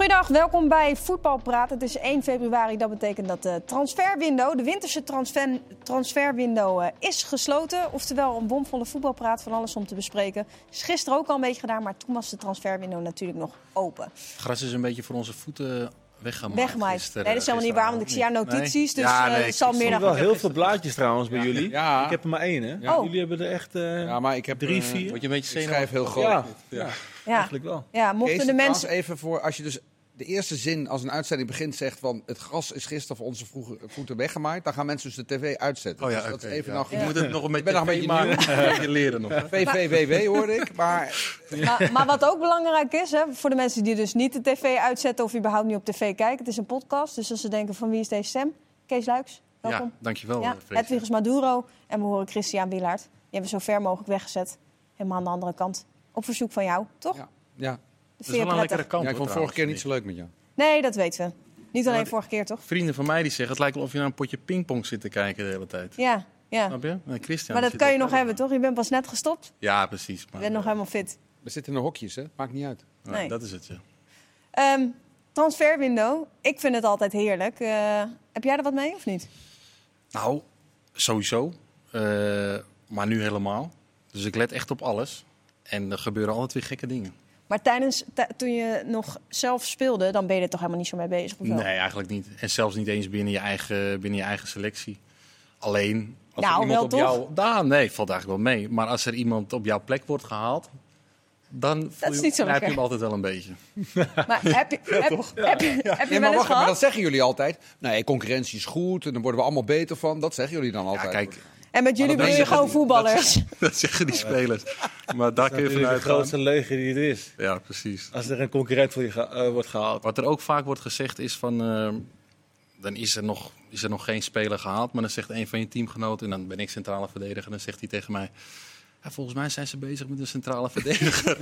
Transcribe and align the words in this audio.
Goedendag, 0.00 0.28
welkom 0.28 0.68
bij 0.68 0.96
Voetbalpraat. 0.96 1.70
Het 1.70 1.82
is 1.82 1.98
1 1.98 2.22
februari, 2.22 2.76
dat 2.76 2.90
betekent 2.90 3.28
dat 3.28 3.42
de 3.42 3.62
transferwindow, 3.66 4.56
de 4.56 4.62
winterse 4.62 5.04
transfer, 5.04 5.48
transferwindow, 5.82 6.80
eh, 6.80 6.86
is 6.98 7.22
gesloten. 7.22 7.92
Oftewel 7.92 8.36
een 8.36 8.46
bomvolle 8.46 8.86
voetbalpraat, 8.86 9.42
van 9.42 9.52
alles 9.52 9.76
om 9.76 9.86
te 9.86 9.94
bespreken. 9.94 10.46
Is 10.70 10.82
gisteren 10.82 11.18
ook 11.18 11.28
al 11.28 11.34
een 11.34 11.40
beetje 11.40 11.60
gedaan, 11.60 11.82
maar 11.82 11.96
toen 11.96 12.14
was 12.14 12.30
de 12.30 12.36
transferwindow 12.36 13.02
natuurlijk 13.02 13.38
nog 13.38 13.50
open. 13.72 14.10
Gras 14.36 14.62
is 14.62 14.72
een 14.72 14.80
beetje 14.80 15.02
voor 15.02 15.16
onze 15.16 15.32
voeten 15.32 15.90
weggemaakt. 16.18 16.60
Weggemaaid. 16.60 17.10
Nee, 17.14 17.24
dat 17.24 17.36
is 17.36 17.46
helemaal 17.46 17.66
niet 17.66 17.74
waar, 17.74 17.90
want 17.90 18.02
ik 18.02 18.08
zie 18.08 18.18
jouw 18.18 18.30
notities, 18.30 18.94
Nee? 18.94 19.04
dus 19.04 19.12
Ja, 19.14 19.26
eh, 19.26 19.32
nee, 19.32 19.44
het 19.44 19.54
zal 19.54 19.70
ik- 19.72 19.76
meer 19.78 19.86
Ik 19.86 19.92
dan... 19.92 20.00
wel 20.00 20.14
heel 20.14 20.34
veel 20.34 20.50
blaadjes 20.50 20.94
trouwens 20.94 21.28
bij 21.28 21.40
jullie. 21.40 21.70
Ja. 21.70 22.04
Ik 22.04 22.10
heb 22.10 22.22
er 22.22 22.28
maar 22.28 22.40
één, 22.40 22.62
hè? 22.62 22.92
Oh. 22.94 23.04
Jullie 23.04 23.18
hebben 23.18 23.40
er 23.40 23.52
echt 23.52 23.74
eh, 23.74 24.04
Ja, 24.04 24.20
maar 24.20 24.36
ik 24.36 24.46
heb 24.46 24.58
drie, 24.58 24.82
vier. 24.82 25.08
Word 25.08 25.20
je 25.20 25.26
een 25.26 25.32
beetje 25.34 25.60
Ik 25.60 25.68
schrijf 25.68 25.90
heel 25.90 26.04
groot. 26.04 26.24
Ja, 26.24 26.44
Ja. 26.68 26.88
Ja, 27.24 27.34
eigenlijk 27.34 27.64
wel. 27.64 27.84
ja 27.92 28.12
mochten 28.12 28.36
Kees, 28.36 28.46
de 28.46 28.52
mensen... 28.52 28.88
even 28.88 29.18
voor 29.18 29.40
als 29.40 29.56
je 29.56 29.62
dus 29.62 29.78
de 30.20 30.26
eerste 30.26 30.56
zin 30.56 30.88
als 30.88 31.02
een 31.02 31.10
uitzending 31.10 31.48
begint 31.48 31.74
zegt 31.74 31.98
van 31.98 32.22
het 32.26 32.38
gras 32.38 32.72
is 32.72 32.86
gisteren 32.86 33.16
voor 33.16 33.26
onze 33.26 33.46
vroege 33.46 33.78
voeten 33.86 34.16
weggemaaid, 34.16 34.64
dan 34.64 34.72
gaan 34.72 34.86
mensen 34.86 35.08
dus 35.08 35.26
de 35.26 35.34
tv 35.34 35.56
uitzetten. 35.56 36.06
Oh 36.06 36.12
ja, 36.12 36.20
Dus 36.20 36.30
dat 36.30 36.42
is 36.42 36.50
even 36.50 36.72
ja. 36.72 36.78
nog. 36.78 36.90
Je 36.90 36.98
moet 37.04 37.14
het 37.14 37.30
nog 37.30 37.44
een 37.44 37.52
beetje, 37.52 37.64
ben 37.64 37.74
nog 37.74 37.88
een 37.88 38.68
beetje 38.68 38.88
leren 38.88 39.20
nog. 39.20 39.32
VVWW 39.50 40.26
hoorde 40.26 40.54
ik, 40.54 40.74
maar 40.74 41.38
Maar, 41.64 41.90
maar 41.92 42.06
wat 42.06 42.24
ook 42.24 42.38
belangrijk 42.38 42.92
is, 42.92 43.10
hè, 43.10 43.24
voor 43.30 43.50
de 43.50 43.56
mensen 43.56 43.84
die 43.84 43.94
dus 43.94 44.14
niet 44.14 44.32
de 44.32 44.40
tv 44.40 44.76
uitzetten 44.76 45.24
of 45.24 45.34
überhaupt 45.34 45.66
niet 45.66 45.76
op 45.76 45.84
tv 45.84 45.98
kijken. 45.98 46.38
Het 46.38 46.48
is 46.48 46.56
een 46.56 46.66
podcast, 46.66 47.14
dus 47.14 47.30
als 47.30 47.40
ze 47.40 47.48
denken 47.48 47.74
van 47.74 47.90
wie 47.90 48.00
is 48.00 48.08
deze 48.08 48.28
stem? 48.28 48.54
Kees 48.86 49.06
Luiks, 49.06 49.42
welkom. 49.60 49.86
Ja, 49.86 49.98
dankjewel. 49.98 50.40
Ja, 50.42 50.56
Freek. 50.64 50.78
Hedwigus 50.78 51.10
Maduro 51.10 51.66
en 51.86 52.00
we 52.00 52.06
horen 52.06 52.28
Christian 52.28 52.68
Wielaert. 52.68 53.02
Die 53.02 53.10
hebben 53.30 53.50
we 53.50 53.56
zo 53.56 53.72
ver 53.72 53.82
mogelijk 53.82 54.08
weggezet. 54.08 54.58
Helemaal 54.94 55.18
aan 55.18 55.24
de 55.24 55.30
andere 55.30 55.54
kant. 55.54 55.86
Op 56.12 56.24
verzoek 56.24 56.52
van 56.52 56.64
jou, 56.64 56.84
toch? 56.98 57.16
ja, 57.56 57.78
Dat 58.26 58.34
is 58.34 58.42
wel 58.42 58.50
een 58.50 58.56
lekkere 58.56 58.84
kant. 58.84 59.04
ja 59.04 59.10
ik 59.10 59.16
vond 59.16 59.30
vorige 59.30 59.52
keer 59.52 59.66
niet 59.66 59.80
zo 59.80 59.88
leuk 59.88 60.04
met 60.04 60.16
jou. 60.16 60.28
Nee, 60.54 60.82
dat 60.82 60.94
weten 60.94 61.26
we. 61.26 61.32
Niet 61.72 61.88
alleen 61.88 62.06
vorige 62.06 62.28
keer, 62.28 62.44
toch? 62.44 62.60
Vrienden 62.64 62.94
van 62.94 63.06
mij 63.06 63.22
die 63.22 63.30
zeggen, 63.30 63.48
het 63.48 63.58
lijkt 63.58 63.74
wel 63.74 63.84
of 63.84 63.92
je 63.92 63.98
naar 63.98 64.06
een 64.06 64.14
potje 64.14 64.36
pingpong 64.36 64.86
zit 64.86 65.00
te 65.00 65.08
kijken 65.08 65.44
de 65.44 65.50
hele 65.50 65.66
tijd. 65.66 65.94
Ja, 65.96 66.26
ja. 66.48 66.66
Snap 66.66 66.82
je? 66.82 66.98
Christian, 67.20 67.60
Maar 67.60 67.70
dat 67.70 67.80
kan 67.80 67.92
je 67.92 67.98
nog 67.98 68.10
hebben, 68.10 68.34
toch? 68.34 68.52
Je 68.52 68.60
bent 68.60 68.74
pas 68.74 68.88
net 68.88 69.08
gestopt. 69.08 69.52
Ja, 69.58 69.86
precies. 69.86 70.20
Je 70.20 70.26
Maar, 70.32 70.40
bent 70.40 70.52
nog 70.52 70.62
eh, 70.62 70.66
helemaal 70.66 70.90
fit. 70.90 71.18
We 71.42 71.50
zitten 71.50 71.72
in 71.72 71.78
de 71.78 71.84
hokjes, 71.84 72.14
hè? 72.14 72.24
Maakt 72.36 72.52
niet 72.52 72.64
uit. 72.64 72.84
ja, 73.04 73.10
Nee. 73.10 73.28
Dat 73.28 73.42
is 73.42 73.52
het, 73.52 73.66
ja. 73.66 73.80
Ehm 74.50 74.82
transferwindow. 75.32 76.24
Ik 76.40 76.60
vind 76.60 76.74
het 76.74 76.84
altijd 76.84 77.12
heerlijk. 77.12 77.60
Eh, 77.60 78.02
heb 78.32 78.44
jij 78.44 78.56
er 78.56 78.62
wat 78.62 78.74
mee 78.74 78.94
of 78.94 79.06
niet? 79.06 79.28
Nou, 80.10 80.40
sowieso. 80.92 81.52
Eh, 81.90 82.56
maar 82.88 83.06
nu 83.06 83.22
helemaal. 83.22 83.70
Dus 84.10 84.24
ik 84.24 84.34
let 84.34 84.52
echt 84.52 84.70
op 84.70 84.82
alles. 84.82 85.24
En 85.62 85.92
er 85.92 85.98
gebeuren 85.98 86.32
altijd 86.34 86.52
weer 86.52 86.62
gekke 86.62 86.86
dingen. 86.86 87.14
Maar 87.50 87.62
tijdens, 87.62 88.04
ti- 88.14 88.22
toen 88.36 88.54
je 88.54 88.82
nog 88.86 89.18
zelf 89.28 89.64
speelde, 89.64 90.10
dan 90.10 90.26
ben 90.26 90.36
je 90.36 90.42
er 90.42 90.48
toch 90.48 90.60
helemaal 90.60 90.80
niet 90.80 90.88
zo 90.88 90.96
mee 90.96 91.08
bezig? 91.08 91.38
Of 91.38 91.46
wel? 91.48 91.56
Nee, 91.56 91.76
eigenlijk 91.76 92.08
niet. 92.08 92.26
En 92.40 92.50
zelfs 92.50 92.76
niet 92.76 92.86
eens 92.86 93.08
binnen 93.08 93.32
je 93.32 93.38
eigen, 93.38 94.00
binnen 94.00 94.18
je 94.20 94.24
eigen 94.26 94.48
selectie. 94.48 94.98
Alleen 95.58 96.16
als 96.34 96.44
Nou, 96.44 96.56
er 96.62 96.68
iemand 96.68 96.92
wel 96.92 97.00
op 97.04 97.08
toch? 97.08 97.16
jou... 97.18 97.34
Nou, 97.34 97.66
nee, 97.66 97.92
valt 97.92 98.10
eigenlijk 98.10 98.42
wel 98.42 98.52
mee. 98.54 98.68
Maar 98.68 98.86
als 98.86 99.06
er 99.06 99.14
iemand 99.14 99.52
op 99.52 99.64
jouw 99.64 99.82
plek 99.84 100.02
wordt 100.06 100.24
gehaald, 100.24 100.70
dan 101.48 101.90
voel 101.92 102.10
is 102.10 102.16
je, 102.16 102.22
niet 102.22 102.34
zo 102.34 102.44
dan 102.44 102.52
heb 102.52 102.62
je 102.62 102.68
hem 102.68 102.78
altijd 102.78 103.00
wel 103.00 103.12
een 103.12 103.20
beetje. 103.20 103.52
Maar 104.26 104.40
heb 104.42 104.70
je, 104.70 104.78
heb, 104.84 105.10
heb, 105.34 105.60
je- 105.60 105.80
heb 105.84 105.98
je 105.98 106.06
Nee, 106.10 106.20
wel 106.20 106.32
maar 106.32 106.46
wacht, 106.48 106.66
dat 106.66 106.78
zeggen 106.78 107.00
jullie 107.00 107.22
altijd. 107.22 107.58
Nee, 107.78 108.04
concurrentie 108.04 108.58
is 108.58 108.64
goed 108.64 109.06
en 109.06 109.12
daar 109.12 109.22
worden 109.22 109.40
we 109.40 109.46
allemaal 109.46 109.64
beter 109.64 109.96
van. 109.96 110.20
Dat 110.20 110.34
zeggen 110.34 110.56
jullie 110.56 110.72
dan 110.72 110.84
Ja, 110.84 110.90
altijd. 110.90 111.10
kijk, 111.10 111.38
En 111.70 111.82
met 111.82 111.96
jullie 111.96 112.16
ben 112.16 112.30
je 112.36 112.46
gewoon 112.46 112.62
die- 112.64 112.72
voetballers. 112.72 113.38
dat 113.58 113.76
zeggen 113.76 114.06
die 114.06 114.14
spelers. 114.14 114.62
Maar 115.16 115.34
daar 115.34 115.50
kun 115.50 115.62
je 115.62 115.70
vanuit 115.70 116.02
grootste 116.02 116.34
gaan. 116.34 116.44
leugen 116.44 116.76
die 116.76 116.94
er 116.94 117.08
is. 117.08 117.32
Ja, 117.36 117.58
precies. 117.58 118.08
Als 118.12 118.28
er 118.28 118.40
een 118.40 118.48
concurrent 118.48 118.92
voor 118.92 119.02
je 119.02 119.10
ge- 119.10 119.26
eh, 119.28 119.48
wordt 119.50 119.68
gehaald. 119.68 120.02
Wat 120.02 120.18
er 120.18 120.24
ook 120.24 120.40
vaak 120.40 120.64
wordt 120.64 120.80
gezegd 120.80 121.18
is 121.18 121.36
van... 121.36 121.60
eh, 121.62 121.88
dan 122.80 122.94
is 122.96 123.16
er, 123.16 123.22
nog, 123.24 123.52
is 123.68 123.82
er 123.82 123.88
nog 123.90 124.04
geen 124.04 124.22
speler 124.22 124.58
gehaald. 124.58 124.92
Maar 124.92 125.02
dan 125.02 125.10
zegt 125.10 125.30
een 125.30 125.48
van 125.48 125.58
je 125.58 125.68
teamgenoten... 125.68 126.24
en 126.32 126.38
dan 126.38 126.46
ben 126.48 126.58
ik 126.58 126.70
centrale 126.70 127.08
verdediger... 127.08 127.44
en 127.44 127.50
dan 127.50 127.60
zegt 127.60 127.78
hij 127.80 127.88
tegen 127.88 128.12
mij... 128.12 128.30
Ja, 129.02 129.10
volgens 129.10 129.36
mij 129.36 129.48
zijn 129.48 129.66
ze 129.66 129.76
bezig 129.76 130.08
met 130.08 130.18
een 130.18 130.26
centrale 130.26 130.70
verdediger. 130.80 131.36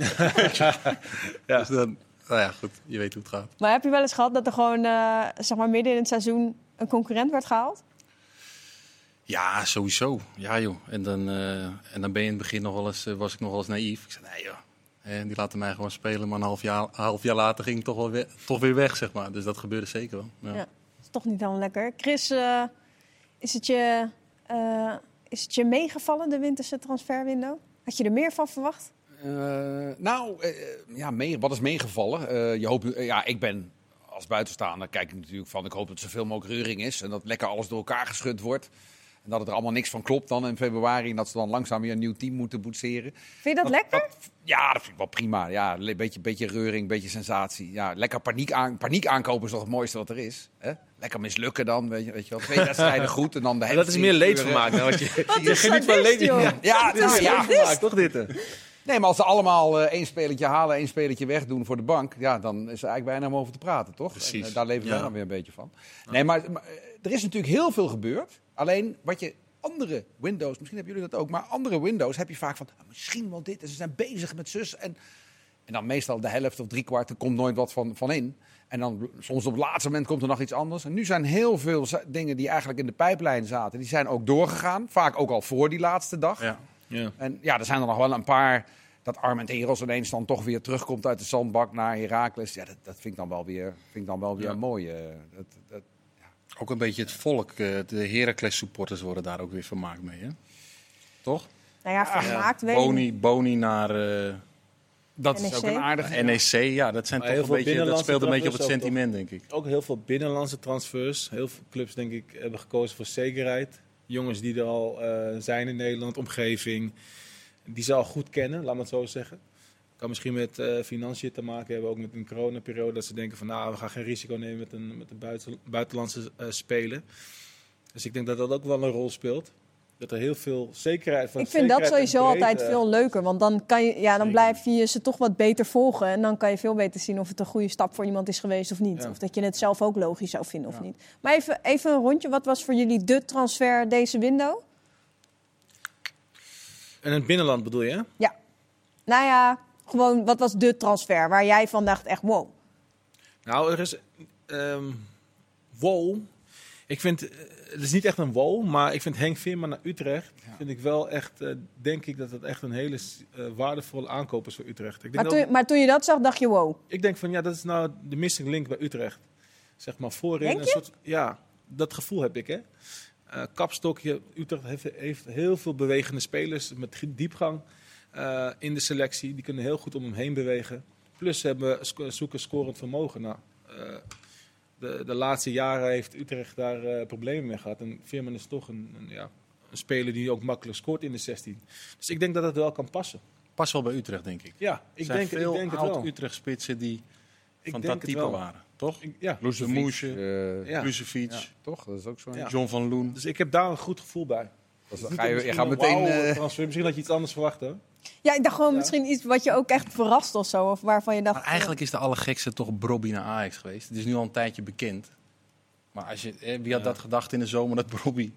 Ja. 1.45 1.57
Dus 1.57 1.67
dan, 1.67 1.97
nou 2.27 2.41
ja, 2.41 2.51
goed. 2.59 2.71
Je 2.85 2.97
weet 2.97 3.13
hoe 3.13 3.23
het 3.23 3.31
gaat. 3.31 3.47
Maar 3.57 3.71
heb 3.71 3.83
je 3.83 3.89
wel 3.89 4.01
eens 4.01 4.13
gehad 4.13 4.33
dat 4.33 4.45
er 4.47 4.53
gewoon, 4.53 4.85
eh, 4.85 5.21
zeg 5.37 5.57
maar, 5.57 5.69
midden 5.69 5.91
in 5.91 5.97
het 5.99 6.07
seizoen 6.07 6.55
een 6.77 6.87
concurrent 6.87 7.31
werd 7.31 7.45
gehaald? 7.45 7.83
Ja, 9.29 9.65
sowieso. 9.65 10.19
Ja, 10.35 10.59
joh. 10.59 10.75
En 10.89 11.03
dan, 11.03 11.29
eh, 11.29 11.63
en 11.93 12.01
dan 12.01 12.11
ben 12.11 12.21
je 12.21 12.27
in 12.27 12.33
het 12.33 12.41
begin 12.41 12.61
nog 12.61 12.73
wel 12.73 12.87
eens, 12.87 13.05
eh, 13.05 13.13
was 13.13 13.33
ik 13.33 13.39
nog 13.39 13.49
wel 13.49 13.57
eens 13.59 13.67
naïef. 13.67 14.05
Ik 14.05 14.11
zei, 14.11 14.25
nee 14.33 14.43
joh. 14.43 14.57
En 15.01 15.27
die 15.27 15.35
laten 15.37 15.59
mij 15.59 15.73
gewoon 15.73 15.91
spelen. 15.91 16.27
Maar 16.27 16.37
een 16.39 16.43
half 16.45 16.61
jaar, 16.61 16.87
half 16.91 17.23
jaar 17.23 17.35
later 17.35 17.63
ging 17.63 17.77
ik 17.79 17.83
toch, 17.83 17.95
wel 17.95 18.11
we- 18.11 18.27
toch 18.45 18.59
weer 18.59 18.75
weg, 18.75 18.95
zeg 18.97 19.11
maar. 19.11 19.31
Dus 19.31 19.43
dat 19.43 19.57
gebeurde 19.57 19.85
zeker 19.87 20.17
wel. 20.17 20.29
Ja. 20.39 20.49
Ja. 20.57 20.57
Dat 20.65 20.67
is 21.01 21.09
toch 21.11 21.25
niet 21.25 21.39
helemaal 21.39 21.59
lekker. 21.59 21.93
Chris, 21.97 22.29
eh, 22.29 22.63
is, 23.39 23.53
het 23.53 23.65
je, 23.65 24.09
eh, 24.45 24.93
is 25.27 25.41
het 25.41 25.55
je 25.55 25.65
meegevallen, 25.65 26.29
de 26.29 26.39
winterse 26.39 26.79
transferwindow? 26.79 27.57
Had 27.83 27.97
je 27.97 28.03
er 28.03 28.11
meer 28.11 28.31
van 28.31 28.47
verwacht? 28.47 28.91
Eh, 29.23 29.29
nou, 29.97 30.41
eh, 30.41 30.49
ja, 30.95 31.11
mee, 31.11 31.39
wat 31.39 31.51
is 31.51 31.59
meegevallen? 31.59 32.27
Eh, 32.29 32.55
je 32.55 32.67
hoopt, 32.67 32.85
ja, 32.97 33.25
ik 33.25 33.39
ben 33.39 33.71
als 34.05 34.27
buitenstaander 34.27 34.87
kijk 34.87 35.09
ik 35.11 35.15
natuurlijk 35.17 35.49
van. 35.49 35.65
Ik 35.65 35.71
hoop 35.71 35.87
dat 35.87 35.95
er 35.97 36.03
zoveel 36.03 36.25
mogelijk 36.25 36.53
reuring 36.53 36.81
is 36.83 37.01
en 37.01 37.09
dat 37.09 37.21
lekker 37.25 37.47
alles 37.47 37.67
door 37.67 37.77
elkaar 37.77 38.05
geschud 38.07 38.39
wordt. 38.39 38.69
En 39.23 39.29
dat 39.29 39.39
het 39.39 39.47
er 39.47 39.53
allemaal 39.53 39.71
niks 39.71 39.89
van 39.89 40.01
klopt 40.01 40.27
dan 40.27 40.47
in 40.47 40.57
februari. 40.57 41.09
En 41.09 41.15
dat 41.15 41.27
ze 41.29 41.37
dan 41.37 41.49
langzaam 41.49 41.81
weer 41.81 41.91
een 41.91 41.99
nieuw 41.99 42.13
team 42.13 42.33
moeten 42.33 42.61
boetseren. 42.61 43.13
Vind 43.41 43.57
je 43.57 43.63
dat 43.63 43.71
lekker? 43.71 44.07
Ja, 44.43 44.71
dat 44.73 44.81
vind 44.81 44.91
ik 44.91 44.97
wel 44.97 45.07
prima. 45.07 45.47
Ja, 45.47 45.77
een 45.77 45.97
beetje, 45.97 46.19
beetje 46.19 46.47
reuring, 46.47 46.87
beetje 46.87 47.09
sensatie. 47.09 47.71
Ja, 47.71 47.93
lekker 47.95 48.19
paniek, 48.19 48.51
aan, 48.51 48.77
paniek 48.77 49.07
aankopen 49.07 49.45
is 49.45 49.51
toch 49.51 49.61
het 49.61 49.69
mooiste 49.69 49.97
wat 49.97 50.09
er 50.09 50.17
is. 50.17 50.49
Hè? 50.57 50.71
Lekker 50.99 51.19
mislukken 51.19 51.65
dan, 51.65 51.89
weet 51.89 52.05
je, 52.05 52.11
weet 52.11 52.23
je 52.27 52.29
wel. 52.29 52.39
Twee 52.39 52.57
wedstrijden 52.65 53.07
goed 53.07 53.35
en 53.35 53.41
dan 53.41 53.59
de 53.59 53.65
Maar 53.65 53.75
dat 53.75 53.87
is 53.87 53.97
meer 53.97 54.13
leedvermaak 54.13 54.71
dan 54.71 54.89
wat 54.89 54.99
je... 54.99 55.23
Wat 55.27 55.41
je 55.43 55.49
is 55.49 55.59
geniet 55.59 55.85
van 55.85 56.01
leed. 56.01 56.19
Ja, 56.19 56.53
Ja, 56.61 56.93
nou, 56.93 57.21
ja. 57.21 57.37
leedvermaak, 57.37 57.77
toch 57.79 57.93
dit? 57.93 58.13
hè? 58.13 58.25
Nee, 58.83 58.99
maar 58.99 59.07
als 59.07 59.17
ze 59.17 59.23
allemaal 59.23 59.81
eh, 59.81 59.91
één 59.91 60.05
spelletje 60.05 60.45
halen, 60.45 60.75
één 60.75 60.87
spelletje 60.87 61.25
wegdoen 61.25 61.65
voor 61.65 61.75
de 61.75 61.81
bank, 61.81 62.15
ja, 62.19 62.39
dan 62.39 62.55
is 62.55 62.81
er 62.83 62.89
eigenlijk 62.89 63.05
bijna 63.05 63.25
om 63.27 63.35
over 63.41 63.51
te 63.53 63.57
praten, 63.59 63.93
toch? 63.95 64.11
Precies. 64.11 64.41
En, 64.41 64.47
eh, 64.47 64.53
daar 64.53 64.65
leven 64.65 64.87
Ja. 64.87 64.99
dan 64.99 65.11
weer 65.11 65.21
een 65.21 65.27
beetje 65.27 65.51
van. 65.51 65.71
Nee, 66.11 66.23
maar, 66.23 66.51
maar, 66.51 66.61
eh, 66.63 66.69
er 67.01 67.11
is 67.11 67.23
natuurlijk 67.23 67.53
heel 67.53 67.71
veel 67.71 67.87
gebeurd. 67.87 68.39
Alleen 68.53 68.97
wat 69.01 69.19
je 69.19 69.33
andere 69.59 70.03
Windows, 70.17 70.57
misschien 70.57 70.77
hebben 70.77 70.95
jullie 70.95 71.09
dat 71.09 71.19
ook, 71.19 71.29
maar 71.29 71.41
andere 71.41 71.81
Windows 71.81 72.17
heb 72.17 72.29
je 72.29 72.35
vaak 72.35 72.57
van 72.57 72.67
ah, 72.79 72.87
misschien 72.87 73.29
wel 73.29 73.43
dit 73.43 73.61
en 73.61 73.67
ze 73.67 73.75
zijn 73.75 73.93
bezig 73.95 74.35
met 74.35 74.49
zus 74.49 74.75
en 74.75 74.97
en 75.65 75.75
dan 75.75 75.85
meestal 75.85 76.19
de 76.19 76.29
helft 76.29 76.59
of 76.59 76.67
driekwart, 76.67 77.09
er 77.09 77.15
komt 77.15 77.35
nooit 77.35 77.55
wat 77.55 77.73
van, 77.73 77.95
van 77.95 78.11
in. 78.11 78.37
En 78.67 78.79
dan 78.79 79.09
soms 79.19 79.45
op 79.45 79.51
het 79.51 79.61
laatste 79.61 79.89
moment 79.89 80.07
komt 80.07 80.21
er 80.21 80.27
nog 80.27 80.41
iets 80.41 80.53
anders. 80.53 80.85
En 80.85 80.93
nu 80.93 81.05
zijn 81.05 81.23
heel 81.23 81.57
veel 81.57 81.85
dingen 82.07 82.37
die 82.37 82.47
eigenlijk 82.47 82.79
in 82.79 82.85
de 82.85 82.91
pijplijn 82.91 83.45
zaten, 83.45 83.79
die 83.79 83.87
zijn 83.87 84.07
ook 84.07 84.25
doorgegaan. 84.25 84.85
Vaak 84.89 85.19
ook 85.19 85.29
al 85.29 85.41
voor 85.41 85.69
die 85.69 85.79
laatste 85.79 86.17
dag. 86.17 86.41
Ja. 86.41 86.59
Ja. 86.87 87.11
En 87.17 87.37
ja, 87.41 87.59
er 87.59 87.65
zijn 87.65 87.81
er 87.81 87.87
nog 87.87 87.97
wel 87.97 88.11
een 88.13 88.23
paar. 88.23 88.65
Dat 89.03 89.17
Armenteros 89.17 89.81
ineens 89.81 90.09
dan 90.09 90.25
toch 90.25 90.43
weer 90.43 90.61
terugkomt 90.61 91.05
uit 91.05 91.19
de 91.19 91.25
zandbak 91.25 91.73
naar 91.73 91.95
Herakles. 91.95 92.53
Ja, 92.53 92.65
dat, 92.65 92.75
dat 92.83 92.93
vind 92.93 93.05
ik 93.13 93.15
dan 93.15 93.29
wel 93.29 93.45
weer, 93.45 93.73
vind 93.91 94.03
ik 94.03 94.05
dan 94.05 94.19
wel 94.19 94.37
weer 94.37 94.45
Ja. 94.47 94.53
mooi. 94.53 94.89
eh, 94.89 94.95
dat, 95.35 95.45
dat, 95.67 95.81
Ook 96.59 96.69
een 96.69 96.77
beetje 96.77 97.01
het 97.01 97.11
volk, 97.11 97.51
eh, 97.51 97.79
de 97.87 98.07
Heracles 98.07 98.57
supporters 98.57 99.01
worden 99.01 99.23
daar 99.23 99.39
ook 99.39 99.51
weer 99.51 99.63
vermaakt 99.63 100.01
mee, 100.01 100.19
hè? 100.19 100.29
Toch? 101.21 101.47
Nou 101.83 101.95
ja, 101.95 102.21
vermaakt 102.21 102.61
weet. 102.61 102.75
Boni, 102.75 103.13
Boni 103.13 103.55
naar 103.55 103.89
eh, 104.27 104.33
dat 105.21 105.39
is 105.39 105.55
ook 105.55 105.63
een 105.63 105.77
aardige. 105.77 106.21
NEC, 106.21 106.51
ja, 106.51 106.91
dat, 106.91 107.07
zijn 107.07 107.19
Maar 107.19 107.29
toch 107.29 107.37
heel 107.37 107.55
een 107.55 107.63
veel 107.63 107.73
beetje, 107.73 107.85
dat 107.85 107.99
speelt 107.99 108.21
een 108.21 108.29
beetje 108.29 108.47
op 108.47 108.53
het 108.53 108.63
sentiment, 108.63 109.13
denk 109.13 109.29
ik. 109.29 109.43
Ook 109.49 109.65
heel 109.65 109.81
veel 109.81 109.97
binnenlandse 110.05 110.59
transfers. 110.59 111.29
Heel 111.29 111.47
veel 111.47 111.63
clubs, 111.71 111.93
denk 111.93 112.11
ik, 112.11 112.23
hebben 112.39 112.59
gekozen 112.59 112.95
voor 112.95 113.05
zekerheid. 113.05 113.79
Jongens 114.05 114.41
die 114.41 114.59
er 114.59 114.65
al 114.65 115.01
eh, 115.01 115.35
zijn 115.39 115.67
in 115.67 115.75
Nederland, 115.75 116.17
omgeving. 116.17 116.91
Die 117.65 117.83
ze 117.83 117.93
al 117.93 118.03
goed 118.03 118.29
kennen, 118.29 118.63
laat 118.63 118.73
maar 118.73 118.83
het 118.83 118.93
zo 118.93 119.05
zeggen. 119.05 119.39
Kan 119.99 120.09
misschien 120.09 120.33
met 120.33 120.59
eh, 120.59 120.81
financiën 120.83 121.31
te 121.31 121.41
maken 121.41 121.73
hebben, 121.73 121.89
ook 121.91 121.97
met 121.97 122.13
een 122.13 122.27
coronaperiode. 122.27 122.93
Dat 122.93 123.05
ze 123.05 123.13
denken 123.13 123.37
van, 123.37 123.47
nou, 123.47 123.71
we 123.71 123.77
gaan 123.77 123.89
geen 123.89 124.03
risico 124.03 124.35
nemen 124.35 124.57
met 124.57 124.73
een, 124.73 124.97
met 124.97 125.11
een 125.11 125.17
buiten, 125.17 125.57
buitenlandse 125.63 126.31
eh 126.35 126.45
speler. 126.49 127.01
Dus 127.93 128.05
ik 128.05 128.13
denk 128.13 128.27
dat 128.27 128.37
dat 128.37 128.51
ook 128.51 128.63
wel 128.63 128.83
een 128.83 128.89
rol 128.91 129.09
speelt. 129.09 129.51
Dat 129.97 130.11
er 130.11 130.17
heel 130.17 130.35
veel 130.35 130.69
zekerheid 130.71 131.31
van 131.31 131.41
Ik 131.41 131.47
vind 131.47 131.69
dat 131.69 131.85
sowieso 131.87 132.25
altijd 132.25 132.61
veel 132.61 132.87
leuker. 132.89 133.21
Want 133.23 133.39
dan, 133.39 133.65
kan 133.65 133.83
je, 133.85 133.99
ja, 133.99 134.17
dan 134.17 134.27
Zeker. 134.27 134.31
blijf 134.31 134.65
je 134.65 134.85
ze 134.85 135.01
toch 135.01 135.17
wat 135.17 135.35
beter 135.35 135.65
volgen. 135.65 136.07
En 136.07 136.21
dan 136.21 136.37
kan 136.37 136.49
je 136.49 136.57
veel 136.57 136.75
beter 136.75 136.99
zien 136.99 137.19
of 137.19 137.27
het 137.27 137.39
een 137.39 137.45
goede 137.45 137.67
stap 137.67 137.95
voor 137.95 138.05
iemand 138.05 138.27
is 138.27 138.39
geweest 138.39 138.71
of 138.71 138.79
niet. 138.79 139.03
Ja. 139.03 139.09
Of 139.09 139.17
dat 139.17 139.35
je 139.35 139.41
het 139.41 139.57
zelf 139.57 139.81
ook 139.81 139.95
logisch 139.95 140.31
zou 140.31 140.45
vinden 140.45 140.69
of 140.69 140.75
Ja. 140.75 140.81
niet. 140.83 141.03
Maar 141.21 141.33
even, 141.33 141.59
even 141.61 141.91
een 141.91 142.01
rondje. 142.01 142.29
Wat 142.29 142.45
was 142.45 142.63
voor 142.63 142.73
jullie 142.73 143.03
de 143.03 143.25
transfer 143.25 143.89
deze 143.89 144.17
window? 144.17 144.61
En 147.01 147.11
het 147.13 147.25
binnenland 147.25 147.63
bedoel 147.63 147.81
je? 147.81 148.05
Ja. 148.17 148.35
Nou 149.05 149.25
ja, 149.25 149.59
gewoon 149.89 150.25
wat 150.25 150.39
was 150.39 150.53
de 150.53 150.77
transfer 150.77 151.29
waar 151.29 151.45
jij 151.45 151.67
van 151.67 151.85
dacht 151.85 152.05
echt 152.05 152.21
wow. 152.21 152.49
Nou, 153.43 153.71
er 153.71 153.79
is. 153.79 153.95
ehm 154.45 154.83
wow. 155.79 156.17
Ik 156.87 156.99
vind. 156.99 157.29
eh, 157.29 157.37
het 157.71 157.81
is 157.81 157.91
niet 157.91 158.05
echt 158.05 158.17
een 158.17 158.31
wow, 158.31 158.65
maar 158.65 158.93
ik 158.93 159.01
vind 159.01 159.17
Henk 159.17 159.37
Veerman 159.37 159.69
naar 159.69 159.79
Utrecht, 159.83 160.31
vind 160.57 160.69
ik 160.69 160.79
wel 160.79 161.09
echt, 161.09 161.41
eh, 161.41 161.51
denk 161.81 162.05
ik 162.05 162.17
dat 162.17 162.31
het 162.31 162.43
echt 162.43 162.61
een 162.61 162.71
hele 162.71 162.99
eh, 163.35 163.45
waardevolle 163.55 164.07
aankoop 164.07 164.47
is 164.47 164.55
voor 164.55 164.65
Utrecht. 164.65 164.95
Ik 164.95 165.01
denk, 165.01 165.15
Maar 165.15 165.23
dat- 165.23 165.33
toen, 165.43 165.51
maar 165.51 165.65
toen 165.65 165.79
je 165.79 165.87
dat 165.87 166.05
zag, 166.05 166.19
dacht 166.19 166.39
je 166.39 166.47
wow. 166.47 166.75
ik 166.87 167.01
denk 167.01 167.17
van 167.17 167.31
ja, 167.31 167.41
dat 167.41 167.55
is 167.55 167.63
nou 167.63 167.91
de 168.03 168.15
missing 168.15 168.49
link 168.49 168.67
bij 168.67 168.77
Utrecht. 168.81 169.19
Zeg 169.75 169.97
maar 169.97 170.11
voorin 170.11 170.47
Denk 170.47 170.59
een 170.59 170.65
je? 170.65 170.69
soort, 170.71 170.91
ja, 171.01 171.39
dat 171.67 171.93
gevoel 171.93 172.21
heb 172.21 172.35
ik 172.37 172.47
hè. 172.47 172.57
Eh, 173.29 173.43
kapstokje, 173.53 174.21
Utrecht 174.35 174.63
heeft, 174.63 174.83
heeft 174.95 175.25
heel 175.25 175.57
veel 175.57 175.75
bewegende 175.75 176.19
spelers 176.19 176.73
met 176.73 177.03
diepgang 177.07 177.61
eh, 178.11 178.49
in 178.59 178.73
de 178.73 178.79
selectie. 178.79 179.33
Die 179.33 179.43
kunnen 179.43 179.63
heel 179.63 179.77
goed 179.77 179.95
om 179.95 180.03
hem 180.03 180.13
heen 180.13 180.33
bewegen. 180.33 180.83
Plus 181.17 181.39
ze 181.39 181.47
hebben 181.47 181.85
sco- 181.85 182.09
zoeken 182.09 182.39
scorend 182.39 182.77
vermogen. 182.77 183.21
Nou, 183.21 183.35
eh, 183.67 183.95
de, 184.79 185.03
de 185.05 185.13
laatste 185.13 185.51
jaren 185.51 185.89
heeft 185.89 186.15
Utrecht 186.15 186.55
daar 186.55 186.83
eh, 186.83 187.05
problemen 187.07 187.47
mee 187.47 187.57
gehad. 187.57 187.79
En 187.79 187.99
Veerman 188.03 188.33
is 188.33 188.45
toch 188.45 188.67
een, 188.67 188.95
een, 188.99 189.07
ja, 189.09 189.29
een 189.71 189.77
speler 189.77 190.13
die 190.13 190.31
ook 190.31 190.43
makkelijk 190.43 190.77
scoort 190.77 191.03
in 191.03 191.11
de 191.11 191.17
16. 191.17 191.59
Dus 191.97 192.09
ik 192.09 192.19
denk 192.19 192.33
dat 192.33 192.43
het 192.43 192.55
wel 192.55 192.71
kan 192.71 192.89
passen. 192.89 193.19
Pas 193.53 193.71
wel 193.71 193.81
bij 193.81 193.93
Utrecht, 193.93 194.23
denk 194.23 194.41
ik. 194.41 194.53
Ja, 194.57 194.83
ik 194.93 195.05
zijn 195.05 195.17
denk, 195.17 195.29
veel 195.29 195.51
ik 195.53 195.59
denk 195.59 195.71
het 195.71 195.81
wel. 195.81 195.93
oud-Utrecht-spitsen 195.93 196.77
die 196.77 197.01
Ik 197.61 197.71
van 197.71 197.81
denk 197.81 197.93
dat 197.93 198.03
type 198.03 198.19
waren. 198.31 198.63
Toch? 198.75 199.01
Ik- 199.01 199.15
ja. 199.19 199.37
De 199.41 199.67
Moesje, 199.67 200.07
eh, 200.63 200.69
Ja. 200.69 200.81
Toch? 201.61 201.83
Dat 201.83 201.99
is 201.99 202.05
ook 202.05 202.19
zo. 202.19 202.35
Ja. 202.35 202.47
John 202.47 202.67
van 202.67 202.87
Loen. 202.87 203.13
Dus 203.13 203.25
ik 203.25 203.37
heb 203.37 203.51
daar 203.51 203.69
een 203.69 203.77
goed 203.77 203.99
gevoel 203.99 204.25
bij. 204.25 204.49
Dus 204.89 204.99
dan 205.01 205.11
ga 205.11 205.23
je, 205.23 205.29
je 205.29 205.35
misschien 205.35 205.53
gaat 205.53 205.63
een 205.63 205.69
meteen... 205.69 206.05
eh, 206.05 206.35
transfer. 206.35 206.63
Misschien 206.63 206.85
had 206.85 206.93
je 206.95 206.99
iets 207.01 207.09
anders 207.09 207.31
verwacht 207.33 207.59
hoor. 207.59 207.75
Ja, 208.21 208.33
ik 208.35 208.43
dacht 208.43 208.55
gewoon 208.55 208.71
Ja. 208.71 208.77
misschien 208.77 209.05
iets 209.05 209.23
wat 209.23 209.43
je 209.43 209.51
ook 209.53 209.69
echt 209.69 209.93
verrast 209.93 210.35
of 210.35 210.47
zo. 210.47 210.65
Of 210.71 210.81
waarvan 210.81 211.15
je 211.15 211.21
dacht... 211.21 211.35
Maar 211.35 211.45
eigenlijk 211.47 211.79
is 211.81 211.91
de 211.91 211.97
allergekste 211.97 212.53
toch 212.53 212.77
Brobby 212.77 213.11
naar 213.11 213.23
Ajax 213.23 213.57
geweest. 213.57 213.89
Het 213.89 213.97
is 213.97 214.05
nu 214.05 214.15
al 214.15 214.21
een 214.21 214.31
tijdje 214.31 214.61
bekend. 214.61 215.11
Maar 215.91 216.03
als 216.03 216.21
je, 216.21 216.33
eh, 216.41 216.59
wie 216.61 216.73
had 216.73 216.83
dat 216.83 216.99
gedacht 216.99 217.33
in 217.33 217.39
de 217.39 217.45
zomer 217.45 217.75
dat 217.75 217.85
Brobby 217.85 218.31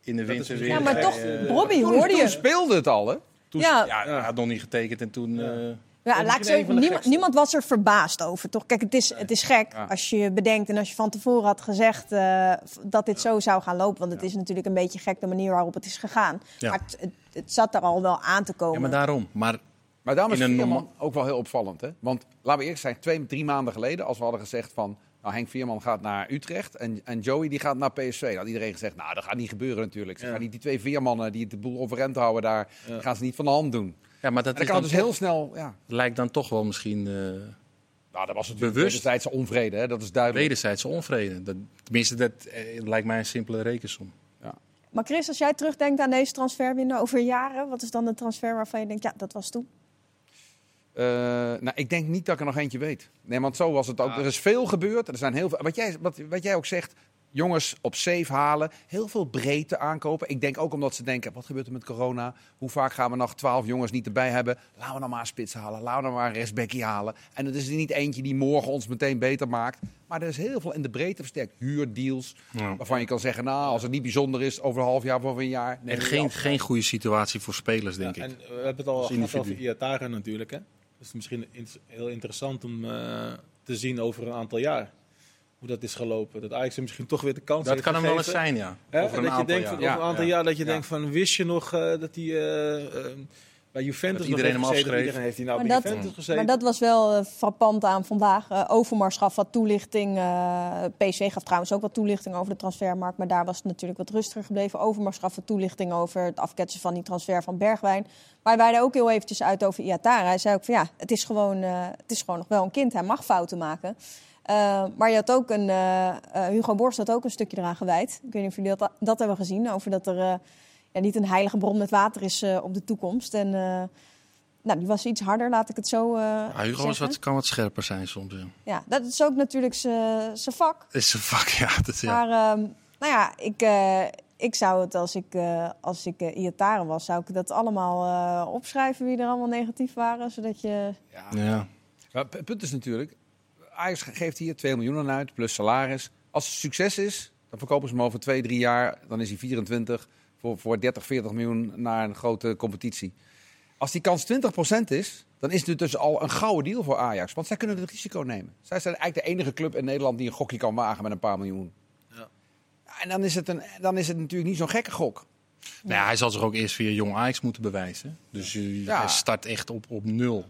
in 0.00 0.16
de 0.16 0.24
winter 0.24 0.56
weer... 0.58 0.68
Ja, 0.68 0.80
maar 0.80 1.00
toch, 1.00 1.16
eh, 1.16 1.44
Brobby 1.46 1.80
toen, 1.80 1.92
hoorde 1.92 2.08
toen 2.12 2.20
je. 2.22 2.28
speelde 2.28 2.74
het 2.74 2.86
al, 2.86 3.08
hè? 3.08 3.16
Toen, 3.48 3.60
Ja. 3.60 3.84
ja, 3.86 4.02
hij 4.04 4.20
had 4.20 4.34
nog 4.34 4.46
niet 4.46 4.60
getekend 4.60 5.00
en 5.00 5.10
toen... 5.10 5.34
Ja. 5.34 5.76
Ja, 6.04 6.24
laat 6.24 6.36
ik 6.36 6.44
zo, 6.44 6.72
niemand, 6.72 7.04
niemand 7.04 7.34
was 7.34 7.54
er 7.54 7.62
verbaasd 7.62 8.22
over, 8.22 8.48
toch? 8.48 8.66
Kijk, 8.66 8.80
het 8.80 8.94
is, 8.94 9.14
het 9.14 9.30
is 9.30 9.42
gek 9.42 9.72
Ja. 9.72 9.84
als 9.84 10.10
je 10.10 10.30
bedenkt 10.30 10.68
en 10.68 10.76
als 10.78 10.88
je 10.88 10.94
van 10.94 11.10
tevoren 11.10 11.44
had 11.46 11.60
gezegd 11.60 12.12
eh, 12.12 12.52
dat 12.82 13.06
dit 13.06 13.20
zo 13.20 13.40
zou 13.40 13.62
gaan 13.62 13.76
lopen. 13.76 13.98
Want 14.00 14.12
het 14.12 14.22
is 14.22 14.34
natuurlijk 14.34 14.66
een 14.66 14.74
beetje 14.74 14.98
gek 14.98 15.20
de 15.20 15.26
manier 15.26 15.50
waarop 15.52 15.74
het 15.74 15.84
is 15.84 15.96
gegaan. 15.96 16.40
Ja. 16.58 16.70
Maar 16.70 16.78
het, 16.80 16.96
het, 17.00 17.10
het 17.32 17.52
zat 17.52 17.74
er 17.74 17.80
al 17.80 18.02
wel 18.02 18.20
aan 18.20 18.44
te 18.44 18.52
komen. 18.52 18.74
ja, 18.74 18.80
maar 18.80 18.90
daarom. 18.90 19.28
Maar 19.32 19.58
Maar 20.02 20.14
daarom 20.14 20.32
is 20.32 20.38
norma- 20.56 20.84
ook 20.98 21.14
wel 21.14 21.24
heel 21.24 21.36
opvallend. 21.36 21.80
Hè? 21.80 21.88
Want 21.98 22.24
laten 22.42 22.62
we 22.62 22.68
eerst 22.68 22.82
zijn, 22.82 22.98
twee, 23.00 23.26
drie 23.26 23.44
maanden 23.44 23.72
geleden, 23.72 24.06
als 24.06 24.16
we 24.16 24.22
hadden 24.22 24.40
gezegd 24.42 24.72
van... 24.72 24.96
Nou, 25.22 25.34
Henk 25.34 25.48
Veerman 25.48 25.82
gaat 25.82 26.00
naar 26.00 26.30
Utrecht 26.30 26.76
en, 26.76 27.00
en 27.04 27.20
Joey 27.20 27.48
die 27.48 27.58
gaat 27.58 27.76
naar 27.76 27.92
PSV. 27.92 28.28
Dan 28.28 28.36
had 28.36 28.46
iedereen 28.46 28.72
gezegd, 28.72 28.96
nou, 28.96 29.14
dat 29.14 29.24
gaat 29.24 29.36
niet 29.36 29.48
gebeuren 29.48 29.82
natuurlijk. 29.82 30.18
Ze 30.18 30.24
Ja. 30.26 30.30
gaan 30.32 30.40
niet 30.40 30.50
die 30.50 30.60
twee 30.60 30.80
Veermannen 30.80 31.32
die 31.32 31.40
het 31.40 31.50
de 31.50 31.56
boel 31.56 31.80
overeind 31.80 32.16
houden 32.16 32.42
daar, 32.42 32.68
gaan 33.00 33.16
ze 33.16 33.22
niet 33.22 33.34
van 33.34 33.44
de 33.44 33.50
hand 33.50 33.72
doen. 33.72 33.94
Ja, 34.22 34.30
maar 34.30 34.42
dat 34.42 34.64
kan 34.64 34.82
dus 34.82 34.90
toch- 34.90 35.00
heel 35.00 35.12
snel, 35.12 35.50
ja... 35.54 35.74
lijkt 35.86 36.16
dan 36.16 36.30
toch 36.30 36.48
wel 36.48 36.64
misschien 36.64 37.06
eh 37.06 37.12
Nou, 38.12 38.26
dat 38.26 38.34
was 38.34 38.48
natuurlijk 38.48 38.74
Bewust. 38.74 38.76
wederzijdse 38.94 39.30
onvrede, 39.30 39.76
hè? 39.76 39.86
dat 39.88 40.02
is 40.02 40.12
duidelijk. 40.12 40.42
wederzijdse 40.42 40.88
onvrede. 40.88 41.42
Dat, 41.42 41.56
tenminste, 41.82 42.14
dat 42.14 42.44
eh, 42.44 42.82
lijkt 42.82 43.06
mij 43.06 43.18
een 43.18 43.26
simpele 43.26 43.62
rekensom. 43.62 44.12
Maar 44.90 45.04
Chris, 45.04 45.28
als 45.28 45.38
jij 45.38 45.54
terugdenkt 45.54 46.00
aan 46.00 46.10
deze 46.10 46.32
transferwindow 46.32 47.00
over 47.00 47.18
jaren, 47.20 47.68
wat 47.68 47.82
is 47.82 47.90
dan 47.90 48.04
de 48.04 48.14
transfer 48.14 48.54
waarvan 48.54 48.80
je 48.80 48.86
denkt, 48.86 49.02
ja, 49.02 49.12
dat 49.16 49.32
was 49.32 49.50
toen? 49.50 49.68
Eh, 50.92 51.04
nou, 51.60 51.72
ik 51.74 51.90
denk 51.90 52.08
niet 52.08 52.24
dat 52.26 52.34
ik 52.34 52.40
er 52.40 52.46
nog 52.46 52.56
eentje 52.56 52.78
weet. 52.78 53.10
Nee, 53.22 53.40
want 53.40 53.56
zo 53.56 53.72
was 53.72 53.86
het 53.86 54.00
ook. 54.00 54.08
Ja. 54.08 54.18
Er 54.18 54.26
is 54.26 54.38
veel 54.38 54.66
gebeurd. 54.66 55.08
Er 55.08 55.16
zijn 55.16 55.34
heel 55.34 55.48
veel. 55.48 55.58
Wat 55.62 55.76
jij, 55.76 55.96
wat, 56.00 56.18
wat 56.28 56.42
jij 56.42 56.54
ook 56.54 56.66
zegt. 56.66 56.92
Jongens 57.34 57.74
op 57.80 57.94
safe 57.94 58.32
halen. 58.32 58.70
Heel 58.86 59.08
veel 59.08 59.24
breedte 59.24 59.78
aankopen. 59.78 60.28
Ik 60.28 60.40
denk 60.40 60.58
ook 60.58 60.72
omdat 60.72 60.94
ze 60.94 61.02
denken: 61.02 61.32
wat 61.32 61.46
gebeurt 61.46 61.66
er 61.66 61.72
met 61.72 61.84
corona? 61.84 62.34
Hoe 62.58 62.68
vaak 62.70 62.92
gaan 62.92 63.10
we 63.10 63.16
nog 63.16 63.34
twaalf 63.34 63.66
jongens 63.66 63.90
niet 63.90 64.06
erbij 64.06 64.30
hebben? 64.30 64.58
Laten 64.78 64.94
we 64.94 65.00
dan 65.00 65.10
maar 65.10 65.20
een 65.20 65.26
spits 65.26 65.54
halen. 65.54 65.80
Laten 65.80 66.02
we 66.02 66.06
dan 66.06 66.16
maar 66.16 66.26
een 66.26 66.34
rechtsbackie 66.34 66.84
halen. 66.84 67.14
En 67.34 67.46
het 67.46 67.54
is 67.54 67.68
er 67.68 67.74
niet 67.74 67.90
eentje 67.90 68.22
die 68.22 68.34
morgen 68.34 68.72
ons 68.72 68.86
meteen 68.86 69.18
beter 69.18 69.48
maakt. 69.48 69.78
Maar 70.06 70.22
er 70.22 70.28
is 70.28 70.36
heel 70.36 70.60
veel 70.60 70.72
in 70.72 70.82
de 70.82 70.90
breedte 70.90 71.22
versterkt. 71.22 71.54
Huurdeals. 71.58 72.34
Ja. 72.50 72.76
Waarvan 72.76 73.00
je 73.00 73.06
kan 73.06 73.20
zeggen: 73.20 73.44
nou, 73.44 73.72
als 73.72 73.82
het 73.82 73.90
niet 73.90 74.02
bijzonder 74.02 74.42
is, 74.42 74.60
over 74.60 74.80
een 74.80 74.86
half 74.86 75.02
jaar 75.02 75.16
of 75.16 75.24
over 75.24 75.42
een 75.42 75.48
jaar. 75.48 75.80
En 75.84 76.00
geen, 76.00 76.24
af. 76.24 76.34
geen 76.34 76.58
goede 76.58 76.82
situatie 76.82 77.40
voor 77.40 77.54
spelers, 77.54 77.96
denk 77.96 78.16
Ja, 78.16 78.24
ik. 78.24 78.30
En 78.30 78.38
we 78.38 78.54
hebben 78.54 78.76
het 78.76 78.86
al 78.86 79.02
gehad 79.02 79.34
over 79.34 79.56
Iatara 79.56 80.06
natuurlijk. 80.06 80.50
Hè? 80.50 80.58
Dus 80.58 80.66
het 80.98 81.06
is 81.06 81.12
misschien 81.12 81.46
heel 81.86 82.08
interessant 82.08 82.64
om 82.64 82.84
eh, 82.84 83.32
te 83.62 83.76
zien 83.76 84.00
over 84.00 84.26
een 84.26 84.32
aantal 84.32 84.58
jaar. 84.58 84.92
Hoe 85.62 85.70
dat 85.70 85.82
is 85.82 85.94
gelopen. 85.94 86.40
Dat 86.40 86.52
Ajax 86.52 86.74
hem 86.74 86.84
misschien 86.84 87.06
toch 87.06 87.20
weer 87.20 87.34
de 87.34 87.40
kans 87.40 87.64
Dat 87.64 87.72
heeft 87.72 87.84
kan 87.84 87.94
hem 87.94 88.02
wel 88.02 88.16
eens 88.16 88.30
zijn, 88.30 88.56
ja. 88.56 88.76
Over 88.92 89.00
een 89.00 89.10
dat 89.12 89.22
je 89.22 89.28
aantal 89.30 89.44
denkt 89.46 89.62
jaar. 89.62 89.74
van, 89.74 89.84
over 89.88 90.00
een 90.00 90.02
aantal 90.08 90.24
Ja. 90.24 90.30
jaar 90.30 90.44
dat 90.44 90.56
je 90.56 90.64
Ja. 90.64 90.70
denkt 90.70 90.86
van 90.86 91.10
wist 91.10 91.34
je 91.34 91.44
nog 91.44 91.72
eh, 91.72 91.80
dat 91.80 92.14
hij 92.14 92.24
eh, 92.24 92.84
eh, 92.84 93.12
bij 93.72 93.82
Juventus 93.82 94.18
Dat 94.18 94.28
nog 94.28 94.38
iedereen 94.38 94.44
heeft 94.44 94.54
hem 94.54 94.64
gezeten? 94.64 94.76
afschreef. 94.92 95.00
Iedereen 95.00 95.22
heeft 95.22 95.36
hij 95.36 95.46
nou 95.46 95.58
Maar 95.58 95.66
bij 95.66 95.76
dat- 95.76 95.84
Juventus 95.84 96.14
gezeten. 96.14 96.36
Maar 96.36 96.46
dat 96.56 96.62
was 96.62 96.78
wel 96.78 97.24
frappant 97.24 97.84
aan 97.84 98.04
vandaag. 98.04 98.68
Overmars 98.70 99.16
gaf 99.16 99.34
wat 99.36 99.46
toelichting. 99.50 100.16
eh, 100.16 100.84
PSV 100.96 101.32
gaf 101.32 101.42
trouwens 101.42 101.72
ook 101.72 101.80
wat 101.80 101.94
toelichting 101.94 102.34
over 102.34 102.52
de 102.52 102.58
transfermarkt. 102.58 103.18
Maar 103.18 103.28
daar 103.28 103.44
was 103.44 103.56
het 103.56 103.64
natuurlijk 103.64 103.98
wat 103.98 104.10
rustiger 104.10 104.44
gebleven. 104.44 104.80
Overmars 104.80 105.18
gaf 105.18 105.36
wat 105.36 105.46
toelichting 105.46 105.92
over 105.92 106.22
het 106.24 106.38
afketsen 106.38 106.80
van 106.80 106.94
die 106.94 107.02
transfer 107.02 107.42
van 107.42 107.58
Bergwijn. 107.58 108.02
Maar 108.42 108.52
hij 108.54 108.62
weidde 108.62 108.82
ook 108.82 108.94
heel 108.94 109.10
eventjes 109.10 109.42
uit 109.42 109.64
over 109.64 109.84
Iatara. 109.84 110.26
Hij 110.26 110.38
zei 110.38 110.54
ook 110.54 110.64
van 110.64 110.74
ja, 110.74 110.86
het 110.96 111.10
is 111.10 111.24
gewoon, 111.24 111.62
eh, 111.62 111.86
het 111.96 112.10
is 112.10 112.20
gewoon 112.22 112.38
nog 112.38 112.48
wel 112.48 112.62
een 112.64 112.70
kind. 112.70 112.92
Hij 112.92 113.02
mag 113.02 113.24
fouten 113.24 113.58
maken. 113.58 113.96
Eh, 114.42 114.84
maar 114.96 115.10
je 115.10 115.14
had 115.14 115.30
ook 115.30 115.50
een, 115.50 115.68
eh, 115.68 116.08
eh, 116.08 116.46
Hugo 116.48 116.74
Borst 116.74 116.98
had 116.98 117.10
ook 117.10 117.24
een 117.24 117.30
stukje 117.30 117.58
eraan 117.58 117.76
gewijd. 117.76 118.20
Ik 118.22 118.32
weet 118.32 118.42
niet 118.42 118.50
of 118.50 118.56
jullie 118.56 118.76
dat, 118.76 118.90
dat 119.00 119.18
hebben 119.18 119.36
gezien. 119.36 119.70
Over 119.70 119.90
dat 119.90 120.06
er 120.06 120.40
ja, 120.92 121.00
niet 121.00 121.16
een 121.16 121.26
heilige 121.26 121.56
bron 121.56 121.78
met 121.78 121.90
water 121.90 122.22
is 122.22 122.44
op 122.62 122.74
de 122.74 122.84
toekomst. 122.84 123.34
En 123.34 123.54
eh, 123.54 123.82
nou, 124.62 124.78
die 124.78 124.86
was 124.86 125.06
iets 125.06 125.20
harder, 125.20 125.50
laat 125.50 125.68
ik 125.68 125.76
het 125.76 125.88
zo 125.88 126.14
eh 126.14 126.22
Ja, 126.22 126.62
Hugo 126.62 126.88
is 126.88 126.98
wat, 126.98 127.18
kan 127.18 127.34
wat 127.34 127.46
scherper 127.46 127.82
zijn 127.82 128.08
soms. 128.08 128.34
Ja. 128.34 128.44
Ja, 128.62 128.82
dat 128.86 129.04
is 129.04 129.22
ook 129.22 129.34
natuurlijk 129.34 129.74
zijn 129.74 130.36
vak. 130.36 130.86
Is 130.90 131.14
een 131.14 131.20
vak, 131.20 131.48
ja. 131.48 131.70
Dat, 131.82 132.00
ja. 132.00 132.12
Maar 132.12 132.28
ehm, 132.28 132.60
nou 132.98 133.12
ja, 133.12 133.36
ik, 133.36 133.62
eh, 133.62 134.04
ik 134.36 134.54
zou 134.54 134.80
het 134.80 134.94
als 134.94 135.14
ik, 135.14 135.34
eh 135.34 135.70
als 135.80 136.06
ik 136.06 136.20
Iataren 136.20 136.86
was, 136.86 137.04
zou 137.04 137.22
ik 137.26 137.34
dat 137.34 137.50
allemaal 137.50 138.04
eh, 138.04 138.52
opschrijven 138.52 139.06
wie 139.06 139.18
er 139.18 139.26
allemaal 139.26 139.48
negatief 139.48 139.94
waren. 139.94 140.30
Zodat 140.30 140.60
je... 140.60 140.94
Ja. 141.12 141.24
Ja. 141.30 141.66
Maar 142.12 142.24
het 142.30 142.44
punt 142.44 142.62
is 142.62 142.72
natuurlijk, 142.72 143.16
Ajax 143.74 144.02
geeft 144.02 144.38
hier 144.38 144.56
2 144.56 144.76
miljoen 144.76 144.98
aan 144.98 145.10
uit, 145.10 145.34
plus 145.34 145.54
salaris. 145.54 146.10
Als 146.30 146.46
het 146.46 146.54
succes 146.54 146.98
is, 146.98 147.32
dan 147.50 147.58
verkopen 147.58 147.88
ze 147.88 147.94
hem 147.94 148.02
over 148.04 148.20
2, 148.20 148.42
3 148.42 148.58
jaar. 148.58 148.98
Dan 149.08 149.20
is 149.20 149.28
hij 149.28 149.38
24 149.38 150.08
voor, 150.40 150.58
voor 150.58 150.80
30, 150.80 151.06
40 151.06 151.32
miljoen 151.32 151.72
naar 151.76 152.04
een 152.08 152.14
grote 152.14 152.54
competitie. 152.56 153.12
Als 153.78 153.90
die 153.92 154.00
kans 154.00 154.26
20% 154.32 154.36
is, 154.88 155.26
dan 155.38 155.50
is 155.50 155.66
het 155.66 155.78
dus 155.78 155.96
al 155.96 156.22
een 156.22 156.30
gouden 156.30 156.72
deal 156.72 156.82
voor 156.84 156.96
Ajax. 156.96 157.32
Want 157.32 157.46
zij 157.46 157.56
kunnen 157.56 157.78
het 157.78 157.90
risico 157.90 158.20
nemen. 158.20 158.54
Zij 158.60 158.80
zijn 158.80 158.96
eigenlijk 158.96 159.26
de 159.26 159.32
enige 159.32 159.52
club 159.52 159.76
in 159.76 159.84
Nederland 159.84 160.18
die 160.18 160.26
een 160.26 160.32
gokje 160.32 160.56
kan 160.56 160.74
wagen 160.74 161.02
met 161.02 161.12
een 161.12 161.18
paar 161.18 161.38
miljoen. 161.38 161.72
Ja. 162.14 162.28
En 163.00 163.08
dan 163.08 163.24
is, 163.24 163.34
het 163.34 163.48
een, 163.48 163.62
dan 163.80 163.98
is 163.98 164.08
het 164.08 164.16
natuurlijk 164.18 164.48
niet 164.50 164.58
zo'n 164.58 164.68
gekke 164.68 164.90
gok. 164.90 165.26
Nou 165.82 165.94
ja, 165.94 166.04
hij 166.04 166.16
zal 166.16 166.30
zich 166.30 166.42
ook 166.42 166.54
eerst 166.54 166.74
via 166.74 166.90
Jong 166.90 167.14
Ajax 167.14 167.40
moeten 167.40 167.62
bewijzen. 167.62 168.18
Dus 168.30 168.52
Ja. 168.52 168.98
hij 168.98 169.08
start 169.08 169.46
echt 169.46 169.70
op, 169.70 169.84
op 169.88 170.04
nul. 170.04 170.44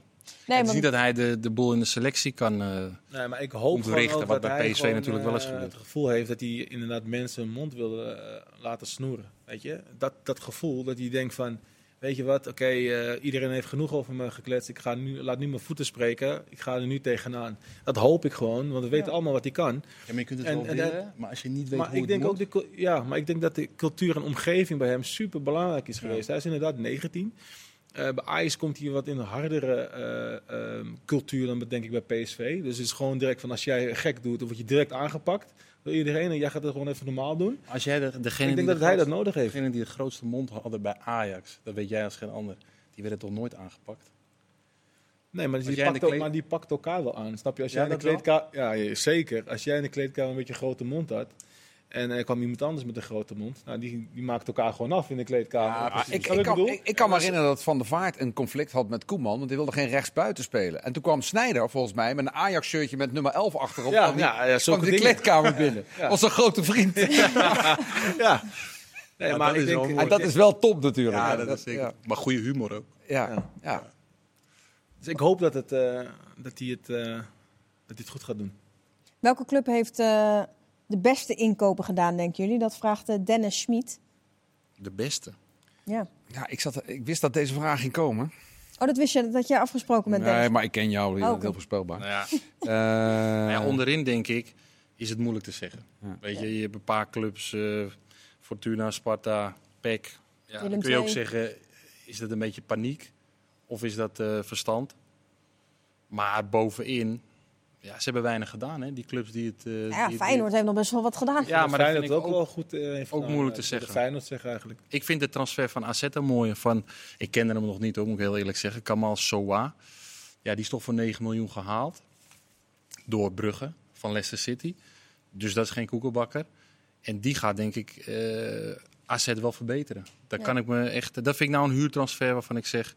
Nee, 0.46 0.56
het 0.58 0.66
is 0.66 0.72
maar, 0.72 0.74
niet 0.74 0.82
dat 0.82 0.92
hij 1.00 1.12
de, 1.12 1.40
de 1.40 1.50
boel 1.50 1.72
in 1.72 1.78
de 1.78 1.84
selectie 1.84 2.32
kan... 2.32 2.62
eh, 2.62 2.84
Nee, 3.18 3.28
maar 3.28 3.42
ik 3.42 3.52
hoop 3.52 3.84
richten, 3.84 4.18
wat 4.18 4.28
dat 4.28 4.40
bij 4.40 4.50
hij 4.56 4.70
PSV 4.70 4.80
gewoon, 4.80 4.94
natuurlijk 4.94 5.24
wel 5.24 5.34
eens 5.34 5.44
eh, 5.44 5.50
gebeurt. 5.50 5.72
het 5.72 5.80
gevoel 5.80 6.08
heeft 6.08 6.28
dat 6.28 6.40
hij 6.40 6.48
inderdaad 6.48 7.04
mensen 7.04 7.42
hun 7.42 7.52
mond 7.52 7.74
wil 7.74 8.06
eh, 8.10 8.16
laten 8.60 8.86
snoeren. 8.86 9.30
Weet 9.44 9.62
je? 9.62 9.80
Dat, 9.98 10.12
dat 10.22 10.40
gevoel 10.40 10.84
dat 10.84 10.98
hij 10.98 11.08
denkt 11.10 11.34
van, 11.34 11.58
weet 11.98 12.16
je 12.16 12.22
wat, 12.24 12.46
oké, 12.46 12.64
eh, 12.64 13.24
iedereen 13.24 13.50
heeft 13.50 13.66
genoeg 13.66 13.92
over 13.92 14.14
me 14.14 14.30
gekletst. 14.30 14.68
Ik 14.68 14.78
ga 14.78 14.94
nu, 14.94 15.22
laat 15.22 15.38
nu 15.38 15.48
mijn 15.48 15.60
voeten 15.62 15.84
spreken. 15.84 16.42
Ik 16.48 16.60
ga 16.60 16.74
er 16.74 16.86
nu 16.86 17.00
tegenaan. 17.00 17.58
Dat 17.84 17.96
hoop 17.96 18.24
ik 18.24 18.32
gewoon, 18.32 18.70
want 18.70 18.84
we 18.84 18.90
weten 18.90 19.06
Ja. 19.06 19.12
allemaal 19.12 19.32
wat 19.32 19.42
hij 19.44 19.52
kan. 19.52 19.74
Ja, 19.74 19.80
maar 20.12 20.18
je 20.18 20.24
kunt 20.24 20.38
het 20.38 20.48
En- 20.48 20.54
wel 20.56 20.66
en 20.66 20.76
willen, 20.76 21.12
maar 21.16 21.30
als 21.30 21.42
je 21.42 21.48
niet 21.48 21.68
weet 21.68 21.78
maar 21.78 21.86
hoe 21.88 21.96
ik 21.96 22.00
het 22.02 22.10
denk 22.10 22.22
moet... 22.22 22.42
ook 22.42 22.52
de, 22.52 22.68
ja, 22.80 23.02
maar 23.02 23.18
ik 23.18 23.26
denk 23.26 23.40
dat 23.40 23.54
de 23.54 23.68
cultuur 23.76 24.16
en 24.16 24.22
omgeving 24.22 24.78
bij 24.78 24.88
hem 24.88 25.02
super 25.04 25.42
belangrijk 25.42 25.88
is 25.88 26.00
Ja. 26.00 26.08
geweest. 26.08 26.28
Hij 26.28 26.36
is 26.36 26.44
inderdaad 26.44 26.78
19. 26.78 27.34
Eh, 27.92 28.02
bij 28.12 28.25
Ajax 28.25 28.56
komt 28.56 28.78
hij 28.78 28.90
wat 28.90 29.06
in 29.06 29.18
een 29.18 29.25
hardere 29.25 29.75
eh, 29.75 30.76
ehm, 30.78 30.87
cultuur 31.04 31.46
dan 31.46 31.58
denk 31.68 31.84
ik 31.84 31.90
bij 31.90 32.22
PSV. 32.22 32.62
Dus 32.62 32.76
het 32.76 32.87
is 32.87 32.92
gewoon 32.92 33.18
direct 33.18 33.40
van 33.40 33.50
als 33.50 33.64
jij 33.64 33.94
gek 33.94 34.22
doet, 34.22 34.38
dan 34.38 34.46
word 34.49 34.58
je 34.61 34.64
direct 34.66 34.92
aangepakt 34.92 35.52
door 35.82 35.94
iedereen. 35.94 36.30
En 36.30 36.37
jij 36.37 36.50
gaat 36.50 36.62
het 36.62 36.72
gewoon 36.72 36.88
even 36.88 37.06
normaal 37.06 37.37
doen. 37.37 37.58
Als 37.66 37.84
jij 37.84 37.99
de, 38.00 38.20
degene 38.20 38.50
ik 38.50 38.56
denk 38.56 38.68
dat 38.68 38.78
de 38.78 38.84
hij 38.84 38.96
dat 38.96 39.06
nodig 39.06 39.34
heeft. 39.34 39.52
Degene 39.52 39.70
die 39.70 39.80
de 39.80 39.87
grootste 39.87 40.25
mond 40.26 40.50
hadden 40.50 40.82
bij 40.82 40.96
Ajax, 41.04 41.61
dat 41.62 41.75
weet 41.75 41.88
jij 41.88 42.04
als 42.04 42.16
geen 42.16 42.30
ander. 42.30 42.56
Die 42.94 43.02
werden 43.02 43.18
toch 43.18 43.30
nooit 43.30 43.54
aangepakt? 43.54 44.11
Nee, 45.30 45.49
maar 45.49 45.62
die, 45.62 45.84
pakt 45.84 45.99
kleed- 45.99 46.18
maar 46.18 46.32
die 46.32 46.42
pakt 46.42 46.70
elkaar 46.70 47.02
wel 47.04 47.16
aan. 47.16 47.38
Snap 47.38 47.56
je? 47.56 47.62
Als 47.62 47.72
Ja, 47.72 47.78
jij 47.82 47.90
in 47.90 47.99
de 47.99 48.04
kleedkamer... 48.04 48.49
Ja, 48.52 48.94
zeker. 48.94 49.44
Als 49.49 49.64
jij 49.64 49.76
in 49.76 49.82
de 49.82 49.88
kleedkamer 49.88 50.30
een 50.30 50.37
beetje 50.37 50.54
grote 50.54 50.84
mond 50.84 51.11
had... 51.11 51.32
En 51.92 52.11
er 52.11 52.25
kwam 52.25 52.40
iemand 52.40 52.62
anders 52.62 52.84
met 52.84 52.96
een 52.96 53.02
grote 53.02 53.34
mond. 53.37 53.62
Nou, 53.64 53.78
die, 53.78 54.08
die 54.12 54.22
maakt 54.22 54.46
elkaar 54.46 54.72
gewoon 54.72 54.92
af 54.92 55.11
in 55.11 55.16
de 55.16 55.25
kleedkamer. 55.25 55.92
Ja, 55.96 56.04
ik, 56.08 56.22
kan, 56.22 56.37
bedoel? 56.37 56.68
ik, 56.68 56.80
ik 56.82 56.96
kan 56.96 57.08
me 57.08 57.16
herinneren 57.16 57.46
dat 57.46 57.62
Van 57.62 57.78
der 57.78 57.87
Vaart 57.87 58.20
een 58.20 58.32
conflict 58.32 58.72
had 58.72 58.88
met 58.88 59.04
Koeman. 59.04 59.37
Want 59.37 59.49
die 59.49 59.56
wilde 59.56 59.72
geen 59.72 59.88
rechtsbuiten 59.88 60.44
spelen. 60.44 60.84
En 60.84 60.92
toen 60.92 61.02
kwam 61.02 61.22
Snijder 61.22 61.70
volgens 61.70 61.92
mij 61.92 62.14
met 62.14 62.26
een 62.26 62.32
Ajax-shirtje 62.32 62.96
met 62.96 63.12
nummer 63.12 63.32
11 63.32 63.56
achterop. 63.56 63.92
Ja, 63.92 64.11
die, 64.11 64.18
ja, 64.20 64.37
ja, 64.37 64.44
kwam 64.46 64.58
zulke 64.58 64.84
de 64.90 64.96
kleedkamer 64.96 65.54
binnen. 65.64 65.84
Ja. 65.99 66.08
Was 66.08 66.22
een 66.22 66.30
grote 66.30 66.64
vriend. 66.64 66.96
Ja. 68.18 68.42
Nee, 69.16 69.37
maar 69.37 69.52
dat 69.52 69.56
ik 69.56 69.68
is 69.68 69.75
wel 69.75 69.87
denk, 69.87 70.00
en 70.00 70.08
dat 70.08 70.20
is 70.20 70.34
wel 70.34 70.58
top 70.58 70.82
natuurlijk. 70.82 71.16
Ja, 71.16 71.30
Ja, 71.30 71.37
dat 71.37 71.56
is 71.56 71.62
zeker. 71.62 71.82
Ja, 71.82 71.92
Maar 72.04 72.16
goede 72.16 72.38
humor 72.38 72.72
ook. 72.75 72.84
ja, 73.06 73.28
Ja. 73.28 73.50
ja. 73.62 73.82
dus 74.99 75.08
ik 75.08 75.18
hoop 75.18 75.38
dat, 75.38 75.54
het, 75.54 75.72
eh, 75.72 76.00
dat, 76.37 76.58
hij 76.58 76.68
het, 76.68 76.88
eh, 76.88 77.04
dat 77.06 77.22
hij 77.87 77.96
het 77.96 78.08
goed 78.08 78.22
gaat 78.22 78.38
doen. 78.38 78.52
Welke 79.18 79.44
club 79.44 79.66
heeft 79.66 79.99
eh, 79.99 80.42
de 80.92 80.99
beste 80.99 81.34
inkopen 81.34 81.84
gedaan, 81.84 82.16
denken 82.16 82.44
jullie? 82.44 82.58
Dat 82.58 82.76
vraagt 82.76 83.08
eh, 83.08 83.16
Dennis 83.25 83.61
Schmid. 83.61 84.00
De 84.76 84.90
beste. 84.90 85.32
Ja. 85.84 86.08
Ja, 86.26 86.49
ik, 86.49 86.61
zat, 86.61 86.88
ik 86.88 87.06
wist 87.06 87.20
dat 87.20 87.32
deze 87.32 87.54
vraag 87.54 87.80
ging 87.80 87.92
komen. 87.92 88.32
Oh, 88.78 88.87
dat 88.87 88.96
wist 88.96 89.12
je, 89.12 89.30
dat 89.30 89.49
je 89.49 89.61
afgesproken 89.61 90.11
met 90.11 90.20
Nee, 90.20 90.32
Dennis. 90.32 90.50
maar 90.50 90.62
ik 90.62 90.70
ken 90.70 90.90
jou. 90.90 91.18
Bent 91.20 91.32
oké. 91.32 91.40
heel 91.40 91.52
voorspelbaar. 91.52 91.99
Nou 91.99 92.11
ja, 92.11 92.26
Eh, 92.58 92.68
nou 92.68 93.50
ja, 93.50 93.66
onderin 93.66 94.04
denk 94.04 94.26
ik 94.28 94.54
is 94.96 95.08
het 95.11 95.18
moeilijk 95.18 95.44
te 95.44 95.50
zeggen. 95.50 95.84
Ja. 96.02 96.16
Weet 96.20 96.38
je, 96.38 96.56
je 96.56 96.62
hebt 96.62 96.75
een 96.75 96.84
paar 96.84 97.11
clubs, 97.11 97.52
eh, 97.52 97.84
Fortuna, 98.40 98.90
Sparta, 98.90 99.56
PEC. 99.80 100.18
Ja, 100.46 100.68
dan 100.68 100.80
kun 100.80 100.90
je 100.90 100.96
ook 100.96 101.08
zeggen, 101.08 101.50
is 102.06 102.18
dat 102.18 102.30
een 102.30 102.38
beetje 102.38 102.62
paniek 102.62 103.12
of 103.66 103.84
is 103.84 103.94
dat 103.94 104.20
eh, 104.20 104.38
verstand? 104.42 104.94
Maar 106.06 106.49
bovenin, 106.49 107.22
ja, 107.82 107.94
ze 107.98 108.04
hebben 108.04 108.22
weinig 108.22 108.50
gedaan, 108.50 108.80
hè? 108.82 108.92
Die 108.92 109.04
clubs 109.04 109.30
die 109.32 109.46
het... 109.46 109.66
eh, 109.66 109.88
ja, 109.88 110.08
die- 110.08 110.16
Feyenoord 110.16 110.52
heeft 110.52 110.64
nog 110.64 110.74
best 110.74 110.90
wel 110.90 111.02
wat 111.02 111.16
gedaan. 111.16 111.44
Ja, 111.46 111.66
maar 111.66 111.78
dat 111.78 111.86
Feyenoord 111.88 112.10
ook, 112.10 112.24
ook- 112.26 112.30
wel 112.32 112.46
goed. 112.46 112.72
eh, 112.72 112.80
heeft 112.80 113.12
ook 113.12 113.28
moeilijk 113.28 113.56
eh, 113.56 113.62
te 113.62 113.66
zeggen. 113.66 113.92
Feyenoord 113.92 114.24
zeggen 114.24 114.48
eigenlijk. 114.50 114.80
Ik 114.88 115.04
vind 115.04 115.20
de 115.20 115.28
transfer 115.28 115.68
van 115.68 115.84
AZ 115.84 116.02
een 116.10 116.24
mooie. 116.24 116.56
Van, 116.56 116.84
ik 117.18 117.30
kende 117.30 117.52
hem 117.54 117.64
nog 117.64 117.78
niet, 117.78 117.96
hoor, 117.96 118.04
moet 118.06 118.14
ik 118.18 118.20
heel 118.20 118.36
eerlijk 118.38 118.56
zeggen. 118.58 118.82
Kamal 118.82 119.16
Sowa. 119.16 119.74
Ja, 120.42 120.52
die 120.54 120.62
is 120.64 120.68
toch 120.70 120.82
voor 120.82 120.94
9 120.94 121.22
miljoen 121.22 121.50
gehaald. 121.50 122.02
Door 123.06 123.32
Brugge 123.32 123.72
van 123.92 124.10
Leicester 124.10 124.38
City. 124.38 124.74
Dus 125.30 125.54
dat 125.54 125.64
is 125.64 125.70
geen 125.70 125.86
koekenbakker. 125.86 126.44
En 127.00 127.20
die 127.20 127.34
gaat 127.34 127.56
denk 127.56 127.74
ik 127.74 127.90
eh 127.90 128.70
AZ 129.06 129.32
wel 129.32 129.52
verbeteren. 129.52 130.04
Daar 130.26 130.38
Ja. 130.38 130.44
kan 130.44 130.56
ik 130.56 130.66
me 130.66 130.88
echt, 130.88 131.14
dat 131.24 131.36
vind 131.36 131.50
ik 131.50 131.56
nou 131.56 131.68
een 131.70 131.76
huurtransfer 131.76 132.32
waarvan 132.32 132.56
ik 132.56 132.66
zeg... 132.66 132.94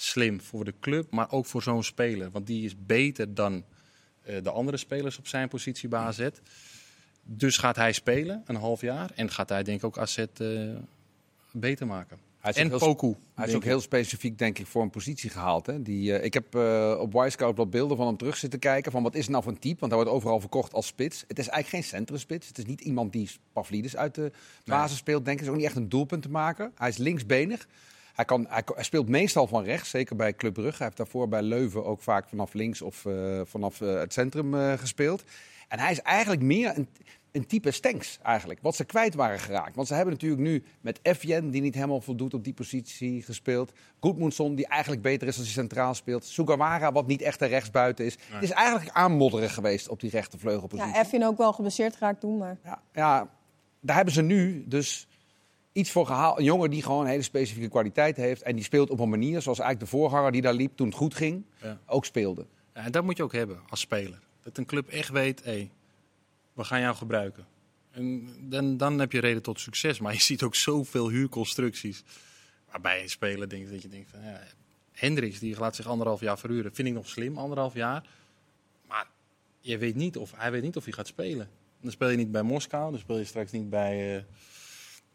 Slim 0.00 0.40
voor 0.40 0.64
de 0.64 0.74
club, 0.80 1.10
maar 1.10 1.30
ook 1.30 1.46
voor 1.46 1.62
zo'n 1.62 1.82
speler. 1.84 2.30
Want 2.30 2.46
die 2.46 2.64
is 2.64 2.74
beter 2.86 3.34
dan 3.34 3.64
de 4.42 4.50
andere 4.50 4.76
spelers 4.76 5.18
op 5.18 5.26
zijn 5.26 5.48
positie 5.48 5.88
bij 5.88 6.00
AZ. 6.00 6.28
Dus 7.30 7.56
gaat 7.56 7.76
hij 7.76 7.92
spelen, 7.92 8.42
een 8.46 8.56
half 8.56 8.80
jaar. 8.80 9.10
En 9.14 9.30
gaat 9.30 9.48
hij 9.48 9.62
denk 9.62 9.78
ik 9.78 9.84
ook 9.84 9.98
AZ 9.98 10.18
eh, 10.18 10.26
beter 11.52 11.86
maken. 11.86 12.18
Hij 12.38 12.50
is 12.50 12.56
En 12.56 12.68
heel 12.68 12.78
Poku. 12.78 13.14
Hij 13.34 13.46
is 13.46 13.54
ook 13.54 13.64
heel 13.64 13.80
specifiek, 13.80 14.38
denk 14.38 14.58
ik, 14.58 14.66
voor 14.66 14.82
een 14.82 14.90
positie 14.90 15.30
gehaald. 15.30 15.66
Hè? 15.66 15.82
Die, 15.82 16.14
eh, 16.14 16.24
ik 16.24 16.34
heb 16.34 16.54
eh, 16.54 16.96
op 17.00 17.12
Wisecout 17.12 17.56
wat 17.56 17.70
beelden 17.70 17.96
van 17.96 18.06
hem 18.06 18.16
terug 18.16 18.36
zitten 18.36 18.58
kijken. 18.58 18.92
Van 18.92 19.02
wat 19.02 19.14
is 19.14 19.28
nou 19.28 19.42
voor 19.42 19.52
een 19.52 19.58
type? 19.58 19.80
Want 19.80 19.92
hij 19.92 20.02
wordt 20.02 20.16
overal 20.16 20.40
verkocht 20.40 20.72
als 20.72 20.86
spits. 20.86 21.24
Het 21.28 21.38
is 21.38 21.48
eigenlijk 21.48 21.68
geen 21.68 21.98
centrumspits. 21.98 22.48
Het 22.48 22.58
is 22.58 22.64
niet 22.64 22.80
iemand 22.80 23.12
die 23.12 23.30
Pavlidis 23.52 23.96
uit 23.96 24.14
de 24.14 24.32
basis 24.64 24.96
speelt. 24.96 25.24
Denk 25.24 25.40
ik. 25.40 25.44
Het 25.44 25.48
is 25.48 25.54
ook 25.54 25.60
niet 25.60 25.70
echt 25.70 25.76
een 25.76 25.88
doelpunt 25.88 26.22
te 26.22 26.30
maken. 26.30 26.72
Hij 26.74 26.88
is 26.88 26.96
linksbenig. 26.96 27.66
Hij, 28.18 28.26
kan, 28.26 28.46
hij, 28.48 28.62
hij 28.74 28.84
speelt 28.84 29.08
meestal 29.08 29.46
van 29.46 29.64
rechts, 29.64 29.90
zeker 29.90 30.16
bij 30.16 30.34
Club 30.34 30.54
Brugge. 30.54 30.76
Hij 30.76 30.84
heeft 30.84 30.96
daarvoor 30.96 31.28
bij 31.28 31.42
Leuven 31.42 31.84
ook 31.84 32.02
vaak 32.02 32.28
vanaf 32.28 32.52
links 32.52 32.82
of 32.82 33.04
eh, 33.06 33.40
vanaf 33.44 33.80
eh, 33.80 33.94
het 33.94 34.12
centrum 34.12 34.54
eh, 34.54 34.72
gespeeld. 34.72 35.24
En 35.68 35.78
hij 35.78 35.90
is 35.90 36.02
eigenlijk 36.02 36.42
meer 36.42 36.76
een, 36.76 36.88
een 37.32 37.46
type 37.46 37.70
Stenks 37.70 38.18
eigenlijk, 38.22 38.60
wat 38.62 38.76
ze 38.76 38.84
kwijt 38.84 39.14
waren 39.14 39.38
geraakt. 39.38 39.76
Want 39.76 39.88
ze 39.88 39.94
hebben 39.94 40.12
natuurlijk 40.12 40.40
nu 40.40 40.64
met 40.80 40.98
Evjen, 41.02 41.50
die 41.50 41.60
niet 41.60 41.74
helemaal 41.74 42.00
voldoet 42.00 42.34
op 42.34 42.44
die 42.44 42.52
positie, 42.52 43.22
gespeeld. 43.22 43.72
Goedmoedson, 44.00 44.54
die 44.54 44.66
eigenlijk 44.66 45.02
beter 45.02 45.28
is 45.28 45.36
als 45.36 45.44
hij 45.44 45.54
centraal 45.54 45.94
speelt. 45.94 46.24
Sugawara, 46.24 46.92
wat 46.92 47.06
niet 47.06 47.22
echt 47.22 47.40
een 47.40 47.48
rechtsbuiten 47.48 48.04
is. 48.04 48.16
Het 48.30 48.42
is 48.42 48.50
eigenlijk 48.50 48.96
aanmodderen 48.96 49.50
geweest 49.50 49.88
op 49.88 50.00
die 50.00 50.10
rechtervleugelpositie. 50.10 50.92
Ja, 50.92 50.98
Effin 50.98 51.24
ook 51.24 51.38
wel 51.38 51.52
geblesseerd 51.52 51.96
geraakt 51.96 52.20
toen, 52.20 52.38
maar... 52.38 52.58
Ja, 52.64 52.82
ja, 52.92 53.28
daar 53.80 53.96
hebben 53.96 54.14
ze 54.14 54.22
nu 54.22 54.64
dus 54.66 55.08
iets 55.78 55.90
voor 55.90 56.06
gehaald. 56.06 56.38
Een 56.38 56.44
jongen 56.44 56.70
die 56.70 56.82
gewoon 56.82 57.00
een 57.04 57.10
hele 57.10 57.22
specifieke 57.22 57.68
kwaliteit 57.68 58.16
heeft. 58.16 58.42
En 58.42 58.54
die 58.54 58.64
speelt 58.64 58.90
op 58.90 59.00
een 59.00 59.08
manier 59.08 59.42
zoals 59.42 59.58
eigenlijk 59.58 59.90
de 59.90 59.96
voorganger 59.98 60.32
die 60.32 60.42
daar 60.42 60.54
liep 60.54 60.76
toen 60.76 60.86
het 60.86 60.96
goed 60.96 61.14
ging, 61.14 61.44
Ja. 61.62 61.78
ook 61.86 62.04
speelde. 62.04 62.46
Ja, 62.74 62.84
en 62.84 62.92
dat 62.92 63.04
moet 63.04 63.16
je 63.16 63.22
ook 63.22 63.32
hebben 63.32 63.60
als 63.68 63.80
speler. 63.80 64.18
Dat 64.42 64.56
een 64.58 64.66
club 64.66 64.88
echt 64.88 65.08
weet, 65.10 65.44
hé, 65.44 65.70
we 66.52 66.64
gaan 66.64 66.80
jou 66.80 66.96
gebruiken. 66.96 67.46
En 67.90 68.28
dan, 68.40 68.76
dan 68.76 68.98
heb 68.98 69.12
je 69.12 69.20
reden 69.20 69.42
tot 69.42 69.60
succes. 69.60 70.00
Maar 70.00 70.12
je 70.12 70.20
ziet 70.30 70.42
ook 70.42 70.54
zoveel 70.54 71.08
huurconstructies. 71.08 72.02
Waarbij 72.70 73.02
een 73.02 73.08
speler 73.10 73.48
denkt 73.48 73.70
dat 73.70 73.82
je 73.82 73.88
denkt 73.88 74.10
van, 74.10 74.20
ja, 74.22 74.40
Hendricks 74.92 75.38
die 75.38 75.58
laat 75.58 75.76
zich 75.76 75.86
anderhalf 75.86 76.20
jaar 76.20 76.38
verhuren. 76.38 76.74
Vind 76.74 76.88
ik 76.88 76.94
nog 76.94 77.08
slim, 77.08 77.38
anderhalf 77.38 77.74
jaar. 77.74 78.08
Maar 78.88 79.06
je 79.60 79.78
weet 79.78 79.94
niet 79.94 80.16
of, 80.16 80.32
hij 80.36 80.50
weet 80.50 80.62
niet 80.62 80.76
of 80.76 80.84
hij 80.84 80.92
gaat 80.92 81.06
spelen. 81.06 81.48
Dan 81.80 81.90
speel 81.90 82.08
je 82.08 82.16
niet 82.16 82.32
bij 82.32 82.42
Moskou, 82.42 82.90
dan 82.90 83.00
speel 83.00 83.18
je 83.18 83.24
straks 83.24 83.52
niet 83.52 83.70
bij, 83.70 84.16
eh, 84.16 84.22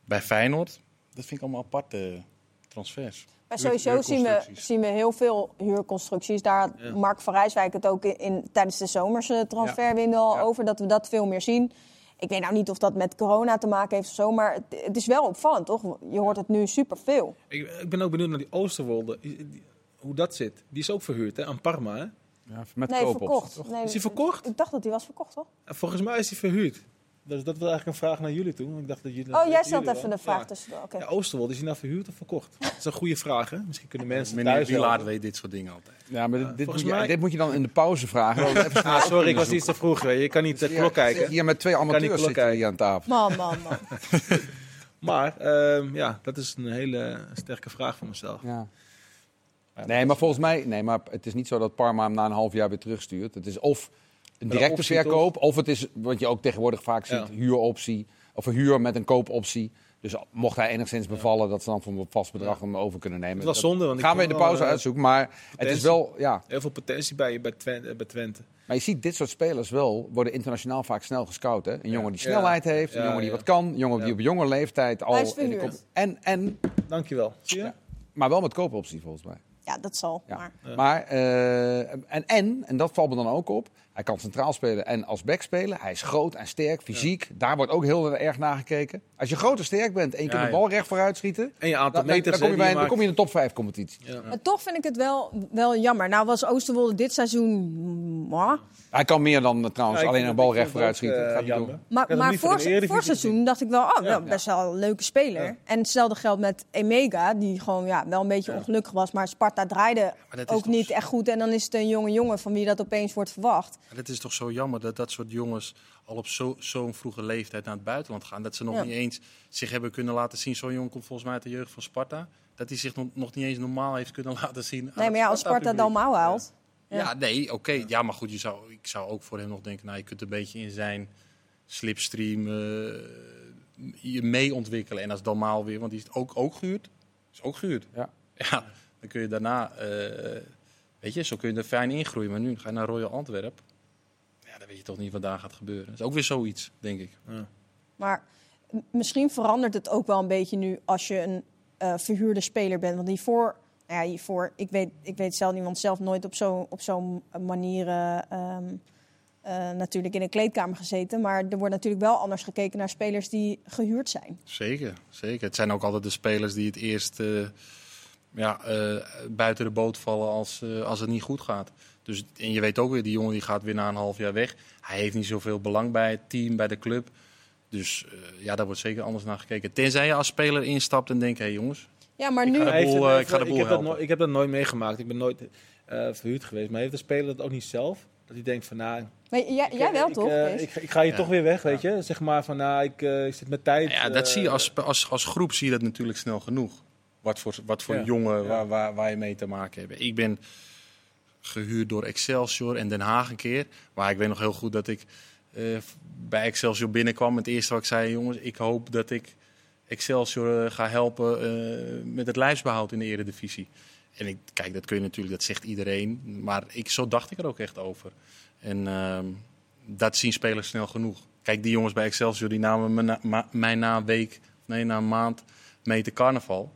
bij 0.05 0.21
Feyenoord. 0.21 0.81
Dat 1.13 1.25
vind 1.25 1.31
ik 1.31 1.41
allemaal 1.41 1.63
aparte 1.63 2.21
transfers. 2.67 3.25
Maar 3.47 3.59
sowieso 3.59 4.01
zien 4.01 4.23
we, 4.23 4.41
zien 4.53 4.79
we 4.79 4.87
heel 4.87 5.11
veel 5.11 5.53
huurconstructies. 5.57 6.41
Daar 6.41 6.59
had 6.59 6.71
Ja. 6.77 6.95
Mark 6.95 7.21
van 7.21 7.33
Rijswijk 7.33 7.73
het 7.73 7.87
ook 7.87 8.05
in, 8.05 8.17
in- 8.17 8.47
tijdens 8.51 8.77
de 8.77 8.85
zomerse 8.85 9.45
transferwindow 9.47 10.19
al 10.19 10.35
Ja. 10.35 10.41
over. 10.41 10.65
Dat 10.65 10.79
we 10.79 10.85
dat 10.85 11.09
veel 11.09 11.25
meer 11.25 11.41
zien. 11.41 11.71
Ik 12.19 12.29
weet 12.29 12.41
nou 12.41 12.53
niet 12.53 12.69
of 12.69 12.77
dat 12.77 12.93
met 12.93 13.15
corona 13.15 13.57
te 13.57 13.67
maken 13.67 13.95
heeft 13.95 14.09
of 14.09 14.15
zo. 14.15 14.31
Maar 14.31 14.53
het, 14.53 14.63
het 14.85 14.95
is 14.97 15.05
wel 15.05 15.23
opvallend, 15.27 15.65
toch? 15.65 15.81
Je 16.09 16.19
hoort 16.19 16.37
het 16.37 16.47
nu 16.47 16.67
superveel. 16.67 17.35
Ik, 17.47 17.69
ik 17.81 17.89
ben 17.89 18.01
ook 18.01 18.11
benieuwd 18.11 18.29
naar 18.29 18.37
die 18.37 18.47
Oosterwolde. 18.51 19.19
Hoe 19.97 20.15
dat 20.15 20.35
zit. 20.35 20.63
Die 20.69 20.81
is 20.81 20.89
ook 20.91 21.01
verhuurd 21.01 21.37
hè, 21.37 21.45
aan 21.45 21.61
Parma. 21.61 21.95
Hè? 21.95 22.05
Ja, 22.53 22.63
met 22.75 22.89
Nee, 22.89 23.03
koop 23.03 23.13
op. 23.13 23.17
verkocht. 23.17 23.69
Nee, 23.69 23.83
Is 23.83 23.91
hij 23.91 24.01
verkocht? 24.01 24.47
Ik 24.47 24.57
dacht 24.57 24.71
dat 24.71 24.83
hij 24.83 24.91
was 24.91 25.05
verkocht, 25.05 25.33
toch? 25.33 25.47
En 25.63 25.75
volgens 25.75 26.01
mij 26.01 26.17
is 26.19 26.29
hij 26.29 26.39
verhuurd. 26.39 26.83
Dus 27.25 27.43
dat 27.43 27.57
was 27.57 27.69
eigenlijk 27.69 27.85
een 27.85 28.07
vraag 28.07 28.19
naar 28.19 28.31
jullie 28.31 28.53
toe. 28.53 28.79
Ik 28.79 28.87
dacht 28.87 29.03
dat 29.03 29.15
jullie, 29.15 29.35
Oh, 29.41 29.47
jij 29.47 29.63
stelt 29.63 29.87
even 29.87 30.09
de 30.09 30.17
vraag 30.17 30.39
Ja. 30.39 30.45
tussendoor. 30.45 30.87
Ja, 30.91 31.49
is 31.49 31.55
hij 31.55 31.65
nou 31.65 31.77
verhuurd 31.77 32.07
of 32.07 32.15
verkocht? 32.15 32.55
Dat 32.59 32.75
is 32.79 32.85
een 32.85 32.91
goede 32.91 33.15
vraag, 33.15 33.49
hè? 33.49 33.57
Misschien 33.67 33.87
kunnen 33.87 34.07
mensen 34.07 34.35
Meneer 34.35 34.53
thuis 34.53 34.69
helpen. 34.69 35.05
weet 35.05 35.21
dit 35.21 35.35
soort 35.35 35.51
dingen 35.51 35.73
altijd. 35.73 35.95
Ja, 36.07 36.27
maar 36.27 36.39
dit, 36.39 36.57
dit, 36.57 36.67
moet 36.67 36.79
je, 36.81 37.07
dit 37.07 37.19
moet 37.19 37.31
je 37.31 37.37
dan 37.37 37.53
in 37.53 37.61
de 37.61 37.67
pauze 37.67 38.07
vragen. 38.07 38.47
Even 38.65 38.83
Ah, 38.83 39.01
sorry, 39.01 39.29
ik 39.29 39.35
was 39.35 39.49
iets 39.51 39.65
te 39.65 39.73
vroeg. 39.73 40.01
Je 40.11 40.27
kan 40.27 40.43
niet 40.43 40.59
de 40.59 40.69
Ja, 40.71 40.79
klok 40.79 40.93
kijken. 40.93 41.29
Hier 41.29 41.45
met 41.45 41.59
twee 41.59 41.77
amateurs 41.77 42.23
zitten 42.23 42.51
hier 42.51 42.65
aan 42.65 42.75
tafel. 42.75 43.09
Man, 43.09 43.35
man, 43.35 43.57
man. 43.61 43.77
Maar 44.99 45.37
ehm, 45.37 45.95
ja, 45.95 46.19
dat 46.21 46.37
is 46.37 46.55
een 46.57 46.71
hele 46.71 47.19
sterke 47.33 47.69
vraag 47.69 47.97
van 47.97 48.07
mezelf. 48.07 48.41
Nee, 49.85 50.05
maar 50.05 50.17
volgens 50.17 50.39
mij, 50.39 50.63
nee, 50.65 50.83
maar 50.83 50.99
het 51.11 51.25
is 51.25 51.33
niet 51.33 51.47
zo 51.47 51.59
dat 51.59 51.75
Parma 51.75 52.03
hem 52.03 52.13
na 52.13 52.25
een 52.25 52.31
half 52.31 52.53
jaar 52.53 52.69
weer 52.69 52.77
terugstuurt. 52.79 53.33
Het 53.35 53.45
is 53.45 53.59
of 53.59 53.89
een 54.37 54.47
directe 54.49 54.73
optie, 54.73 54.95
verkoop, 54.95 55.37
of 55.37 55.55
het 55.55 55.67
is, 55.67 55.87
wat 55.93 56.19
je 56.19 56.27
ook 56.27 56.41
tegenwoordig 56.41 56.83
vaak 56.83 57.05
ziet, 57.05 57.17
Ja. 57.17 57.27
huuroptie. 57.31 58.07
Of 58.35 58.45
een 58.45 58.53
huur 58.53 58.81
met 58.81 58.95
een 58.95 59.03
koopoptie. 59.05 59.71
Dus 60.01 60.15
mocht 60.31 60.55
hij 60.55 60.67
enigszins 60.69 61.07
bevallen, 61.07 61.49
dat 61.49 61.63
ze 61.63 61.69
dan 61.69 61.81
voor 61.81 61.93
een 61.93 62.05
vast 62.09 62.31
bedrag 62.31 62.59
hem 62.59 62.77
over 62.77 62.99
kunnen 62.99 63.19
nemen. 63.19 63.37
Het 63.37 63.45
was 63.45 63.61
Dat 63.61 63.69
zonde, 63.71 63.85
want 63.85 63.99
ik 63.99 64.05
gaan 64.05 64.17
we 64.17 64.23
in 64.23 64.29
de 64.29 64.35
pauze 64.35 64.63
eh, 64.63 64.69
uitzoeken. 64.69 65.01
Maar 65.01 65.29
het 65.55 65.69
is 65.69 65.81
wel, 65.81 66.13
ja. 66.17 66.43
Heel 66.47 66.61
veel 66.61 66.69
potentie 66.69 67.15
bij, 67.15 67.41
bij, 67.41 67.51
Twente, 67.51 67.95
bij 67.95 68.05
Twente. 68.05 68.41
Maar 68.67 68.75
je 68.75 68.81
ziet 68.81 69.01
dit 69.03 69.15
soort 69.15 69.29
spelers 69.29 69.69
wel, 69.69 70.09
worden 70.11 70.33
internationaal 70.33 70.83
vaak 70.83 71.03
snel 71.03 71.25
gescout. 71.25 71.65
Hè? 71.65 71.83
Een 71.83 71.89
jongen 71.91 72.11
die 72.11 72.21
Ja. 72.21 72.29
snelheid 72.31 72.63
heeft, 72.63 72.93
een 72.95 72.99
Ja, 73.01 73.05
jongen 73.05 73.21
die 73.21 73.29
ja. 73.29 73.35
wat 73.35 73.45
kan, 73.45 73.65
een 73.65 73.77
jongen 73.77 73.97
Ja. 73.97 74.03
die 74.03 74.13
op 74.13 74.19
jonge 74.19 74.47
leeftijd 74.47 75.03
al... 75.03 75.13
Hij 75.13 75.21
is 75.21 75.35
in 75.35 75.49
de 75.49 75.51
verhuurd. 75.55 75.75
kop- 75.75 75.85
En, 75.93 76.17
en, 76.23 76.59
Dankjewel. 76.87 77.33
Zie 77.41 77.57
je? 77.57 77.63
Ja. 77.63 77.75
maar 78.13 78.29
wel 78.29 78.41
met 78.41 78.53
koopoptie 78.53 79.01
volgens 79.01 79.23
mij. 79.23 79.37
Ja, 79.65 79.77
dat 79.77 79.95
zal. 79.95 80.23
Ja. 80.27 80.35
Maar. 80.37 80.51
Maar, 80.75 81.03
eh, 81.03 81.79
en, 81.93 82.25
en, 82.25 82.63
en 82.65 82.77
dat 82.77 82.91
valt 82.93 83.09
me 83.09 83.15
dan 83.15 83.27
ook 83.27 83.49
op, 83.49 83.67
hij 83.93 84.03
kan 84.03 84.19
centraal 84.19 84.53
spelen 84.53 84.85
en 84.85 85.05
als 85.05 85.23
back 85.23 85.41
spelen. 85.41 85.77
Hij 85.81 85.91
is 85.91 86.01
groot 86.01 86.35
en 86.35 86.47
sterk, 86.47 86.81
fysiek. 86.81 87.29
Daar 87.33 87.55
wordt 87.55 87.71
ook 87.71 87.83
heel 87.83 88.17
erg 88.17 88.37
naar 88.37 88.57
gekeken. 88.57 89.01
Als 89.17 89.29
je 89.29 89.35
groot 89.35 89.57
en 89.59 89.65
sterk 89.65 89.93
bent 89.93 90.15
en 90.15 90.23
je 90.23 90.29
Ja, 90.29 90.29
kunt 90.29 90.41
de 90.43 90.51
ja. 90.51 90.57
bal 90.59 90.69
recht 90.69 90.87
vooruit 90.87 91.17
schieten, 91.17 91.51
En 91.59 91.67
je 91.67 91.73
dan, 91.73 91.83
aantal 91.83 92.03
dan, 92.03 92.15
meters. 92.15 92.39
dan 92.39 92.49
kom, 92.49 92.57
je 92.57 92.63
bij, 92.63 92.73
dan 92.73 92.87
kom 92.87 92.97
je 92.97 93.03
in 93.03 93.09
de 93.09 93.15
top 93.15 93.29
5 93.29 93.53
competitie. 93.53 93.99
Maar 94.27 94.41
toch 94.41 94.61
vind 94.61 94.77
ik 94.77 94.83
het 94.83 94.97
wel, 94.97 95.47
wel 95.51 95.77
jammer. 95.77 96.09
Nou 96.09 96.25
was 96.25 96.45
Oosterwolde 96.45 96.95
dit 96.95 97.13
seizoen... 97.13 97.71
mwah. 98.27 98.59
Hij 98.89 99.05
kan 99.05 99.21
meer 99.21 99.41
dan 99.41 99.63
eh, 99.65 99.69
trouwens 99.69 100.03
alleen 100.03 100.25
een 100.25 100.35
bal 100.35 100.53
recht 100.53 100.71
vooruit 100.71 100.95
schieten. 100.95 101.25
eh, 101.27 101.31
Gaat 101.31 101.39
niet 101.39 101.47
jammer. 101.49 101.79
Maar, 101.89 102.17
maar 102.17 102.33
voor, 102.33 102.61
voor 102.87 103.03
seizoen 103.03 103.43
dacht 103.45 103.61
ik 103.61 103.69
wel, 103.69 103.81
oh, 103.83 103.99
wel 103.99 104.21
best 104.21 104.45
wel 104.45 104.71
een 104.73 104.79
leuke 104.79 105.03
speler. 105.03 105.43
Ja. 105.43 105.55
En 105.63 105.77
hetzelfde 105.77 106.15
geldt 106.15 106.41
met 106.41 106.65
Emega, 106.71 107.33
die 107.33 107.59
gewoon 107.59 107.85
ja, 107.85 108.07
wel 108.07 108.21
een 108.21 108.27
beetje 108.27 108.51
Ja. 108.51 108.57
ongelukkig 108.57 108.91
was. 108.91 109.11
Maar 109.11 109.27
Sparta 109.27 109.52
draaide 109.53 110.13
dat 110.29 110.49
is 110.49 110.55
ook 110.55 110.65
niet 110.65 110.85
zo- 110.85 110.93
echt 110.93 111.05
goed. 111.07 111.27
En 111.27 111.39
dan 111.39 111.49
is 111.51 111.63
het 111.63 111.73
een 111.73 111.87
jonge 111.87 112.11
jongen 112.11 112.39
van 112.39 112.53
wie 112.53 112.65
dat 112.65 112.81
opeens 112.81 113.13
wordt 113.13 113.31
verwacht. 113.31 113.77
Maar 113.89 113.97
het 113.97 114.09
is 114.09 114.19
toch 114.19 114.33
zo 114.33 114.51
jammer 114.51 114.79
dat 114.79 114.95
dat 114.95 115.11
soort 115.11 115.31
jongens 115.31 115.75
al 116.05 116.15
op 116.15 116.27
zo- 116.27 116.55
zo'n 116.59 116.93
vroege 116.93 117.23
leeftijd 117.23 117.65
naar 117.65 117.73
het 117.73 117.83
buitenland 117.83 118.23
gaan. 118.23 118.43
Dat 118.43 118.55
ze 118.55 118.63
nog 118.63 118.75
Ja. 118.75 118.83
niet 118.83 118.93
eens 118.93 119.19
zich 119.49 119.69
hebben 119.71 119.91
kunnen 119.91 120.13
laten 120.13 120.37
zien. 120.37 120.55
Zo'n 120.55 120.73
jongen 120.73 120.89
komt 120.89 121.05
volgens 121.05 121.23
mij 121.27 121.33
uit 121.37 121.43
de 121.43 121.49
jeugd 121.49 121.71
van 121.71 121.81
Sparta. 121.83 122.27
Dat 122.55 122.69
hij 122.69 122.77
zich 122.77 122.95
nog, 122.95 123.07
nog 123.13 123.33
niet 123.35 123.45
eens 123.45 123.57
normaal 123.57 123.95
heeft 123.95 124.11
kunnen 124.11 124.33
laten 124.41 124.63
zien. 124.63 124.91
Nee, 124.95 125.09
maar 125.09 125.19
ja, 125.19 125.27
als 125.27 125.39
Sparta. 125.39 125.73
Dalmau 125.73 126.15
haalt. 126.15 126.53
Ja, 126.89 126.97
Ja. 126.97 127.13
nee, 127.13 127.53
oké. 127.53 127.83
Ja, 127.87 128.01
maar 128.01 128.13
goed, 128.13 128.31
je 128.31 128.37
zou, 128.37 128.71
ik 128.71 128.87
zou 128.87 129.09
ook 129.09 129.23
voor 129.23 129.39
hem 129.39 129.47
nog 129.49 129.61
denken, 129.61 129.85
nou, 129.85 129.97
je 129.97 130.03
kunt 130.03 130.21
een 130.21 130.29
beetje 130.29 130.59
in 130.59 130.71
zijn 130.71 131.09
slipstream 131.65 132.47
eh, 132.47 132.53
je 134.01 134.21
mee 134.21 134.53
ontwikkelen. 134.53 135.03
En 135.03 135.11
als 135.11 135.21
Dalmaal 135.23 135.65
weer, 135.65 135.79
want 135.79 135.91
die 135.91 135.99
is 135.99 136.11
ook, 136.13 136.31
ook 136.33 136.55
gehuurd. 136.55 136.89
Is 137.33 137.41
ook 137.41 137.55
gehuurd. 137.57 137.85
Ja. 137.93 138.09
ja, 138.35 138.65
dan 139.03 139.11
kun 139.11 139.21
je 139.21 139.27
daarna, 139.27 139.71
eh, 139.71 140.41
weet 140.99 141.13
je, 141.13 141.21
zo 141.21 141.35
kun 141.35 141.51
je 141.51 141.57
er 141.57 141.63
fijn 141.63 141.91
ingroeien. 141.91 142.31
Maar 142.31 142.39
nu 142.39 142.57
ga 142.57 142.69
je 142.69 142.75
naar 142.75 142.87
Royal 142.87 143.09
Antwerp. 143.09 143.61
Ja, 144.39 144.57
dan 144.57 144.67
weet 144.67 144.77
je 144.77 144.83
toch 144.83 144.97
niet 144.97 145.11
wat 145.11 145.21
daar 145.21 145.39
gaat 145.39 145.53
gebeuren. 145.53 145.85
Dat 145.85 145.93
is 145.93 146.01
ook 146.01 146.13
weer 146.13 146.23
zoiets, 146.23 146.71
denk 146.79 146.99
ik. 146.99 147.17
Ja. 147.27 147.47
Maar 147.95 148.23
misschien 148.91 149.29
verandert 149.29 149.73
het 149.73 149.89
ook 149.89 150.07
wel 150.07 150.19
een 150.19 150.27
beetje 150.27 150.57
nu 150.57 150.79
als 150.85 151.07
je 151.07 151.21
een 151.21 151.43
eh, 151.77 151.97
verhuurde 151.97 152.41
speler 152.41 152.79
bent. 152.79 152.95
Want 152.95 153.07
hiervoor, 153.07 153.55
nou 153.87 154.01
ja, 154.01 154.07
hiervoor 154.09 154.53
ik, 154.55 154.69
weet, 154.69 154.89
ik 155.01 155.17
weet 155.17 155.35
zelf 155.35 155.53
niet, 155.53 155.63
want 155.63 155.77
zelf 155.77 155.99
nooit 155.99 156.25
op 156.25 156.35
zo'n 156.35 156.65
op 156.69 156.81
zo'n 156.81 157.23
manier 157.39 157.87
eh, 157.87 158.31
ehm, 158.31 158.75
eh, 159.43 159.71
natuurlijk 159.71 160.15
in 160.15 160.21
een 160.21 160.29
kleedkamer 160.29 160.75
gezeten. 160.75 161.21
Maar 161.21 161.45
er 161.49 161.57
wordt 161.57 161.73
natuurlijk 161.73 162.03
wel 162.03 162.15
anders 162.15 162.43
gekeken 162.43 162.79
naar 162.79 162.89
spelers 162.89 163.29
die 163.29 163.59
gehuurd 163.65 164.09
zijn. 164.09 164.39
Zeker, 164.43 164.93
zeker. 165.09 165.47
Het 165.47 165.55
zijn 165.55 165.71
ook 165.71 165.83
altijd 165.83 166.03
de 166.03 166.09
spelers 166.09 166.53
die 166.53 166.65
het 166.65 166.75
eerst 166.75 167.19
eh, 167.19 167.27
ja, 168.35 168.61
eh, 168.65 168.95
buiten 169.29 169.65
de 169.65 169.71
boot 169.71 169.97
vallen 169.97 170.27
als, 170.27 170.61
eh, 170.61 170.81
als 170.81 170.99
het 170.99 171.09
niet 171.09 171.21
goed 171.21 171.41
gaat. 171.41 171.71
Dus, 172.03 172.23
en 172.37 172.51
je 172.51 172.61
weet 172.61 172.79
ook 172.79 172.91
weer, 172.91 173.03
die 173.03 173.11
jongen 173.11 173.31
die 173.31 173.41
gaat 173.41 173.63
weer 173.63 173.73
na 173.75 173.89
een 173.89 173.95
half 173.95 174.17
jaar 174.17 174.33
weg. 174.33 174.55
Hij 174.81 174.97
heeft 174.99 175.15
niet 175.15 175.25
zoveel 175.25 175.59
belang 175.59 175.91
bij 175.91 176.09
het 176.11 176.29
team, 176.29 176.55
bij 176.55 176.67
de 176.67 176.79
club. 176.79 177.09
Dus 177.69 178.05
eh, 178.07 178.43
ja, 178.43 178.55
daar 178.55 178.65
wordt 178.65 178.81
zeker 178.81 179.03
anders 179.03 179.23
naar 179.23 179.39
gekeken. 179.39 179.73
Tenzij 179.73 180.05
je 180.05 180.13
als 180.13 180.27
speler 180.27 180.63
instapt 180.63 181.09
en 181.09 181.19
denkt, 181.19 181.37
hé 181.39 181.45
hey, 181.45 181.53
jongens, 181.53 181.87
Ja, 182.15 182.29
maar 182.29 182.45
Ik 182.45 182.51
nu... 182.51 182.57
ga 182.57 182.63
de 182.65 182.71
heeft 182.71 182.91
boel, 182.91 183.19
ik 183.19 183.27
ga 183.27 183.37
de 183.37 183.45
boel 183.45 183.57
heb 183.57 183.61
dat 183.63 183.67
helpen. 183.67 183.87
nooit- 183.87 184.01
ik 184.01 184.07
heb 184.09 184.19
dat 184.19 184.29
nooit 184.29 184.49
meegemaakt. 184.49 184.99
Ik 184.99 185.07
ben 185.07 185.17
nooit 185.17 185.41
eh, 185.85 186.07
verhuurd 186.11 186.43
geweest. 186.43 186.69
Maar 186.69 186.79
heeft 186.79 186.91
de 186.91 186.97
speler 186.97 187.35
dat 187.35 187.45
ook 187.45 187.51
niet 187.51 187.63
zelf? 187.63 188.05
Dat 188.25 188.35
hij 188.35 188.43
denkt 188.45 188.65
van, 188.65 188.77
nou... 188.77 189.03
Maar 189.29 189.39
jij, 189.51 189.67
ik- 189.71 189.77
jij 189.77 189.91
wel, 189.91 190.07
ik, 190.07 190.13
toch? 190.13 190.31
ik, 190.59 190.75
ik 190.75 190.91
ga 190.91 191.01
hier 191.01 191.11
Ja. 191.11 191.17
toch 191.17 191.27
weer 191.27 191.43
weg, 191.43 191.61
weet 191.61 191.81
je. 191.81 192.01
Zeg 192.01 192.19
maar 192.19 192.43
van, 192.43 192.57
nou, 192.57 192.83
ik, 192.83 193.01
eh, 193.01 193.25
ik 193.25 193.33
zit 193.33 193.49
met 193.49 193.63
tijd. 193.63 193.91
Ja, 193.91 194.09
dat 194.09 194.27
zie 194.29 194.41
je 194.41 194.49
als, 194.49 194.75
als, 194.75 195.09
als 195.09 195.25
groep 195.25 195.51
zie 195.53 195.67
je 195.67 195.73
dat 195.73 195.81
natuurlijk 195.81 196.17
snel 196.17 196.39
genoeg. 196.39 196.71
Wat 197.23 197.39
voor, 197.39 197.55
wat 197.65 197.83
voor 197.83 197.95
Ja, 197.95 198.03
jongen 198.03 198.47
waar, 198.47 198.67
waar, 198.67 198.93
waar 198.93 199.09
je 199.09 199.15
mee 199.15 199.35
te 199.35 199.45
maken 199.45 199.81
hebt. 199.87 200.01
Ik 200.01 200.15
ben 200.15 200.39
gehuurd 201.41 201.89
door 201.89 202.03
Excelsior 202.03 202.75
en 202.75 202.87
Den 202.87 203.01
Haag 203.01 203.29
een 203.29 203.35
keer. 203.35 203.65
Maar 203.93 204.11
ik 204.11 204.17
weet 204.17 204.27
nog 204.27 204.39
heel 204.39 204.53
goed 204.53 204.71
dat 204.71 204.87
ik 204.87 205.05
eh, 205.53 205.77
bij 206.27 206.43
Excelsior 206.43 206.89
binnenkwam. 206.89 207.37
Het 207.37 207.47
eerste 207.47 207.73
wat 207.73 207.81
ik 207.81 207.87
zei, 207.87 208.11
jongens, 208.11 208.37
ik 208.37 208.55
hoop 208.55 208.91
dat 208.91 209.09
ik 209.09 209.35
Excelsior 209.87 210.65
eh, 210.65 210.71
ga 210.71 210.89
helpen 210.89 211.41
eh, 211.41 212.13
met 212.13 212.27
het 212.27 212.35
lijfsbehoud 212.35 212.91
in 212.91 212.99
de 212.99 213.05
eredivisie. 213.05 213.67
En 214.13 214.27
ik, 214.27 214.37
kijk, 214.53 214.73
dat 214.73 214.85
kun 214.85 214.95
je 214.95 215.01
natuurlijk, 215.01 215.35
dat 215.35 215.43
zegt 215.43 215.63
iedereen. 215.63 216.21
Maar 216.43 216.63
ik, 216.67 216.89
zo 216.89 217.07
dacht 217.07 217.31
ik 217.31 217.37
er 217.37 217.47
ook 217.47 217.59
echt 217.59 217.77
over. 217.77 218.11
En 218.59 218.87
ehm, 218.87 219.25
dat 219.85 220.17
zien 220.17 220.31
spelers 220.33 220.67
snel 220.67 220.87
genoeg. 220.87 221.19
Kijk, 221.41 221.63
die 221.63 221.71
jongens 221.71 221.93
bij 221.93 222.05
Excelsior 222.05 222.49
die 222.49 222.59
namen 222.59 222.93
me 222.93 223.17
na, 223.51 223.97
een 223.97 224.05
week, 224.05 224.39
nee, 224.65 224.83
na 224.83 224.97
een 224.97 225.07
maand 225.07 225.43
mee 225.83 226.03
te 226.03 226.13
carnaval. 226.13 226.71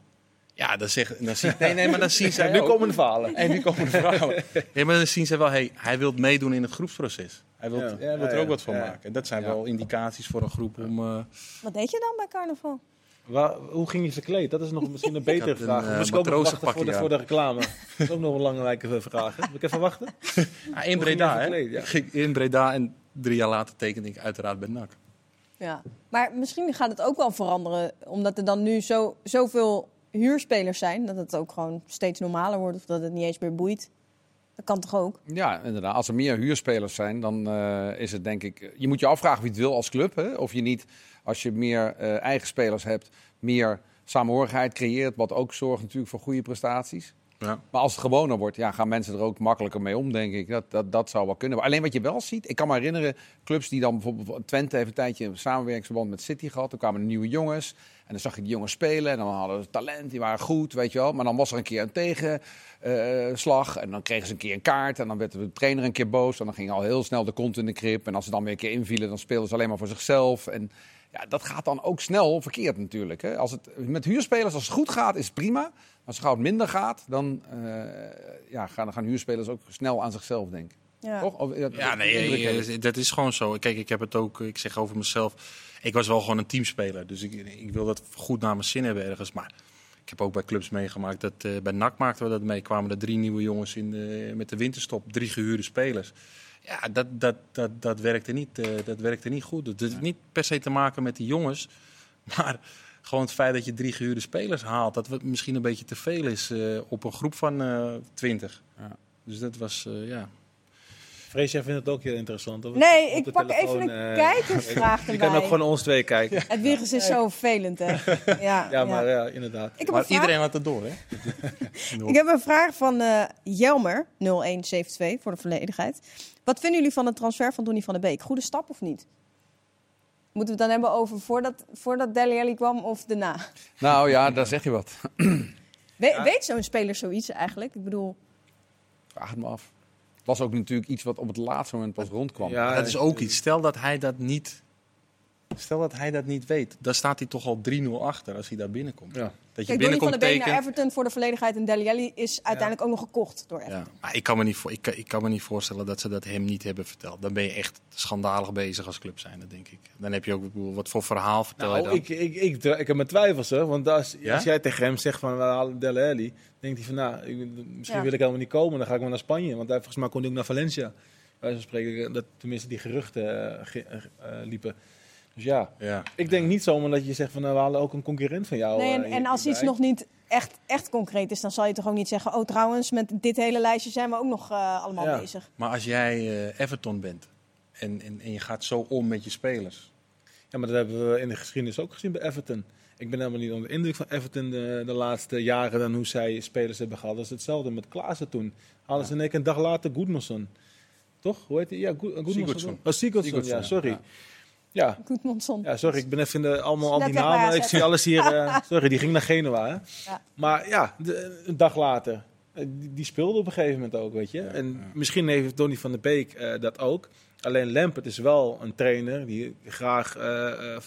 Ja, 0.58 0.78
dan 0.78 0.90
zeg, 0.90 1.18
dan 1.18 1.36
zien, 1.36 1.54
nee, 1.60 1.74
nee, 1.74 1.88
maar 1.88 2.00
dan 2.00 2.10
zien 2.10 2.32
zij 2.32 2.52
nu 2.52 2.60
ook- 2.62 2.68
komen 2.68 2.88
de 2.88 2.94
verhalen. 2.94 3.36
en 3.36 3.50
nu 3.56 3.62
komen 3.62 3.84
de 3.86 3.90
vrouwen. 3.90 4.44
Nee, 4.74 4.86
maar 4.86 4.96
dan 4.96 5.08
zien 5.08 5.26
ze 5.28 5.38
wel, 5.38 5.50
hey, 5.50 5.72
hij 5.74 5.98
wil 5.98 6.12
meedoen 6.12 6.54
in 6.54 6.62
het 6.62 6.72
groepsproces. 6.72 7.44
Hij 7.56 7.70
wil 7.70 7.80
Ja. 7.80 7.96
Ja, 8.00 8.08
er 8.12 8.36
ja, 8.36 8.42
ook 8.42 8.48
wat 8.48 8.62
van 8.62 8.74
ja. 8.76 8.80
maken. 8.80 9.12
Dat 9.14 9.28
zijn 9.28 9.42
Ja. 9.42 9.48
wel 9.48 9.66
indicaties 9.66 10.28
voor 10.28 10.42
een 10.42 10.50
groep 10.50 10.78
om... 10.78 11.00
eh, 11.00 11.20
Wat 11.62 11.74
deed 11.74 11.92
je 11.92 12.00
dan 12.00 12.14
bij 12.18 12.28
carnaval? 12.30 12.80
Waar, 13.26 13.54
hoe 13.56 13.90
ging 13.90 14.06
je 14.06 14.12
verkleed? 14.12 14.52
Dat 14.52 14.62
is 14.62 14.72
nog 14.72 14.90
misschien 14.90 15.16
een 15.16 15.24
betere 15.24 15.50
een, 15.52 15.58
vraag. 15.58 15.88
eh, 15.88 15.98
Moest 15.98 16.10
ik 16.10 16.16
ook 16.16 16.26
nog 16.26 16.34
wachten 16.36 16.54
matrozenpakje 16.66 16.84
voor 16.84 16.92
de, 16.92 17.00
voor 17.00 17.10
de 17.10 17.16
reclame? 17.18 17.60
Dat 17.60 17.70
is 17.98 18.12
ook 18.12 18.20
nog 18.20 18.32
een 18.32 18.38
belangrijke 18.38 19.02
vraag. 19.02 19.36
Hè? 19.36 19.42
Moet 19.48 19.56
ik 19.56 19.64
even 19.64 19.80
wachten? 19.80 20.08
ah, 20.74 20.86
in 20.86 20.94
Hoe 20.94 21.04
Breda, 21.04 21.40
hè? 21.40 21.46
Ja. 21.56 21.82
Ging 21.82 22.14
In 22.14 22.34
Breda 22.34 22.74
en 22.74 22.96
drie 23.12 23.36
jaar 23.36 23.50
later 23.50 23.76
tekende 23.76 24.08
ik 24.08 24.18
uiteraard 24.18 24.60
bij 24.60 24.70
NAC. 24.70 24.90
Ja. 25.58 25.82
Maar 26.10 26.32
misschien 26.34 26.74
gaat 26.74 26.90
het 26.90 27.02
ook 27.02 27.18
wel 27.18 27.32
veranderen, 27.32 27.92
omdat 28.04 28.38
er 28.38 28.46
dan 28.46 28.64
nu 28.64 28.82
zo, 28.82 29.16
zoveel 29.24 29.90
huurspelers 30.12 30.78
zijn, 30.80 31.06
dat 31.06 31.16
het 31.16 31.36
ook 31.36 31.52
gewoon 31.52 31.82
steeds 31.86 32.20
normaler 32.20 32.60
wordt 32.60 32.78
of 32.78 32.86
dat 32.86 33.02
het 33.02 33.14
niet 33.14 33.24
eens 33.24 33.40
meer 33.40 33.56
boeit. 33.56 33.90
Dat 34.56 34.66
kan 34.66 34.80
toch 34.80 34.96
ook? 34.96 35.20
Ja, 35.24 35.62
inderdaad. 35.62 35.96
Als 35.96 36.08
er 36.08 36.16
meer 36.16 36.38
huurspelers 36.38 36.96
zijn, 36.96 37.20
dan 37.20 37.48
eh, 37.48 38.00
is 38.00 38.12
het 38.12 38.24
denk 38.24 38.44
ik... 38.44 38.74
Je 38.78 38.88
moet 38.88 39.00
je 39.00 39.06
afvragen 39.06 39.42
wie 39.42 39.52
het 39.52 39.60
wil 39.60 39.74
als 39.74 39.90
club. 39.90 40.16
Hè? 40.16 40.34
Of 40.34 40.54
je 40.54 40.62
niet, 40.62 40.86
als 41.24 41.44
je 41.44 41.52
meer 41.52 41.96
eh, 41.96 42.22
eigen 42.22 42.48
spelers 42.48 42.84
hebt, 42.84 43.10
meer 43.40 43.80
samenhorigheid 44.04 44.74
creëert. 44.74 45.16
Wat 45.16 45.32
ook 45.32 45.54
zorgt 45.54 45.82
natuurlijk 45.82 46.10
voor 46.10 46.20
goede 46.20 46.42
prestaties. 46.42 47.14
Ja. 47.40 47.62
Maar 47.72 47.82
als 47.82 47.92
het 47.92 48.02
gewoner 48.02 48.38
wordt, 48.38 48.56
ja, 48.56 48.72
gaan 48.72 48.88
mensen 48.88 49.14
er 49.14 49.20
ook 49.20 49.40
makkelijker 49.40 49.82
mee 49.82 49.98
om, 49.98 50.12
denk 50.12 50.34
ik. 50.34 50.48
Dat, 50.48 50.72
dat, 50.72 50.92
dat 50.92 51.10
zou 51.10 51.26
wel 51.26 51.36
kunnen. 51.36 51.62
Alleen 51.62 51.82
wat 51.82 51.94
je 51.94 52.02
wel 52.02 52.22
ziet, 52.22 52.50
ik 52.50 52.56
kan 52.56 52.68
me 52.68 52.74
herinneren, 52.74 53.16
clubs 53.44 53.70
die 53.70 53.80
dan 53.80 53.94
bijvoorbeeld, 53.94 54.48
Twente 54.48 54.76
heeft 54.76 54.88
een 54.88 54.94
tijdje 54.94 55.26
een 55.26 55.38
samenwerkingsverband 55.38 56.10
met 56.10 56.22
City 56.22 56.50
gehad. 56.50 56.70
Toen 56.70 56.80
kwamen 56.80 57.06
nieuwe 57.06 57.28
jongens 57.28 57.76
en 58.00 58.14
dan 58.14 58.20
zag 58.20 58.36
je 58.36 58.42
die 58.42 58.52
jongens 58.52 58.72
spelen 58.72 59.12
en 59.12 59.18
dan 59.18 59.28
hadden 59.28 59.64
ze 59.64 59.70
talent, 59.70 60.12
die 60.12 60.20
waren 60.20 60.40
goed, 60.40 60.74
weet 60.74 60.92
je 60.92 61.00
wel. 61.00 61.14
Maar 61.14 61.26
dan 61.26 61.36
was 61.36 61.52
er 61.52 61.58
een 61.58 61.64
keer 61.64 61.82
een 61.82 61.92
tegenslag 61.92 63.78
en 63.78 63.92
dan 63.92 64.02
kregen 64.02 64.28
ze 64.28 64.32
een 64.32 64.40
keer 64.40 64.54
een 64.54 64.62
kaart 64.62 65.00
en 65.00 65.08
dan 65.08 65.18
werd 65.18 65.32
de 65.32 65.52
trainer 65.52 65.84
een 65.84 65.92
keer 65.92 66.10
boos. 66.10 66.40
En 66.40 66.46
dan 66.46 66.54
ging 66.54 66.72
al 66.72 66.82
heel 66.82 67.04
snel 67.04 67.24
de 67.24 67.32
kont 67.32 67.58
in 67.58 67.66
de 67.66 67.74
krip. 67.74 68.08
En 68.08 68.16
als 68.16 68.26
ze 68.26 68.32
dan 68.32 68.44
weer 68.44 68.52
een 68.52 68.58
keer 68.58 68.72
invielen, 68.72 69.10
dan 69.10 69.18
speelden 69.18 69.48
ze 69.48 69.54
alleen 69.54 69.70
maar 69.70 69.78
voor 69.78 69.88
zichzelf. 69.88 70.48
En 70.48 70.72
ja, 71.12 71.26
dat 71.30 71.44
gaat 71.46 71.66
dan 71.66 71.84
ook 71.84 72.00
snel 72.02 72.42
verkeerd 72.42 72.78
natuurlijk. 72.78 73.22
Hè. 73.22 73.38
Als 73.38 73.52
het, 73.52 73.70
met 73.76 74.06
huurspelers, 74.06 74.54
als 74.54 74.64
het 74.64 74.74
goed 74.74 74.90
gaat, 74.90 75.16
is 75.16 75.26
het 75.26 75.34
prima. 75.34 75.62
Maar 75.62 75.72
als 76.06 76.16
het 76.16 76.26
gauw 76.26 76.36
minder 76.36 76.68
gaat, 76.68 77.06
dan 77.08 77.44
eh, 77.50 77.84
ja, 78.50 78.68
gaan, 78.68 78.94
gaan 78.94 79.04
huurspelers 79.06 79.48
ook 79.48 79.62
snel 79.70 80.04
aan 80.04 80.12
zichzelf 80.12 80.50
denken. 80.50 80.78
Ja. 81.00 81.20
Toch? 81.20 81.38
Of, 81.38 81.54
dat- 81.54 81.74
Ja, 81.76 81.96
nee, 81.96 82.48
eh, 82.48 82.80
dat 82.80 82.98
is 82.98 83.12
gewoon 83.12 83.34
zo. 83.34 83.52
Kijk, 83.60 83.78
ik 83.78 83.90
heb 83.90 84.00
het 84.00 84.16
ook, 84.16 84.40
ik 84.42 84.58
zeg 84.58 84.78
over 84.78 84.98
mezelf, 84.98 85.34
ik 85.82 85.94
was 85.94 86.08
wel 86.08 86.22
gewoon 86.22 86.38
een 86.38 86.46
teamspeler. 86.46 87.08
Dus 87.08 87.22
ik, 87.22 87.34
ik 87.34 87.72
wil 87.72 87.86
dat 87.86 88.02
goed 88.16 88.42
naar 88.42 88.54
mijn 88.54 88.64
zin 88.68 88.84
hebben 88.84 89.04
ergens. 89.06 89.32
Maar 89.32 89.52
ik 90.04 90.10
heb 90.10 90.22
ook 90.22 90.34
bij 90.34 90.44
clubs 90.44 90.70
meegemaakt, 90.70 91.22
dat 91.22 91.34
eh, 91.38 91.52
bij 91.64 91.74
NAC 91.74 91.98
maakten 91.98 92.26
we 92.26 92.32
dat 92.32 92.42
mee. 92.42 92.62
Kwamen 92.62 92.92
er 92.92 92.98
drie 92.98 93.18
nieuwe 93.18 93.42
jongens 93.42 93.76
in 93.76 93.92
de, 93.92 94.32
met 94.36 94.50
de 94.50 94.56
winterstop, 94.58 95.12
drie 95.12 95.30
gehuurde 95.30 95.64
spelers. 95.64 96.14
Ja, 96.68 96.88
dat, 96.92 97.06
dat, 97.10 97.36
dat, 97.52 97.82
dat, 97.82 98.00
werkte 98.00 98.32
niet, 98.32 98.60
eh, 98.60 98.68
dat 98.86 99.00
werkte 99.00 99.30
niet 99.30 99.44
goed. 99.44 99.68
Het 99.68 99.80
heeft 99.80 100.02
niet 100.02 100.16
per 100.32 100.44
se 100.44 100.60
te 100.60 100.70
maken 100.70 101.04
met 101.04 101.16
die 101.16 101.28
jongens, 101.28 101.68
maar 102.38 102.60
gewoon 103.02 103.24
het 103.24 103.34
feit 103.34 103.54
dat 103.54 103.66
je 103.66 103.74
drie 103.74 103.94
gehuurde 103.94 104.20
spelers 104.22 104.64
haalt, 104.64 104.94
dat 104.94 105.08
het 105.08 105.24
misschien 105.24 105.56
een 105.56 105.62
beetje 105.62 105.86
te 105.86 105.96
veel 105.96 106.26
is 106.26 106.50
eh, 106.50 106.80
op 106.88 107.04
een 107.04 107.12
groep 107.14 107.36
van 107.36 107.62
eh, 107.62 107.94
twintig. 108.14 108.62
Ja. 108.80 108.96
Dus 109.24 109.40
dat 109.40 109.58
was, 109.58 109.86
eh, 109.88 110.08
ja. 110.08 110.30
Vrees, 111.30 111.52
jij 111.52 111.64
vindt 111.64 111.80
het 111.80 111.90
ook 111.90 112.04
heel 112.04 112.16
interessant? 112.16 112.66
Of 112.66 112.76
Nee, 112.76 113.12
ik 113.12 113.26
de 113.26 113.32
pak 113.32 113.48
telefoon, 113.48 113.82
even 113.82 113.90
een 113.96 114.10
eh, 114.12 114.16
kijkersvraag 114.18 115.06
Je 115.12 115.18
kan 115.18 115.28
ook 115.28 115.34
erbij. 115.34 115.50
gewoon 115.50 115.68
ons 115.70 115.82
twee 115.82 116.04
kijken. 116.04 116.44
Het 116.48 116.60
virus 116.62 116.94
is 116.94 117.06
zo 117.06 117.28
vervelend, 117.30 117.80
hè? 117.80 117.92
Ja, 118.42 118.68
Ja, 118.72 118.86
maar 118.86 119.08
ja, 119.08 119.28
inderdaad. 119.28 119.72
Ik 119.74 119.80
heb, 119.80 119.90
Maar 119.90 120.00
een 120.00 120.06
vraag, 120.06 120.22
iedereen 120.22 120.40
had 120.42 120.54
het 120.54 120.64
door, 120.64 120.84
hè? 120.84 120.92
ik 122.08 122.16
heb 122.16 122.28
een 122.28 122.40
vraag 122.40 122.76
van 122.76 123.02
eh, 123.02 123.24
Jelmer, 123.44 124.06
0172, 124.20 125.22
voor 125.22 125.32
de 125.32 125.42
volledigheid. 125.42 126.00
Wat 126.48 126.60
vinden 126.60 126.80
jullie 126.80 126.94
van 126.94 127.06
de 127.06 127.14
transfer 127.14 127.54
van 127.54 127.64
Donny 127.64 127.82
van 127.82 127.94
der 127.94 128.02
Beek? 128.04 128.22
Goede 128.22 128.42
stap 128.42 128.70
of 128.70 128.82
niet? 128.82 129.08
Moeten 130.32 130.56
we 130.56 130.62
het 130.64 130.70
dan 130.70 130.70
hebben 130.70 130.92
over 130.92 131.20
voordat, 131.20 131.66
voordat 131.74 132.14
Dele 132.14 132.40
Alli 132.40 132.54
kwam 132.56 132.80
of 132.80 133.06
daarna? 133.06 133.36
Nou 133.80 134.10
ja, 134.10 134.32
daar 134.32 134.46
zeg 134.46 134.64
je 134.64 134.70
wat. 134.70 134.98
We- 135.98 136.22
Weet 136.24 136.46
zo'n 136.46 136.64
speler 136.64 136.96
zoiets 136.96 137.30
eigenlijk? 137.30 137.76
Ik 137.76 137.84
bedoel, 137.84 138.16
Vraag 139.08 139.30
het 139.30 139.40
me 139.40 139.46
af. 139.46 139.72
Het 140.16 140.26
was 140.26 140.42
ook 140.42 140.54
natuurlijk 140.54 140.90
iets 140.90 141.04
wat 141.04 141.18
op 141.20 141.28
het 141.28 141.38
laatste 141.38 141.76
moment 141.76 141.94
pas 141.94 142.08
rondkwam. 142.10 142.50
Ja, 142.50 142.76
dat 142.76 142.88
is 142.88 142.98
ook 142.98 143.20
iets. 143.20 143.36
Stel 143.36 143.62
dat 143.62 143.80
hij 143.80 143.98
dat 143.98 144.18
niet, 144.18 144.64
stel 145.56 145.80
dat 145.80 145.94
hij 145.94 146.12
dat 146.12 146.26
niet 146.26 146.46
weet, 146.46 146.78
dan 146.80 146.94
staat 146.94 147.20
hij 147.20 147.28
toch 147.28 147.46
al 147.46 147.62
3-0 147.72 147.90
achter 148.02 148.36
als 148.36 148.48
hij 148.50 148.58
daar 148.58 148.70
binnenkomt. 148.70 149.16
Ja. 149.16 149.22
Dat 149.22 149.32
je 149.68 149.72
kijk, 149.78 149.80
Donny 149.92 149.98
van 149.98 150.10
binnenkomt 150.10 150.22
der 150.22 150.30
Beek 150.30 150.46
naar. 150.54 150.60
Everton 150.60 150.92
voor 150.92 151.04
de 151.04 151.10
volledigheid 151.10 151.56
en 151.56 151.66
Dele 151.66 151.90
Alli 151.90 152.12
is 152.16 152.40
uiteindelijk 152.44 152.82
ook 152.88 152.90
nog 152.94 153.00
gekocht 153.00 153.46
door 153.48 153.60
Everton. 153.60 153.80
Ja, 153.80 153.88
maar 154.02 154.16
ik 154.16 154.24
kan, 154.24 154.38
me 154.38 154.44
niet 154.44 154.56
voor, 154.56 154.72
ik, 154.72 154.88
ik 154.88 155.08
kan 155.08 155.22
me 155.24 155.30
niet 155.30 155.42
voorstellen 155.42 155.86
dat 155.86 156.00
ze 156.00 156.10
dat 156.10 156.24
hem 156.24 156.44
niet 156.46 156.64
hebben 156.64 156.86
verteld. 156.86 157.22
Dan 157.22 157.34
ben 157.34 157.44
je 157.44 157.52
echt 157.54 157.80
schandalig 157.90 158.52
bezig 158.52 158.86
als 158.86 159.00
club 159.00 159.20
zijn, 159.20 159.40
dat 159.40 159.50
denk 159.50 159.68
ik. 159.68 159.80
Dan 159.98 160.12
heb 160.12 160.26
je 160.26 160.34
ook, 160.34 160.42
bedoel, 160.42 160.74
wat 160.74 160.90
voor 160.90 161.04
verhaal 161.04 161.44
vertel 161.44 161.76
je 161.76 161.82
Nou, 161.82 161.88
dan? 161.88 161.96
ik, 161.98 162.10
ik, 162.10 162.36
ik, 162.36 162.64
ik, 162.64 162.88
heb 162.88 162.96
mijn 162.96 163.08
twijfels 163.08 163.50
hoor. 163.50 163.66
Want 163.68 163.88
als, 163.88 164.16
Ja? 164.20 164.34
als 164.36 164.44
jij 164.44 164.60
tegen 164.60 164.84
hem 164.86 164.98
zegt 164.98 165.20
van 165.20 165.38
we 165.38 165.44
halen 165.44 165.84
Alli, 165.84 166.34
denkt 166.60 166.78
hij 166.78 166.86
van 166.88 166.96
nou, 166.96 167.26
ik- 167.26 167.38
misschien 167.78 167.98
Ja. 167.98 168.04
wil 168.04 168.14
ik 168.14 168.20
helemaal 168.20 168.40
niet 168.40 168.50
komen. 168.50 168.78
Dan 168.78 168.88
ga 168.88 168.94
ik 168.94 169.00
maar 169.02 169.10
naar 169.10 169.18
Spanje. 169.20 169.56
Want 169.56 169.68
hij, 169.70 169.78
volgens 169.78 169.98
mij 169.98 170.10
kon 170.10 170.20
hij 170.22 170.30
ook 170.30 170.36
naar 170.36 170.46
Valencia. 170.46 170.94
Wij 171.40 171.60
spreken, 171.60 172.14
dat 172.14 172.26
tenminste 172.38 172.68
die 172.68 172.78
geruchten 172.78 173.58
eh, 173.60 173.66
ge- 173.66 173.84
eh, 173.84 173.96
eh, 174.42 174.48
liepen. 174.48 174.76
Dus 175.38 175.46
ja, 175.46 175.70
ja. 175.80 176.04
ik 176.16 176.30
denk 176.30 176.48
niet 176.48 176.64
zomaar 176.64 176.90
dat 176.90 177.06
je 177.06 177.14
zegt 177.14 177.32
van 177.32 177.42
nou, 177.42 177.54
we 177.54 177.60
halen 177.60 177.80
ook 177.80 177.94
een 177.94 178.02
concurrent 178.02 178.48
van 178.48 178.58
jou. 178.58 178.78
Nee, 178.82 178.94
en, 178.94 179.04
eh, 179.04 179.16
en 179.16 179.26
als 179.26 179.46
iets 179.46 179.62
nog 179.62 179.80
niet 179.80 180.08
echt, 180.28 180.58
echt 180.66 180.90
concreet 180.90 181.32
is, 181.32 181.42
dan 181.42 181.52
zal 181.52 181.66
je 181.66 181.74
toch 181.74 181.88
ook 181.88 181.94
niet 181.94 182.08
zeggen... 182.08 182.34
oh, 182.34 182.46
trouwens, 182.46 182.92
met 182.92 183.12
dit 183.14 183.36
hele 183.38 183.60
lijstje 183.60 183.92
zijn 183.92 184.10
we 184.10 184.16
ook 184.16 184.26
nog 184.26 184.52
eh, 184.52 184.84
allemaal 184.84 185.06
Ja. 185.06 185.20
bezig. 185.20 185.50
Maar 185.56 185.70
als 185.70 185.84
jij 185.84 186.18
eh, 186.18 186.60
Everton 186.60 187.00
bent 187.00 187.28
en, 187.72 188.02
en, 188.02 188.20
en 188.20 188.32
je 188.32 188.40
gaat 188.40 188.64
zo 188.64 188.86
om 188.90 189.08
met 189.08 189.24
je 189.24 189.30
spelers. 189.30 189.92
Ja, 190.50 190.58
maar 190.60 190.68
dat 190.68 190.78
hebben 190.78 191.12
we 191.12 191.20
in 191.20 191.30
de 191.30 191.36
geschiedenis 191.36 191.80
ook 191.80 191.94
gezien 191.94 192.12
bij 192.12 192.22
Everton. 192.22 192.64
Ik 192.98 193.10
ben 193.10 193.20
helemaal 193.20 193.40
niet 193.40 193.52
onder 193.52 193.68
de 193.68 193.74
indruk 193.74 193.96
van 193.96 194.06
Everton 194.10 194.50
de, 194.50 194.84
de 194.86 194.94
laatste 194.94 195.44
jaren 195.44 195.80
dan 195.80 195.94
hoe 195.94 196.06
zij 196.08 196.40
spelers 196.40 196.80
hebben 196.80 196.98
gehad. 196.98 197.16
Dat 197.16 197.26
is 197.26 197.32
hetzelfde 197.32 197.72
met 197.72 197.88
Klaassen 197.88 198.30
toen. 198.30 198.54
Hadden 198.86 199.08
ze 199.08 199.14
in 199.14 199.20
één 199.20 199.30
keer 199.30 199.38
een 199.40 199.46
dag 199.46 199.58
later 199.58 199.92
Goedmanson. 199.94 200.48
Toch? 201.20 201.38
Hoe 201.48 201.58
heet 201.60 201.70
hij? 201.70 201.80
Ja, 201.80 201.94
Goedmanson. 201.98 202.34
Sigurdsson. 202.34 202.80
Oh, 202.84 202.92
Sigurdsson, 202.92 203.24
Sigurdsson, 203.24 203.56
ja, 203.56 203.62
ja. 203.62 203.68
sorry. 203.68 203.90
Ja. 203.90 204.00
Ja. 204.78 204.98
Ja, 205.64 205.78
sorry, 205.78 205.98
ik 205.98 206.10
ben 206.10 206.20
even 206.20 206.44
in 206.44 206.52
de, 206.52 206.62
allemaal 206.62 206.92
al 206.92 207.00
die 207.00 207.14
namen. 207.14 207.40
maar 207.40 207.56
Ik 207.56 207.64
zie 207.64 207.84
alles 207.84 208.04
hier. 208.06 208.26
eh, 208.36 208.58
sorry, 208.70 208.90
die 208.90 209.00
ging 209.00 209.12
naar 209.12 209.22
Genua. 209.22 209.66
Hè? 209.66 209.72
Ja. 210.12 210.22
Maar 210.34 210.70
ja, 210.70 210.96
de- 210.98 211.44
een 211.46 211.58
dag 211.58 211.76
later. 211.76 212.24
eh, 212.54 212.66
Die, 212.68 212.94
die 212.94 213.06
speelde 213.06 213.40
op 213.40 213.46
een 213.46 213.52
gegeven 213.52 213.76
moment 213.76 213.96
ook, 213.96 214.14
weet 214.14 214.32
je. 214.32 214.42
En 214.42 214.92
misschien 214.94 215.28
heeft 215.28 215.58
Donny 215.58 215.76
van 215.78 215.92
der 215.92 216.00
Beek 216.00 216.34
eh, 216.34 216.60
dat 216.62 216.80
ook. 216.80 217.10
Alleen 217.42 217.72
Lampert 217.72 218.06
is 218.06 218.18
wel 218.18 218.60
een 218.62 218.76
trainer 218.76 219.26
die 219.26 219.56
graag 219.66 220.16
eh, 220.18 220.74
eh, 220.76 220.82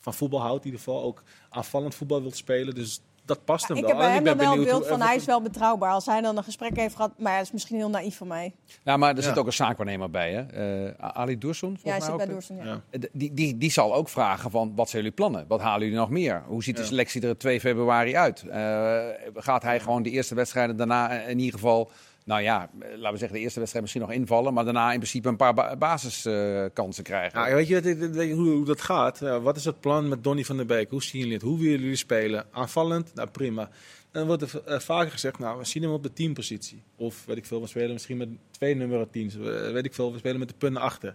van 0.00 0.14
voetbal 0.14 0.40
houdt. 0.40 0.64
In 0.64 0.70
ieder 0.70 0.80
geval 0.84 1.02
ook 1.02 1.22
aanvallend 1.50 1.94
voetbal 1.94 2.22
wil 2.22 2.32
spelen. 2.32 2.74
Dus 2.74 3.00
dat 3.24 3.44
past 3.44 3.68
Ja, 3.68 3.74
hem 3.74 3.76
ik 3.76 3.82
wel. 3.82 3.90
heb 3.90 3.98
bij 3.98 4.08
En 4.08 4.14
hem 4.14 4.24
ben 4.24 4.36
dan 4.36 4.46
wel 4.46 4.56
een 4.58 4.64
beeld 4.64 4.78
hoe 4.80 4.88
van 4.98 5.00
hij 5.00 5.16
is 5.16 5.24
wel 5.24 5.40
betrouwbaar. 5.42 5.90
Als 5.92 6.06
hij 6.06 6.20
dan 6.20 6.36
een 6.36 6.44
gesprek 6.44 6.76
heeft 6.76 6.94
gehad, 6.96 7.10
maar 7.18 7.30
ja, 7.32 7.36
dat 7.38 7.46
is 7.46 7.52
misschien 7.52 7.76
heel 7.76 7.90
naïef 7.90 8.16
van 8.16 8.26
mij. 8.26 8.54
Nou, 8.84 8.98
maar 8.98 9.10
er 9.10 9.16
Ja. 9.16 9.22
zit 9.22 9.38
ook 9.38 9.46
een 9.46 9.52
zaakwaarnemer 9.52 10.10
bij, 10.10 10.32
hè? 10.32 10.42
Eh, 10.88 10.94
Ali 10.98 11.38
Dursun, 11.38 11.68
volgens 11.78 11.82
Ja, 11.84 11.90
hij 11.90 11.98
mij 11.98 12.08
zit 12.08 12.10
ook. 12.12 12.24
bij 12.24 12.26
Doorsen. 12.34 12.56
Ja. 12.56 12.64
Ja. 12.64 12.80
Eh, 12.90 13.00
Die, 13.12 13.32
die, 13.34 13.58
die 13.58 13.70
zal 13.70 13.94
ook 13.94 14.08
vragen 14.08 14.50
van, 14.50 14.72
wat 14.74 14.88
zijn 14.88 15.02
jullie 15.02 15.16
plannen? 15.16 15.44
Wat 15.48 15.60
halen 15.60 15.80
jullie 15.82 15.98
nog 15.98 16.10
meer? 16.10 16.42
Hoe 16.46 16.62
ziet 16.62 16.76
de 16.76 16.82
Ja. 16.82 16.88
selectie 16.88 17.26
er 17.26 17.38
2 17.38 17.60
februari 17.60 18.16
uit? 18.16 18.42
Eh, 18.48 18.98
gaat 19.34 19.62
hij 19.62 19.80
gewoon 19.80 20.02
de 20.02 20.10
eerste 20.10 20.34
wedstrijden 20.34 20.76
daarna 20.76 21.10
in 21.20 21.38
ieder 21.38 21.54
geval... 21.54 21.90
Nou 22.24 22.42
ja, 22.42 22.70
eh, 22.80 22.88
laten 22.88 23.12
we 23.12 23.18
zeggen 23.18 23.36
de 23.36 23.42
eerste 23.42 23.58
wedstrijd 23.58 23.84
misschien 23.84 24.02
nog 24.02 24.12
invallen... 24.12 24.54
maar 24.54 24.64
daarna 24.64 24.92
in 24.92 24.98
principe 24.98 25.28
een 25.28 25.36
paar 25.36 25.54
ba 25.54 25.76
basiskansen 25.76 27.04
krijgen. 27.04 27.48
Ja, 27.48 27.54
weet 27.54 27.68
je 27.68 28.32
hoe, 28.34 28.50
hoe 28.50 28.64
dat 28.64 28.80
gaat? 28.80 29.18
Ja, 29.18 29.40
wat 29.40 29.56
is 29.56 29.64
het 29.64 29.80
plan 29.80 30.08
met 30.08 30.24
Donny 30.24 30.44
van 30.44 30.56
der 30.56 30.66
Beek? 30.66 30.90
Hoe 30.90 31.02
zien 31.02 31.20
jullie 31.20 31.34
het? 31.34 31.42
Hoe 31.42 31.58
willen 31.58 31.80
jullie 31.80 31.96
spelen? 31.96 32.46
Aanvallend? 32.50 33.14
Nou, 33.14 33.28
prima. 33.28 33.62
En 33.62 33.70
dan 34.20 34.26
wordt 34.26 34.42
er 34.42 34.62
eh, 34.64 34.78
vaker 34.78 35.10
gezegd, 35.10 35.38
nou, 35.38 35.58
we 35.58 35.64
zien 35.64 35.82
hem 35.82 35.92
op 35.92 36.02
de 36.02 36.12
teampositie. 36.12 36.82
Of, 36.96 37.24
weet 37.26 37.36
ik 37.36 37.46
veel, 37.46 37.60
we 37.60 37.66
spelen 37.66 37.92
misschien 37.92 38.16
met 38.16 38.28
twee 38.50 38.74
nummer 38.74 39.10
10. 39.10 39.42
Weet 39.72 39.84
ik 39.84 39.94
veel, 39.94 40.12
we 40.12 40.18
spelen 40.18 40.38
met 40.38 40.48
de 40.48 40.54
punten 40.58 40.82
achter. 40.82 41.14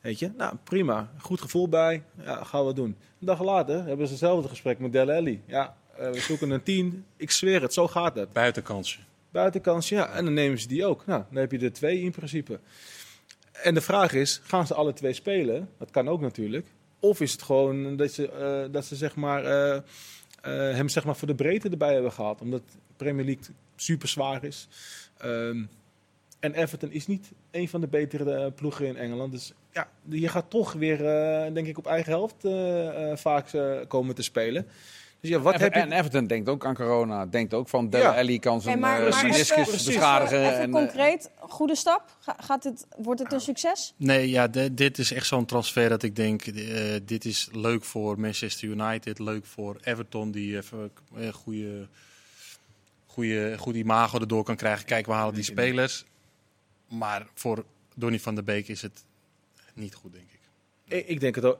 Weet 0.00 0.18
je? 0.18 0.30
Nou, 0.36 0.56
prima. 0.64 1.10
Goed 1.18 1.40
gevoel 1.40 1.68
bij. 1.68 2.02
Ja, 2.24 2.44
gaan 2.44 2.66
we 2.66 2.72
doen. 2.72 2.96
Een 3.20 3.26
dag 3.26 3.42
later 3.42 3.84
hebben 3.84 4.06
ze 4.06 4.12
hetzelfde 4.12 4.48
gesprek 4.48 4.78
met 4.78 4.92
Dele 4.92 5.14
Alli. 5.14 5.42
Ja, 5.46 5.76
eh, 5.96 6.10
we 6.10 6.20
zoeken 6.20 6.50
een 6.50 6.62
10. 6.62 7.04
Ik 7.16 7.30
zweer 7.30 7.62
het, 7.62 7.72
zo 7.72 7.88
gaat 7.88 8.14
het. 8.14 8.32
Buitenkansje. 8.32 8.98
Buitenkans, 9.30 9.88
ja. 9.88 10.10
En 10.10 10.24
dan 10.24 10.34
nemen 10.34 10.58
ze 10.58 10.68
die 10.68 10.86
ook. 10.86 11.06
Nou, 11.06 11.22
dan 11.30 11.40
heb 11.40 11.52
je 11.52 11.58
er 11.58 11.72
twee 11.72 12.00
in 12.00 12.10
principe. 12.10 12.60
En 13.62 13.74
de 13.74 13.80
vraag 13.80 14.12
is, 14.12 14.40
gaan 14.44 14.66
ze 14.66 14.74
alle 14.74 14.92
twee 14.92 15.12
spelen? 15.12 15.68
Dat 15.78 15.90
kan 15.90 16.08
ook 16.08 16.20
natuurlijk. 16.20 16.66
Of 17.00 17.20
is 17.20 17.32
het 17.32 17.42
gewoon 17.42 17.96
dat 17.96 18.12
ze, 18.12 18.30
eh, 18.30 18.72
dat 18.72 18.84
ze 18.84 18.96
zeg 18.96 19.16
maar, 19.16 19.44
eh, 19.44 19.76
eh, 19.76 19.82
hem 20.76 20.88
zeg 20.88 21.04
maar 21.04 21.16
voor 21.16 21.28
de 21.28 21.34
breedte 21.34 21.68
erbij 21.68 21.92
hebben 21.92 22.12
gehaald. 22.12 22.40
Omdat 22.40 22.62
Premier 22.96 23.24
League 23.24 23.44
super 23.76 24.08
zwaar 24.08 24.44
is. 24.44 24.68
Ehm, 25.18 25.64
en 26.40 26.54
Everton 26.54 26.90
is 26.92 27.06
niet 27.06 27.32
een 27.50 27.68
van 27.68 27.80
de 27.80 27.86
betere 27.86 28.50
ploegen 28.50 28.86
in 28.86 28.96
Engeland. 28.96 29.32
Dus 29.32 29.52
ja, 29.72 29.88
je 30.08 30.28
gaat 30.28 30.50
toch 30.50 30.72
weer, 30.72 30.98
denk 31.54 31.66
ik, 31.66 31.78
op 31.78 31.86
eigen 31.86 32.12
helft 32.12 32.36
vaak 33.20 33.46
komen 33.88 34.14
te 34.14 34.22
spelen. 34.22 34.66
Dus 35.20 35.30
ja, 35.30 35.38
wat 35.40 35.54
Ever- 35.54 35.64
heb 35.64 35.74
je... 35.74 35.80
En 35.80 35.92
Everton 35.92 36.26
denkt 36.26 36.48
ook 36.48 36.66
aan 36.66 36.74
corona. 36.74 37.26
Denkt 37.26 37.54
ook 37.54 37.68
van 37.68 37.90
Dele 37.90 38.02
Ja. 38.02 38.16
Alli 38.18 38.38
kan 38.38 38.60
zijn 38.60 38.84
eh, 38.84 39.22
meniscus 39.22 39.66
precies. 39.68 39.84
beschadigen. 39.84 40.40
Even 40.40 40.52
en, 40.58 40.66
eh, 40.66 40.72
concreet, 40.72 41.30
goede 41.38 41.76
stap. 41.76 42.16
Ga- 42.20 42.36
gaat 42.40 42.64
het, 42.64 42.86
wordt 42.96 43.20
het 43.20 43.32
een 43.32 43.40
succes? 43.40 43.94
Nee, 43.96 44.28
ja, 44.30 44.48
de- 44.48 44.74
dit 44.74 44.98
is 44.98 45.12
echt 45.12 45.26
zo'n 45.26 45.44
transfer 45.44 45.88
dat 45.88 46.02
ik 46.02 46.16
denk, 46.16 46.42
eh, 46.46 46.94
dit 47.04 47.24
is 47.24 47.48
leuk 47.52 47.84
voor 47.84 48.20
Manchester 48.20 48.68
United, 48.68 49.18
leuk 49.18 49.46
voor 49.46 49.76
Everton, 49.82 50.30
die 50.30 50.56
even 50.56 50.90
een 51.14 51.32
goede, 51.32 51.88
goede, 53.06 53.54
goed 53.58 53.74
imago 53.74 54.18
erdoor 54.20 54.44
kan 54.44 54.56
krijgen. 54.56 54.84
Kijk, 54.86 55.06
we 55.06 55.12
halen 55.12 55.34
die 55.34 55.44
spelers. 55.44 56.04
Maar 56.88 57.26
voor 57.34 57.64
Donny 57.94 58.18
van 58.20 58.34
der 58.34 58.44
Beek 58.44 58.68
is 58.68 58.82
het 58.82 59.04
niet 59.74 59.94
goed, 59.94 60.12
denk. 60.12 60.26
Ik, 60.84 61.06
ik 61.08 61.20
denk 61.20 61.34
het 61.34 61.44
ook. 61.44 61.58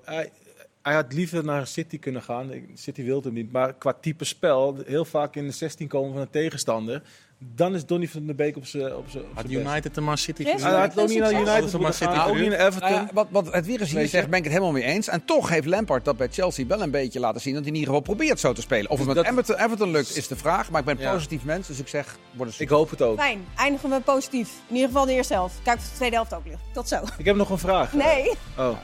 Hij, 0.88 0.96
had 0.96 1.12
liever 1.12 1.44
naar 1.44 1.66
City 1.66 1.98
kunnen 1.98 2.22
gaan. 2.22 2.51
City 2.74 3.03
wil 3.05 3.22
hem 3.22 3.33
niet. 3.33 3.53
Maar 3.53 3.72
qua 3.74 3.92
type 4.01 4.24
spel, 4.24 4.77
heel 4.87 5.05
vaak 5.05 5.37
in 5.37 5.46
de 5.46 5.53
16 5.53 5.88
komen 5.88 6.12
van 6.12 6.20
een 6.20 6.31
tegenstander. 6.31 7.03
Dan 7.55 7.74
is 7.74 7.87
Donny 7.87 8.09
van 8.09 8.27
der 8.27 8.35
Beek 8.35 8.57
op 8.57 8.66
zijn 8.66 8.96
op 8.96 9.05
zijn- 9.09 9.24
Had. 9.35 9.44
United 9.51 9.94
de 9.94 10.01
Man 10.01 10.18
City? 10.18 10.42
Hij 10.44 10.53
had 10.61 10.98
ook 10.98 11.09
niet 11.09 11.18
naar. 11.18 11.33
United 11.33 11.55
ze 11.55 11.61
moeten 11.61 11.81
maar 11.81 11.92
City 11.94 12.05
gaan, 12.12 12.29
ook 12.29 12.37
niet 12.38 12.48
naar 12.48 12.66
Everton. 12.66 12.90
Nou 12.90 13.03
ja, 13.07 13.11
wat, 13.12 13.27
wat 13.31 13.53
het 13.53 13.66
weer 13.66 13.83
hier 13.83 14.09
zegt, 14.09 14.29
ben 14.29 14.38
ik 14.38 14.44
het 14.44 14.53
helemaal 14.53 14.72
mee 14.72 14.83
eens. 14.83 15.09
En 15.09 15.24
toch 15.24 15.48
heeft 15.48 15.66
Lampard 15.66 16.05
dat 16.05 16.16
bij 16.16 16.29
Chelsea 16.31 16.66
wel 16.66 16.83
een 16.83 16.90
beetje 16.90 17.20
laten 17.20 17.40
zien 17.40 17.53
dat 17.55 17.62
hij 17.62 17.72
in 17.72 17.79
ieder 17.79 17.94
geval 17.94 18.14
probeert 18.14 18.40
zo 18.40 18.53
te 18.53 18.61
spelen. 18.61 18.90
Of 18.90 18.98
het 18.98 19.07
met 19.07 19.16
Dat- 19.16 19.27
Everton, 19.27 19.57
Everton 19.57 19.90
lukt, 19.90 20.16
is 20.16 20.29
de 20.29 20.37
vraag. 20.37 20.70
Maar 20.70 20.81
ik 20.81 20.87
ben 20.87 20.96
een 20.96 21.03
Ja. 21.03 21.12
positief 21.12 21.44
mens, 21.44 21.66
dus 21.66 21.79
ik 21.79 21.88
zeg, 21.88 22.18
wordt 22.33 22.53
een 22.59 22.64
Ik 22.64 22.68
hoop 22.68 22.90
het 22.90 23.03
ook. 23.03 23.18
Fijn, 23.18 23.44
eindigen 23.57 23.90
we 23.90 24.01
positief. 24.01 24.51
In 24.68 24.74
ieder 24.74 24.88
geval 24.90 25.07
de 25.07 25.12
eerste 25.12 25.33
helft. 25.33 25.55
Kijk 25.62 25.77
of 25.79 25.85
de 25.85 25.94
tweede 25.96 26.14
helft 26.16 26.35
ook 26.35 26.44
ligt. 26.46 26.62
Tot 26.72 26.88
zo. 26.88 27.01
Ik 27.18 27.24
heb 27.24 27.37
nog 27.37 27.51
een 27.51 27.59
vraag. 27.59 27.92
Nee. 27.92 28.31
Oh. 28.59 28.77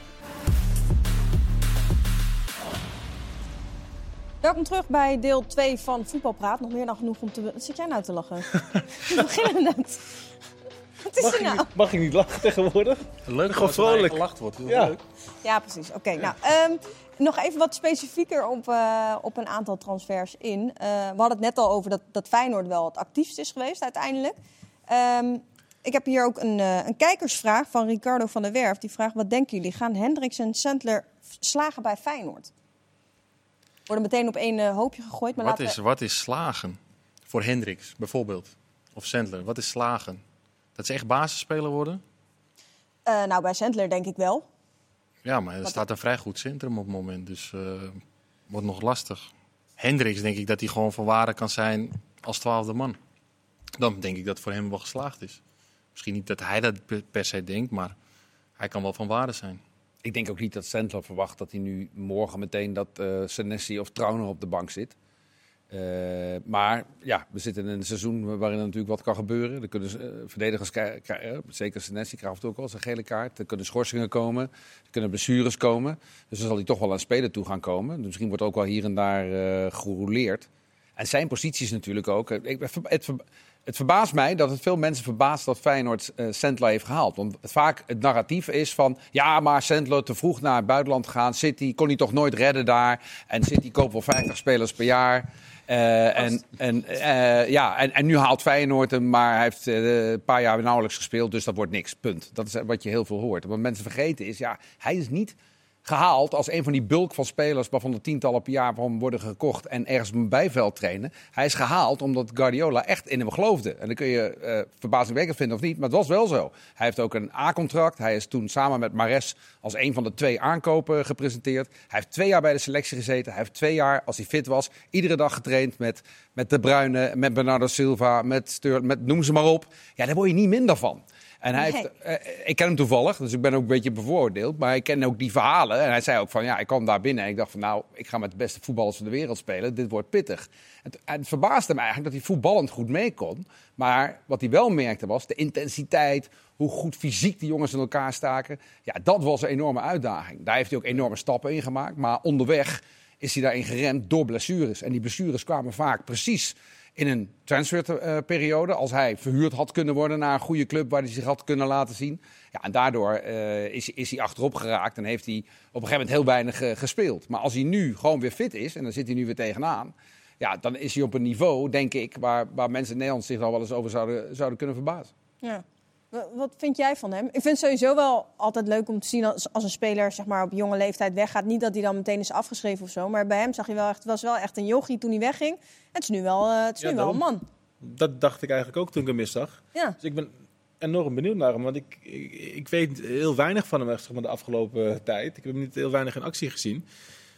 Welkom 4.45 4.63
terug 4.63 4.87
bij 4.87 5.19
deel 5.19 5.45
2 5.47 5.77
van 5.79 6.05
Voetbalpraat. 6.05 6.59
Nog 6.59 6.71
meer 6.71 6.85
dan 6.85 6.95
genoeg 6.95 7.19
om 7.19 7.31
te... 7.31 7.41
Wat 7.41 7.63
zit 7.63 7.77
jij 7.77 7.85
nou 7.85 8.03
te 8.03 8.11
lachen? 8.11 8.35
We 9.09 9.15
beginnen 9.15 9.63
net. 9.63 9.99
Wat 11.03 11.17
is 11.17 11.23
Mag, 11.23 11.33
er 11.33 11.39
ik 11.39 11.45
nou? 11.45 11.57
niet, 11.57 11.75
mag 11.75 11.93
ik 11.93 11.99
niet 11.99 12.13
lachen 12.13 12.41
tegenwoordig? 12.41 12.99
Leuk 13.25 13.51
Gewoon 13.51 13.67
er 13.67 13.73
vrolijk. 13.73 14.13
gelacht 14.13 14.39
wordt. 14.39 14.57
Dat 14.57 14.65
is 14.65 14.71
Ja. 14.71 14.85
leuk. 14.85 14.99
Ja, 15.41 15.59
precies. 15.59 15.91
Oké, 15.93 16.15
nou, 16.15 16.35
ehm, 16.41 16.71
nog 17.17 17.37
even 17.37 17.59
wat 17.59 17.75
specifieker 17.75 18.47
op, 18.47 18.67
eh, 18.67 19.15
op 19.21 19.37
een 19.37 19.47
aantal 19.47 19.77
transfers 19.77 20.35
in. 20.37 20.71
Eh, 20.75 20.87
we 20.87 21.17
hadden 21.17 21.29
het 21.37 21.39
net 21.39 21.57
al 21.57 21.69
over 21.71 21.89
dat, 21.89 22.01
dat 22.11 22.27
Feyenoord 22.27 22.67
wel 22.67 22.85
het 22.85 22.97
actiefst 22.97 23.37
is 23.39 23.51
geweest 23.51 23.83
uiteindelijk. 23.83 24.35
Ehm, 24.85 25.37
ik 25.81 25.93
heb 25.93 26.05
hier 26.05 26.25
ook 26.25 26.39
een, 26.39 26.59
eh, 26.59 26.85
een 26.87 26.97
kijkersvraag 26.97 27.67
van 27.69 27.87
Ricardo 27.87 28.25
van 28.25 28.41
der 28.41 28.51
Werf. 28.51 28.77
Die 28.77 28.91
vraagt, 28.91 29.13
wat 29.13 29.29
denken 29.29 29.57
jullie? 29.57 29.73
Gaan 29.73 29.95
Hendricks 29.95 30.39
en 30.39 30.53
Sandler 30.53 31.05
slagen 31.39 31.81
bij 31.81 31.97
Feyenoord? 31.97 32.51
Worden 33.85 34.03
meteen 34.11 34.27
op 34.27 34.35
één 34.35 34.59
eh, 34.59 34.73
hoopje 34.75 35.01
gegooid. 35.01 35.35
Maar 35.35 35.45
Wat 35.45 35.53
laten 35.59 35.71
is, 35.71 35.75
we... 35.75 35.81
wat 35.81 36.01
is 36.01 36.17
slagen? 36.19 36.79
Voor 37.23 37.43
Hendricks 37.43 37.95
bijvoorbeeld. 37.97 38.55
Of 38.93 39.05
Sandler. 39.05 39.43
Wat 39.43 39.57
is 39.57 39.69
slagen? 39.69 40.23
Dat 40.73 40.85
ze 40.85 40.93
echt 40.93 41.07
basisspeler 41.07 41.69
worden? 41.69 42.03
Eh, 43.03 43.23
nou, 43.23 43.41
bij 43.41 43.53
Sandler 43.53 43.89
denk 43.89 44.05
ik 44.05 44.15
wel. 44.15 44.49
Ja, 45.21 45.39
maar 45.39 45.55
er 45.55 45.61
Wat- 45.61 45.69
staat 45.71 45.89
een 45.89 45.97
vrij 45.97 46.17
goed 46.17 46.39
centrum 46.39 46.77
op 46.77 46.83
het 46.85 46.93
moment. 46.93 47.27
Dus 47.27 47.51
eh 47.53 47.61
wordt 48.45 48.65
nog 48.67 48.81
lastig. 48.81 49.31
Hendricks 49.75 50.21
denk 50.21 50.37
ik 50.37 50.47
dat 50.47 50.59
hij 50.59 50.69
gewoon 50.69 50.93
van 50.93 51.05
waarde 51.05 51.33
kan 51.33 51.49
zijn 51.49 51.91
als 52.21 52.39
twaalfde 52.39 52.73
man. 52.73 52.95
Dan 53.77 53.99
denk 53.99 54.17
ik 54.17 54.25
dat 54.25 54.39
voor 54.39 54.51
hem 54.51 54.69
wel 54.69 54.79
geslaagd 54.79 55.21
is. 55.21 55.41
Misschien 55.91 56.13
niet 56.13 56.27
dat 56.27 56.39
hij 56.39 56.59
dat 56.59 56.75
per 57.11 57.25
se 57.25 57.43
denkt, 57.43 57.71
maar 57.71 57.95
hij 58.53 58.67
kan 58.67 58.81
wel 58.81 58.93
van 58.93 59.07
waarde 59.07 59.31
zijn. 59.31 59.61
Ik 60.05 60.13
denk 60.13 60.29
ook 60.29 60.39
niet 60.39 60.53
dat 60.53 60.65
Sandler 60.65 61.03
verwacht 61.03 61.37
dat 61.37 61.51
hij 61.51 61.59
nu 61.59 61.89
morgen 61.93 62.39
meteen 62.39 62.73
dat 62.73 62.87
eh 62.99 63.21
Senesi 63.25 63.79
of 63.79 63.89
Trauner 63.89 64.27
op 64.27 64.39
de 64.39 64.47
bank 64.47 64.69
zit. 64.69 64.95
Eh, 65.67 65.79
maar 66.43 66.83
ja, 66.99 67.27
we 67.31 67.39
zitten 67.39 67.63
in 67.63 67.69
een 67.69 67.85
seizoen 67.85 68.37
waarin 68.37 68.57
er 68.57 68.65
natuurlijk 68.65 68.91
wat 68.91 69.01
kan 69.01 69.15
gebeuren. 69.15 69.61
Er 69.61 69.67
kunnen 69.67 69.89
eh, 69.89 70.07
verdedigers 70.25 70.71
krijgen, 70.71 71.43
zeker 71.47 71.81
Senesi 71.81 72.17
krijgt 72.17 72.45
ook 72.45 72.57
eens 72.57 72.73
een 72.73 72.79
gele 72.79 73.03
kaart. 73.03 73.39
Er 73.39 73.45
kunnen 73.45 73.65
schorsingen 73.65 74.09
komen, 74.09 74.43
er 74.83 74.91
kunnen 74.91 75.09
blessures 75.09 75.57
komen. 75.57 75.99
Dus 76.29 76.39
dan 76.39 76.47
zal 76.47 76.57
hij 76.57 76.65
toch 76.65 76.79
wel 76.79 76.91
aan 76.91 76.99
spelen 76.99 77.31
toe 77.31 77.45
gaan 77.45 77.59
komen. 77.59 77.95
Dus 77.95 78.05
misschien 78.05 78.27
wordt 78.27 78.43
ook 78.43 78.55
wel 78.55 78.63
hier 78.63 78.83
en 78.83 78.95
daar 78.95 79.31
eh 79.31 79.71
gerouleerd. 79.71 80.49
En 80.93 81.07
zijn 81.07 81.27
positie 81.27 81.65
is 81.65 81.71
natuurlijk 81.71 82.07
ook. 82.07 82.31
Ik, 82.31 82.59
het 83.65 83.75
verbaast 83.75 84.13
mij 84.13 84.35
dat 84.35 84.49
het 84.49 84.61
veel 84.61 84.77
mensen 84.77 85.03
verbaast 85.03 85.45
dat 85.45 85.59
Feyenoord 85.59 86.11
eh 86.15 86.25
Sandler 86.29 86.69
heeft 86.69 86.85
gehaald. 86.85 87.15
Want 87.15 87.37
vaak 87.41 87.83
het 87.87 87.99
narratief 87.99 88.47
is 88.47 88.73
van. 88.73 88.97
Ja, 89.11 89.39
maar 89.39 89.61
Sandler 89.61 90.03
te 90.03 90.15
vroeg 90.15 90.41
naar 90.41 90.55
het 90.55 90.65
buitenland 90.65 91.05
gegaan. 91.05 91.33
City 91.33 91.75
kon 91.75 91.87
hij 91.87 91.95
toch 91.95 92.13
nooit 92.13 92.33
redden 92.33 92.65
daar. 92.65 93.01
En 93.27 93.43
City 93.43 93.71
koopt 93.71 93.91
wel 93.91 94.01
50 94.01 94.37
spelers 94.37 94.73
per 94.73 94.85
jaar. 94.85 95.33
Eh, 95.65 96.19
en, 96.19 96.43
en, 96.57 96.85
eh, 96.85 97.49
ja, 97.49 97.77
en, 97.77 97.93
en 97.93 98.05
nu 98.05 98.17
haalt 98.17 98.41
Feyenoord 98.41 98.91
hem, 98.91 99.09
maar 99.09 99.33
hij 99.33 99.43
heeft 99.43 99.65
een 99.65 100.21
paar 100.25 100.41
jaar 100.41 100.61
nauwelijks 100.61 100.97
gespeeld. 100.97 101.31
Dus 101.31 101.43
dat 101.43 101.55
wordt 101.55 101.71
niks. 101.71 101.93
Punt. 101.93 102.29
Dat 102.33 102.47
is 102.47 102.55
wat 102.65 102.83
je 102.83 102.89
heel 102.89 103.05
veel 103.05 103.19
hoort. 103.19 103.45
Wat 103.45 103.59
mensen 103.59 103.83
vergeten 103.83 104.25
is, 104.25 104.37
ja, 104.37 104.59
hij 104.77 104.95
is 104.95 105.09
niet 105.09 105.35
gehaald 105.87 106.33
als 106.33 106.51
een 106.51 106.63
van 106.63 106.71
die 106.71 106.81
bulk 106.81 107.13
van 107.13 107.25
spelers 107.25 107.69
waarvan 107.69 107.93
er 107.93 108.01
tientallen 108.01 108.41
per 108.41 108.51
jaar 108.51 108.73
van 108.73 108.99
worden 108.99 109.19
gekocht 109.19 109.65
en 109.65 109.87
ergens 109.87 110.11
een 110.11 110.29
bijveld 110.29 110.75
trainen. 110.75 111.13
Hij 111.31 111.45
is 111.45 111.53
gehaald 111.53 112.01
omdat 112.01 112.31
Guardiola 112.33 112.85
echt 112.85 113.07
in 113.07 113.19
hem 113.19 113.31
geloofde. 113.31 113.73
En 113.73 113.85
dan 113.85 113.95
kun 113.95 114.05
je 114.05 114.29
eh 114.29 114.61
verbazingwekkend 114.79 115.37
vinden 115.37 115.57
of 115.57 115.63
niet, 115.63 115.77
maar 115.77 115.89
het 115.89 115.97
was 115.97 116.07
wel 116.07 116.27
zo. 116.27 116.51
Hij 116.73 116.85
heeft 116.85 116.99
ook 116.99 117.13
een 117.13 117.31
A-contract. 117.35 117.97
Hij 117.97 118.15
is 118.15 118.27
toen 118.27 118.49
samen 118.49 118.79
met 118.79 118.93
Mares 118.93 119.35
als 119.61 119.75
een 119.75 119.93
van 119.93 120.03
de 120.03 120.13
twee 120.13 120.41
aankopen 120.41 121.05
gepresenteerd. 121.05 121.67
Hij 121.67 121.77
heeft 121.87 122.11
twee 122.11 122.27
jaar 122.27 122.41
bij 122.41 122.53
de 122.53 122.59
selectie 122.59 122.97
gezeten. 122.97 123.31
Hij 123.31 123.41
heeft 123.41 123.53
twee 123.53 123.73
jaar, 123.73 124.01
als 124.05 124.17
hij 124.17 124.25
fit 124.25 124.47
was, 124.47 124.69
iedere 124.89 125.15
dag 125.15 125.33
getraind 125.33 125.77
met, 125.77 126.01
met 126.33 126.49
De 126.49 126.59
Bruyne, 126.59 127.11
met 127.15 127.33
Bernardo 127.33 127.67
Silva, 127.67 128.21
met 128.21 128.59
met 128.81 129.05
noem 129.05 129.23
ze 129.23 129.33
maar 129.33 129.43
op. 129.43 129.65
Ja, 129.95 130.05
daar 130.05 130.15
word 130.15 130.29
je 130.29 130.35
niet 130.35 130.49
minder 130.49 130.75
van. 130.75 131.03
En 131.39 131.53
hij 131.55 131.71
Nee. 131.71 131.81
heeft, 131.81 131.91
eh, 131.99 132.47
ik 132.49 132.55
ken 132.55 132.67
hem 132.67 132.75
toevallig, 132.75 133.17
dus 133.17 133.33
ik 133.33 133.41
ben 133.41 133.53
ook 133.53 133.61
een 133.61 133.67
beetje 133.67 133.91
bevooroordeeld. 133.91 134.57
Maar 134.57 134.75
ik 134.75 134.83
ken 134.83 135.03
ook 135.03 135.19
die 135.19 135.31
verhalen. 135.31 135.81
En 135.81 135.89
hij 135.89 136.01
zei 136.01 136.19
ook 136.19 136.29
van, 136.29 136.43
ja, 136.43 136.57
ik 136.57 136.67
kwam 136.67 136.85
daar 136.85 137.01
binnen 137.01 137.23
en 137.23 137.29
ik 137.29 137.37
dacht 137.37 137.51
van, 137.51 137.59
nou, 137.59 137.83
ik 137.93 138.07
ga 138.07 138.17
met 138.17 138.31
de 138.31 138.37
beste 138.37 138.59
voetballers 138.61 138.95
van 138.97 139.05
de 139.05 139.11
wereld 139.11 139.37
spelen. 139.37 139.73
Dit 139.75 139.89
wordt 139.89 140.09
pittig. 140.09 140.47
En 140.83 140.91
het, 140.91 140.99
en 141.05 141.19
het 141.19 141.27
verbaasde 141.27 141.73
me 141.73 141.79
eigenlijk 141.79 142.11
dat 142.11 142.21
hij 142.21 142.31
voetballend 142.33 142.69
goed 142.69 142.89
mee 142.89 143.13
kon. 143.13 143.47
Maar 143.75 144.19
wat 144.25 144.41
hij 144.41 144.49
wel 144.49 144.69
merkte 144.69 145.07
was 145.07 145.27
de 145.27 145.33
intensiteit, 145.35 146.29
hoe 146.55 146.69
goed 146.69 146.95
fysiek 146.95 147.39
die 147.39 147.49
jongens 147.49 147.73
in 147.73 147.79
elkaar 147.79 148.13
staken. 148.13 148.59
Ja, 148.83 148.95
dat 149.03 149.23
was 149.23 149.41
een 149.41 149.47
enorme 149.49 149.79
uitdaging. 149.81 150.43
Daar 150.43 150.55
heeft 150.55 150.69
hij 150.69 150.79
ook 150.79 150.85
enorme 150.85 151.15
stappen 151.15 151.53
in 151.53 151.61
gemaakt. 151.61 151.95
Maar 151.97 152.19
onderweg 152.21 152.83
is 153.17 153.33
hij 153.33 153.43
daarin 153.43 153.63
geremd 153.63 154.09
door 154.09 154.25
blessures. 154.25 154.81
En 154.81 154.91
die 154.91 154.99
blessures 155.01 155.43
kwamen 155.43 155.73
vaak 155.73 156.05
precies 156.05 156.55
in 156.95 157.07
een 157.07 157.29
transferperiode. 157.43 158.73
Als 158.73 158.91
hij 158.91 159.17
verhuurd 159.17 159.53
had 159.53 159.71
kunnen 159.71 159.93
worden 159.93 160.19
naar 160.19 160.33
een 160.33 160.39
goede 160.39 160.65
club 160.65 160.89
waar 160.89 161.01
hij 161.01 161.11
zich 161.11 161.23
had 161.23 161.43
kunnen 161.43 161.67
laten 161.67 161.95
zien. 161.95 162.21
Ja, 162.51 162.61
en 162.61 162.71
daardoor 162.71 163.13
eh, 163.13 163.73
is, 163.73 163.89
is 163.89 164.11
hij 164.11 164.19
achterop 164.19 164.55
geraakt 164.55 164.97
en 164.97 165.03
heeft 165.03 165.25
hij 165.25 165.37
op 165.37 165.45
een 165.81 165.87
gegeven 165.87 165.91
moment 165.91 166.09
heel 166.09 166.25
weinig 166.25 166.61
eh, 166.61 166.75
gespeeld. 166.75 167.27
Maar 167.27 167.39
als 167.39 167.53
hij 167.53 167.63
nu 167.63 167.95
gewoon 167.95 168.19
weer 168.19 168.31
fit 168.31 168.53
is, 168.53 168.75
en 168.75 168.83
dan 168.83 168.91
zit 168.91 169.05
hij 169.05 169.15
nu 169.15 169.25
weer 169.25 169.35
tegenaan. 169.35 169.95
Ja, 170.37 170.57
dan 170.57 170.75
is 170.75 170.95
hij 170.95 171.03
op 171.03 171.13
een 171.13 171.21
niveau, 171.21 171.69
denk 171.69 171.93
ik, 171.93 172.15
waar, 172.19 172.45
waar 172.53 172.71
mensen 172.71 172.91
in 172.91 172.97
Nederland 172.97 173.25
zich 173.25 173.41
al 173.41 173.51
wel 173.51 173.59
eens 173.59 173.71
over 173.71 173.89
zouden, 173.89 174.35
zouden 174.35 174.57
kunnen 174.57 174.75
verbazen. 174.75 175.15
Ja. 175.37 175.63
Wa- 176.15 176.27
Wat 176.35 176.53
vind 176.57 176.77
jij 176.77 176.95
van 176.95 177.13
hem? 177.13 177.25
Ik 177.25 177.31
vind 177.31 177.43
het 177.43 177.57
sowieso 177.57 177.95
wel 177.95 178.25
altijd 178.35 178.67
leuk 178.67 178.89
om 178.89 178.99
te 178.99 179.07
zien 179.07 179.25
als, 179.25 179.53
als 179.53 179.63
een 179.63 179.69
speler 179.69 180.11
zeg 180.11 180.25
maar, 180.25 180.43
op 180.43 180.51
jonge 180.51 180.77
leeftijd 180.77 181.13
weggaat. 181.13 181.45
Niet 181.45 181.61
dat 181.61 181.73
hij 181.73 181.83
dan 181.83 181.95
meteen 181.95 182.19
is 182.19 182.31
afgeschreven 182.31 182.83
of 182.85 182.89
zo. 182.91 183.09
Maar 183.09 183.27
bij 183.27 183.39
hem 183.39 183.53
zag 183.53 183.67
je 183.67 183.73
wel 183.73 183.87
echt, 183.89 183.97
het 183.97 184.05
was 184.07 184.21
wel 184.21 184.37
echt 184.37 184.57
een 184.57 184.65
jochie 184.65 184.97
toen 184.97 185.09
hij 185.09 185.19
wegging. 185.19 185.57
Het 185.91 186.03
is 186.03 186.09
nu 186.09 186.21
wel, 186.21 186.45
eh, 186.49 186.65
het 186.65 186.75
is 186.75 186.81
Ja, 186.81 186.89
nu 186.89 186.95
wel 186.95 187.09
een 187.09 187.17
man. 187.17 187.39
Dat 187.79 188.21
dacht 188.21 188.41
ik 188.41 188.49
eigenlijk 188.49 188.79
ook 188.79 188.91
toen 188.91 189.01
ik 189.01 189.07
hem 189.07 189.17
miszag. 189.17 189.63
Ja. 189.73 189.89
Dus 189.89 190.03
ik 190.03 190.13
ben 190.15 190.29
enorm 190.77 191.15
benieuwd 191.15 191.35
naar 191.35 191.53
hem. 191.53 191.63
Want 191.63 191.75
ik, 191.75 191.97
ik, 192.01 192.31
ik 192.33 192.67
weet 192.67 192.99
heel 192.99 193.35
weinig 193.35 193.67
van 193.67 193.79
hem 193.79 193.89
echt, 193.89 194.03
zeg 194.03 194.11
maar, 194.13 194.21
de 194.21 194.27
afgelopen 194.27 195.03
tijd. 195.03 195.37
Ik 195.37 195.43
heb 195.43 195.53
hem 195.53 195.61
niet 195.61 195.75
heel 195.75 195.91
weinig 195.91 196.15
in 196.15 196.23
actie 196.23 196.49
gezien. 196.49 196.85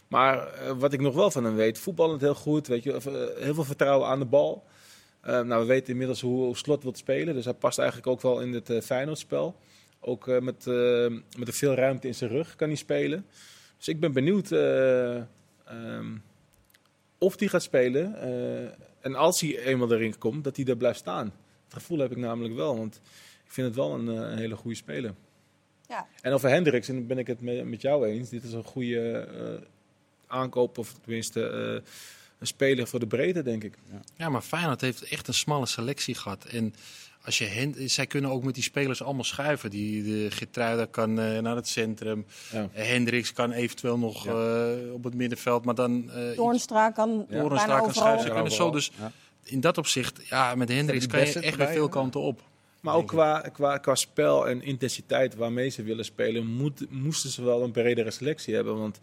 Maar 0.08 0.48
eh, 0.54 0.72
wat 0.78 0.94
ik 0.94 1.02
nog 1.02 1.16
wel 1.16 1.32
van 1.32 1.44
hem 1.44 1.56
weet, 1.56 1.80
voetballend 1.80 2.22
heel 2.22 2.36
goed. 2.36 2.68
Weet 2.68 2.84
je, 2.84 2.94
eh, 2.94 3.44
heel 3.44 3.54
veel 3.54 3.64
vertrouwen 3.64 4.08
aan 4.08 4.20
de 4.20 4.26
bal. 4.26 4.64
Eh, 5.22 5.42
nou, 5.42 5.62
we 5.62 5.68
weten 5.68 5.92
inmiddels 5.92 6.22
hoe, 6.22 6.44
hoe 6.44 6.58
Slot 6.58 6.84
wil 6.84 6.96
spelen. 6.96 7.34
Dus 7.34 7.46
hij 7.46 7.54
past 7.54 7.78
eigenlijk 7.80 8.08
ook 8.10 8.22
wel 8.22 8.42
in 8.42 8.54
het 8.54 8.70
uh, 8.70 8.82
Feyenoordspel. 8.82 9.56
Ook 10.00 10.28
eh, 10.28 10.40
met, 10.40 10.68
eh, 10.68 11.08
met 11.38 11.56
veel 11.56 11.74
ruimte 11.74 12.08
in 12.08 12.16
zijn 12.16 12.30
rug 12.30 12.56
kan 12.56 12.68
hij 12.68 12.78
spelen. 12.78 13.26
Dus 13.78 13.88
ik 13.88 14.00
ben 14.00 14.12
benieuwd 14.12 14.52
eh, 14.52 15.16
ehm, 15.66 16.18
of 17.18 17.40
hij 17.40 17.48
gaat 17.48 17.64
spelen. 17.64 18.16
en 19.02 19.16
als 19.16 19.42
hij 19.42 19.60
eenmaal 19.60 19.92
erin 19.92 20.18
komt, 20.18 20.44
dat 20.44 20.56
hij 20.56 20.66
er 20.66 20.78
blijft 20.78 21.00
staan. 21.00 21.34
Het 21.64 21.74
gevoel 21.74 22.00
heb 22.00 22.12
ik 22.12 22.18
namelijk 22.18 22.56
wel, 22.56 22.78
want 22.78 23.02
ik 23.46 23.52
vind 23.52 23.68
het 23.68 23.76
wel 23.76 23.94
een, 23.94 24.08
een 24.08 24.38
hele 24.38 24.56
goede 24.56 24.78
speler. 24.78 25.14
Ja. 25.88 26.08
En 26.22 26.34
over 26.34 26.50
Hendricks, 26.50 26.90
en 26.90 27.08
ben 27.08 27.18
ik 27.18 27.28
het 27.28 27.42
met, 27.42 27.66
met 27.66 27.82
jou 27.82 28.08
eens. 28.08 28.30
Dit 28.30 28.44
is 28.44 28.54
een 28.54 28.64
goede 28.64 29.28
aankoop, 30.28 30.78
of 30.78 30.94
tenminste 30.94 31.84
een 32.40 32.48
speler 32.48 32.88
voor 32.88 33.00
de 33.00 33.08
breedte, 33.08 33.44
denk 33.44 33.64
ik. 33.64 33.74
Ja, 34.16 34.30
maar 34.30 34.42
Feyenoord 34.42 34.82
heeft 34.82 35.02
echt 35.02 35.28
een 35.28 35.34
smalle 35.34 35.66
selectie 35.66 36.16
gehad. 36.16 36.46
En 36.46 36.74
als 37.26 37.38
je 37.38 37.46
hen, 37.46 37.90
zij 37.90 38.06
kunnen 38.08 38.32
ook 38.32 38.44
met 38.44 38.54
die 38.54 38.64
spelers 38.64 39.04
allemaal 39.04 39.24
schuiven. 39.24 39.70
Die, 39.70 40.04
de 40.04 40.32
Gertruida 40.32 40.86
kan 40.86 41.20
eh, 41.20 41.40
naar 41.40 41.56
het 41.56 41.68
centrum. 41.68 42.26
Ja. 42.52 42.70
Eh, 42.74 42.88
Hendricks 42.88 43.34
kan 43.34 43.52
eventueel 43.52 43.98
nog 43.98 44.28
eh, 44.28 44.70
op 44.94 45.04
het 45.04 45.14
middenveld. 45.14 45.66
Maar 45.66 45.76
dan 45.76 46.12
eh 46.12 46.36
Doornstra 46.36 46.92
kan 46.92 47.26
Ja. 47.30 47.42
Doornstra 47.42 47.80
kan 47.80 47.94
schuiven. 47.94 48.28
Ze 48.28 48.34
kunnen 48.34 48.52
zo 48.52 48.72
dus 48.72 48.92
Ja. 49.00 49.12
in 49.44 49.60
dat 49.62 49.78
opzicht, 49.78 50.28
ja, 50.28 50.56
met 50.56 50.70
Hendricks 50.70 51.08
die 51.08 51.14
kan 51.14 51.28
je 51.28 51.40
echt 51.40 51.58
weer 51.58 51.68
veel 51.68 51.90
kanten 51.90 52.22
op. 52.22 52.42
Maar 52.80 52.96
ook 52.96 53.08
qua, 53.08 53.40
qua, 53.40 53.78
qua 53.78 53.96
spel 53.96 54.48
en 54.48 54.62
intensiteit 54.62 55.36
waarmee 55.36 55.70
ze 55.70 55.84
willen 55.84 56.06
spelen, 56.06 56.46
moet, 56.46 56.86
moesten 56.90 57.30
ze 57.30 57.44
wel 57.44 57.64
een 57.64 57.72
bredere 57.72 58.12
selectie 58.12 58.56
hebben. 58.56 58.78
Want 58.78 59.00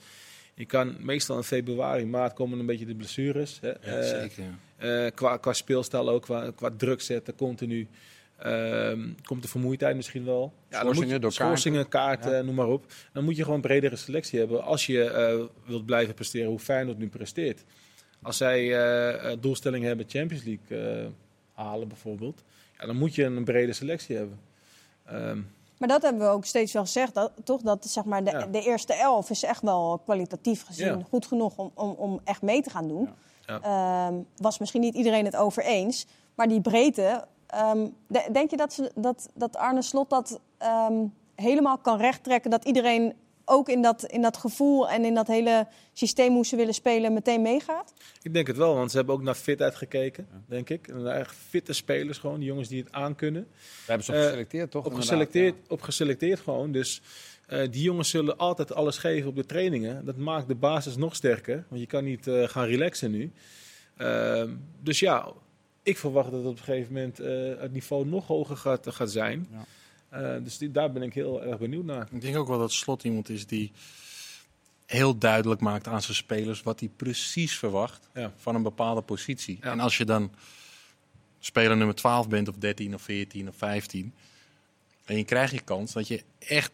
je 0.54 0.64
kan 0.64 0.96
meestal 1.00 1.36
in 1.36 1.42
februari, 1.42 2.06
maart 2.06 2.32
komen 2.32 2.58
een 2.58 2.66
beetje 2.66 2.86
de 2.86 2.94
blessures. 2.94 3.58
Hè. 3.60 3.70
Eh, 3.70 4.20
zeker. 4.20 4.44
Eh, 4.76 5.06
qua, 5.14 5.36
qua 5.36 5.52
speelstijl 5.52 6.08
ook, 6.08 6.22
qua, 6.22 6.50
qua 6.50 6.70
druk 6.76 7.00
zetten, 7.00 7.36
continu. 7.36 7.88
Ehm, 8.38 9.08
komt 9.22 9.42
de 9.42 9.48
vermoeidheid 9.48 9.96
misschien 9.96 10.24
wel. 10.24 10.52
Ja, 10.70 10.84
moet 10.84 11.32
Schorsingen 11.32 11.88
kaarten. 11.88 12.44
noem 12.44 12.54
maar 12.54 12.68
op. 12.68 12.86
Dan 13.12 13.24
moet 13.24 13.36
je 13.36 13.42
gewoon 13.42 13.56
een 13.56 13.66
bredere 13.66 13.96
selectie 13.96 14.38
hebben 14.38 14.62
als 14.62 14.86
je 14.86 15.04
eh, 15.04 15.40
wilt 15.66 15.86
blijven 15.86 16.14
presteren 16.14 16.48
hoe 16.48 16.58
Feyenoord 16.58 16.98
nu 16.98 17.08
presteert. 17.08 17.64
Als 18.22 18.36
zij 18.36 18.78
eh, 18.78 19.32
doelstellingen 19.40 19.86
hebben 19.86 20.06
Champions 20.08 20.44
League 20.44 21.12
halen 21.52 21.88
bijvoorbeeld, 21.88 22.44
ja, 22.78 22.86
dan 22.86 22.96
moet 22.96 23.14
je 23.14 23.24
een 23.24 23.44
brede 23.44 23.72
selectie 23.72 24.16
hebben. 24.16 24.38
Ehm, 25.04 25.38
Maar 25.78 25.88
dat 25.88 26.02
hebben 26.02 26.22
we 26.22 26.32
ook 26.32 26.44
steeds 26.44 26.72
wel 26.72 26.82
gezegd, 26.82 27.14
dat, 27.14 27.32
toch? 27.44 27.60
Dat 27.60 27.84
zeg 27.86 28.04
maar, 28.04 28.24
de, 28.24 28.30
Ja. 28.30 28.46
de 28.46 28.62
eerste 28.62 28.94
elf 28.94 29.30
is 29.30 29.42
echt 29.42 29.62
wel 29.62 30.00
kwalitatief 30.04 30.64
gezien 30.64 30.86
Ja. 30.98 31.04
goed 31.08 31.26
genoeg 31.26 31.52
om, 31.56 31.70
om, 31.74 31.90
om 31.98 32.20
echt 32.24 32.42
mee 32.42 32.62
te 32.62 32.70
gaan 32.70 32.88
doen. 32.88 33.08
Ja. 33.46 33.60
Ehm, 33.60 34.14
was 34.36 34.58
misschien 34.58 34.80
niet 34.80 34.94
iedereen 34.94 35.24
het 35.24 35.36
over 35.36 35.62
eens. 35.64 36.06
Maar 36.34 36.48
die 36.48 36.60
breedte, 36.60 37.24
de- 38.06 38.28
denk 38.32 38.50
je 38.50 38.56
dat, 38.56 38.72
ze, 38.72 38.92
dat, 38.94 39.28
dat 39.34 39.56
Arne 39.56 39.82
Slot 39.82 40.10
dat 40.10 40.40
ehm, 40.58 41.06
helemaal 41.34 41.78
kan 41.78 41.98
rechttrekken? 41.98 42.50
Dat 42.50 42.64
iedereen 42.64 43.14
ook 43.44 43.68
in 43.68 43.82
dat, 43.82 44.04
in 44.04 44.22
dat 44.22 44.36
gevoel 44.36 44.88
en 44.88 45.04
in 45.04 45.14
dat 45.14 45.26
hele 45.26 45.66
systeem 45.92 46.32
hoe 46.32 46.46
ze 46.46 46.56
willen 46.56 46.74
spelen 46.74 47.12
meteen 47.12 47.42
meegaat? 47.42 47.92
ik 48.22 48.32
denk 48.32 48.46
het 48.46 48.56
wel, 48.56 48.74
want 48.74 48.90
ze 48.90 48.96
hebben 48.96 49.14
ook 49.14 49.22
naar 49.22 49.34
fitheid 49.34 49.74
gekeken, 49.74 50.28
denk 50.46 50.70
ik. 50.70 50.88
En 50.88 51.02
naar 51.02 51.16
echt 51.16 51.36
fitte 51.48 51.72
spelers 51.72 52.18
gewoon, 52.18 52.38
die 52.38 52.48
jongens 52.48 52.68
die 52.68 52.82
het 52.82 52.92
aankunnen. 52.92 53.46
We 53.52 53.58
hebben 53.86 54.04
ze 54.04 54.12
op 54.12 54.18
Eh, 54.18 54.24
geselecteerd, 54.24 54.70
toch? 54.70 54.86
Op 54.86 54.94
geselecteerd, 54.94 55.54
op 55.68 55.82
geselecteerd 55.82 56.40
gewoon. 56.40 56.72
Dus 56.72 57.02
eh, 57.46 57.70
die 57.70 57.82
jongens 57.82 58.10
zullen 58.10 58.36
altijd 58.36 58.74
alles 58.74 58.98
geven 58.98 59.28
op 59.28 59.36
de 59.36 59.46
trainingen. 59.46 60.04
Dat 60.04 60.16
maakt 60.16 60.48
de 60.48 60.54
basis 60.54 60.96
nog 60.96 61.14
sterker. 61.14 61.64
Want 61.68 61.80
je 61.80 61.86
kan 61.86 62.04
niet 62.04 62.26
eh, 62.26 62.48
gaan 62.48 62.66
relaxen 62.66 63.10
nu. 63.10 63.32
Ehm, 63.96 64.50
dus 64.82 64.98
ja, 64.98 65.32
ik 65.82 65.98
verwacht 65.98 66.30
dat 66.30 66.44
op 66.44 66.58
een 66.58 66.64
gegeven 66.64 66.92
moment 66.92 67.20
eh, 67.20 67.60
het 67.60 67.72
niveau 67.72 68.06
nog 68.06 68.26
hoger 68.26 68.56
gaat, 68.56 68.86
gaat 68.90 69.10
zijn. 69.10 69.46
Ja. 69.50 69.64
Eh, 70.14 70.34
dus 70.44 70.58
die- 70.58 70.70
daar 70.70 70.92
ben 70.92 71.02
ik 71.02 71.14
heel 71.14 71.42
erg 71.42 71.58
benieuwd 71.58 71.84
naar. 71.84 72.08
Ik 72.12 72.20
denk 72.20 72.36
ook 72.36 72.48
wel 72.48 72.58
dat 72.58 72.72
Slot 72.72 73.04
iemand 73.04 73.28
is 73.28 73.46
die 73.46 73.72
heel 74.86 75.18
duidelijk 75.18 75.60
maakt 75.60 75.86
aan 75.88 76.02
zijn 76.02 76.16
spelers 76.16 76.62
wat 76.62 76.80
hij 76.80 76.88
precies 76.96 77.58
verwacht 77.58 78.08
Ja. 78.14 78.32
van 78.36 78.54
een 78.54 78.62
bepaalde 78.62 79.00
positie. 79.00 79.58
Ja. 79.62 79.70
En 79.70 79.80
als 79.80 79.96
je 79.96 80.04
dan 80.04 80.32
speler 81.38 81.76
nummer 81.76 81.94
12 81.94 82.28
bent, 82.28 82.48
of 82.48 82.54
13 82.56 82.94
of 82.94 83.02
14 83.02 83.48
of 83.48 83.56
15, 83.56 84.12
en 85.04 85.16
je 85.16 85.24
krijgt 85.24 85.52
je 85.52 85.60
kans 85.60 85.92
dat 85.92 86.08
je 86.08 86.22
echt, 86.38 86.72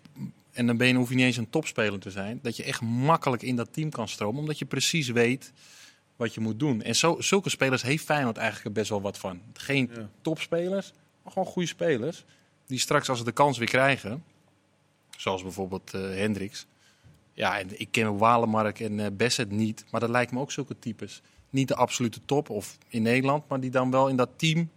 en 0.53 0.67
dan 0.67 0.77
ben 0.77 0.89
je, 0.89 0.95
hoef 0.95 1.09
je 1.09 1.15
niet 1.15 1.25
eens 1.25 1.37
een 1.37 1.51
topspeler 1.51 1.99
te 2.01 2.11
zijn, 2.11 2.39
dat 2.43 2.57
je 2.57 2.63
echt 2.65 2.81
makkelijk 2.81 3.43
in 3.43 3.57
dat 3.57 3.73
team 3.73 3.91
kan 3.91 4.09
stromen, 4.09 4.41
omdat 4.41 4.59
je 4.59 4.65
precies 4.65 5.09
weet 5.09 5.53
wat 6.17 6.35
je 6.35 6.41
moet 6.41 6.59
doen. 6.59 6.83
En 6.83 6.97
zo, 6.97 7.21
zulke 7.21 7.51
spelers 7.51 7.83
heeft 7.83 8.05
Feyenoord 8.05 8.37
eigenlijk 8.37 8.75
best 8.75 8.89
wel 8.91 9.01
wat 9.01 9.19
van. 9.19 9.41
Geen 9.53 9.91
Ja. 9.95 10.09
topspelers, 10.23 10.93
maar 11.23 11.33
gewoon 11.33 11.49
goede 11.49 11.69
spelers. 11.69 12.25
Die 12.71 12.79
straks 12.79 13.09
als 13.09 13.19
ze 13.19 13.25
de 13.25 13.33
kans 13.33 13.59
weer 13.59 13.69
krijgen, 13.69 14.25
zoals 15.17 15.43
bijvoorbeeld 15.43 15.95
eh 15.95 16.01
Hendricks. 16.01 16.67
Ja, 17.33 17.59
en 17.59 17.81
ik 17.81 17.89
ken 17.91 18.19
Walemark 18.19 18.81
en 18.81 19.01
eh 19.01 19.07
Bassett 19.13 19.51
niet, 19.51 19.85
maar 19.91 20.01
dat 20.01 20.11
lijkt 20.11 20.33
me 20.33 20.41
ook 20.41 20.53
zulke 20.53 20.79
types. 20.79 21.23
Niet 21.51 21.69
de 21.69 21.75
absolute 21.75 22.21
top 22.25 22.51
of 22.51 22.79
in 22.89 23.03
Nederland, 23.03 23.49
maar 23.49 23.61
die 23.61 23.71
dan 23.71 23.91
wel 23.91 24.09
in 24.09 24.17
dat 24.17 24.31
team 24.37 24.71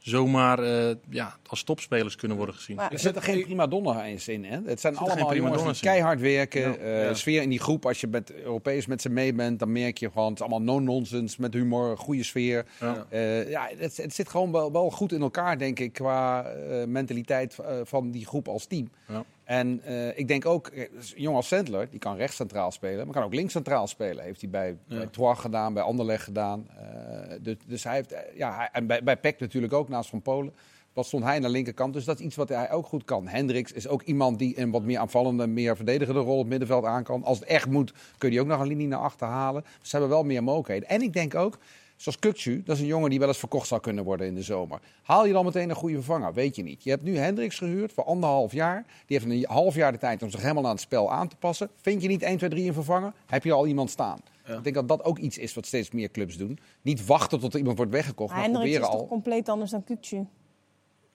zomaar 0.00 0.58
eh, 0.58 0.94
ja, 1.10 1.36
als 1.46 1.62
topspelers 1.62 2.16
kunnen 2.16 2.36
worden 2.36 2.54
gezien. 2.54 2.76
Maar- 2.76 2.92
Er 2.92 2.98
zitten 2.98 3.22
geen 3.22 3.42
prima 3.42 3.66
donna 3.66 4.04
eens 4.04 4.28
in. 4.28 4.44
Hè? 4.44 4.58
Het 4.64 4.80
zijn 4.80 4.96
allemaal 4.96 5.26
geen 5.28 5.42
jongens 5.42 5.80
die 5.80 5.90
keihard 5.90 6.20
werken. 6.20 6.60
Ja. 6.60 6.74
eh, 6.76 7.04
Ja. 7.04 7.14
Sfeer 7.14 7.42
in 7.42 7.48
die 7.50 7.60
groep, 7.60 7.86
als 7.86 8.00
je 8.00 8.06
met 8.06 8.32
Europees 8.34 8.86
met 8.86 9.02
ze 9.02 9.08
mee 9.08 9.32
bent, 9.34 9.58
dan 9.58 9.72
merk 9.72 9.98
je 9.98 10.10
gewoon, 10.10 10.28
het 10.28 10.34
is 10.34 10.40
allemaal 10.40 10.62
no-nonsense, 10.62 11.40
met 11.40 11.54
humor, 11.54 11.98
goede 11.98 12.22
sfeer. 12.22 12.66
Ja. 12.80 13.06
Eh, 13.08 13.50
ja, 13.50 13.68
het, 13.76 13.96
het 13.96 14.14
zit 14.14 14.28
gewoon 14.28 14.52
wel, 14.52 14.72
wel 14.72 14.90
goed 14.90 15.12
in 15.12 15.20
elkaar, 15.20 15.58
denk 15.58 15.78
ik, 15.78 15.92
qua 15.92 16.46
mentaliteit 16.86 17.56
van 17.84 18.10
die 18.10 18.26
groep 18.26 18.48
als 18.48 18.66
team. 18.66 18.90
Ja. 19.08 19.24
En 19.50 19.80
eh, 19.84 20.18
ik 20.18 20.28
denk 20.28 20.46
ook, 20.46 20.66
eh, 20.66 20.80
een 20.82 20.88
jongen 21.16 21.36
als 21.36 21.48
Sandler, 21.48 21.90
die 21.90 21.98
kan 21.98 22.16
rechts 22.16 22.36
centraal 22.36 22.70
spelen, 22.70 23.04
maar 23.04 23.14
kan 23.14 23.24
ook 23.24 23.34
links 23.34 23.52
centraal 23.52 23.86
spelen. 23.86 24.24
Heeft 24.24 24.40
hij 24.40 24.50
bij, 24.50 24.76
Ja. 24.86 24.96
bij 24.96 25.06
Troyes 25.06 25.38
gedaan, 25.38 25.74
bij 25.74 25.82
Anderlecht 25.82 26.24
gedaan. 26.24 26.68
Eh, 26.78 27.36
dus, 27.42 27.54
dus 27.66 27.84
hij 27.84 27.94
heeft, 27.94 28.14
ja, 28.36 28.56
hij- 28.56 28.68
en 28.72 28.86
bij, 28.86 29.02
bij 29.02 29.16
PEC 29.16 29.40
natuurlijk 29.40 29.72
ook, 29.72 29.88
naast 29.88 30.10
Van 30.10 30.22
Polen. 30.22 30.52
Wat 30.92 31.06
stond 31.06 31.24
hij 31.24 31.36
aan 31.36 31.42
de 31.42 31.48
linkerkant? 31.48 31.92
Dus 31.92 32.04
dat 32.04 32.18
is 32.18 32.24
iets 32.24 32.36
wat 32.36 32.48
hij 32.48 32.70
ook 32.72 32.86
goed 32.86 33.04
kan. 33.04 33.28
Hendricks 33.28 33.72
is 33.72 33.88
ook 33.88 34.02
iemand 34.02 34.38
die 34.38 34.60
een 34.60 34.70
wat 34.70 34.82
meer 34.82 34.98
aanvallende, 34.98 35.46
meer 35.46 35.76
verdedigende 35.76 36.20
rol 36.20 36.32
op 36.34 36.38
het 36.40 36.48
middenveld 36.48 36.84
aan 36.84 37.02
kan. 37.04 37.24
Als 37.24 37.38
het 37.38 37.48
echt 37.48 37.66
moet, 37.68 37.92
kun 38.18 38.32
je 38.32 38.40
ook 38.40 38.46
nog 38.46 38.60
een 38.60 38.66
linie 38.66 38.86
naar 38.88 38.98
achter 38.98 39.26
halen. 39.26 39.64
Ze 39.82 39.90
hebben 39.90 40.08
wel 40.10 40.24
meer 40.24 40.42
mogelijkheden. 40.42 40.88
En 40.88 41.02
ik 41.02 41.12
denk 41.12 41.34
ook, 41.34 41.58
zoals 42.00 42.18
Kukcu, 42.18 42.62
dat 42.64 42.76
is 42.76 42.82
een 42.82 42.88
jongen 42.88 43.10
die 43.10 43.18
wel 43.18 43.28
eens 43.28 43.38
verkocht 43.38 43.66
zou 43.66 43.80
kunnen 43.80 44.04
worden 44.04 44.26
in 44.26 44.34
de 44.34 44.42
zomer. 44.42 44.80
Haal 45.02 45.26
je 45.26 45.32
dan 45.32 45.44
meteen 45.44 45.70
een 45.70 45.76
goede 45.76 45.94
vervanger? 45.94 46.32
Weet 46.32 46.56
je 46.56 46.62
niet. 46.62 46.84
Je 46.84 46.90
hebt 46.90 47.02
nu 47.02 47.16
Hendricks 47.16 47.58
gehuurd 47.58 47.92
voor 47.92 48.04
anderhalf 48.04 48.52
jaar. 48.52 48.84
Die 49.06 49.18
heeft 49.18 49.30
een 49.30 49.54
half 49.54 49.74
jaar 49.74 49.92
de 49.92 49.98
tijd 49.98 50.22
om 50.22 50.30
zich 50.30 50.40
helemaal 50.40 50.64
aan 50.64 50.70
het 50.70 50.80
spel 50.80 51.12
aan 51.12 51.28
te 51.28 51.36
passen. 51.36 51.70
Vind 51.80 52.02
je 52.02 52.08
niet 52.08 52.22
1, 52.22 52.36
2, 52.36 52.50
3 52.50 52.66
een 52.66 52.74
vervanger? 52.74 53.12
Heb 53.26 53.44
je 53.44 53.52
al 53.52 53.66
iemand 53.66 53.90
staan? 53.90 54.18
Ja. 54.46 54.56
Ik 54.56 54.62
denk 54.62 54.74
dat 54.74 54.88
dat 54.88 55.04
ook 55.04 55.18
iets 55.18 55.38
is 55.38 55.54
wat 55.54 55.66
steeds 55.66 55.90
meer 55.90 56.10
clubs 56.10 56.36
doen. 56.36 56.58
Niet 56.82 57.06
wachten 57.06 57.40
tot 57.40 57.52
er 57.52 57.58
iemand 57.58 57.76
wordt 57.76 57.92
weggekocht, 57.92 58.30
Maar 58.30 58.38
maar 58.38 58.48
Hendricks 58.50 58.70
is 58.70 58.78
proberen 58.78 59.00
toch 59.00 59.10
al. 59.10 59.16
compleet 59.16 59.48
anders 59.48 59.70
dan 59.70 59.84
Kukcu? 59.84 60.16
Nee, 60.16 60.26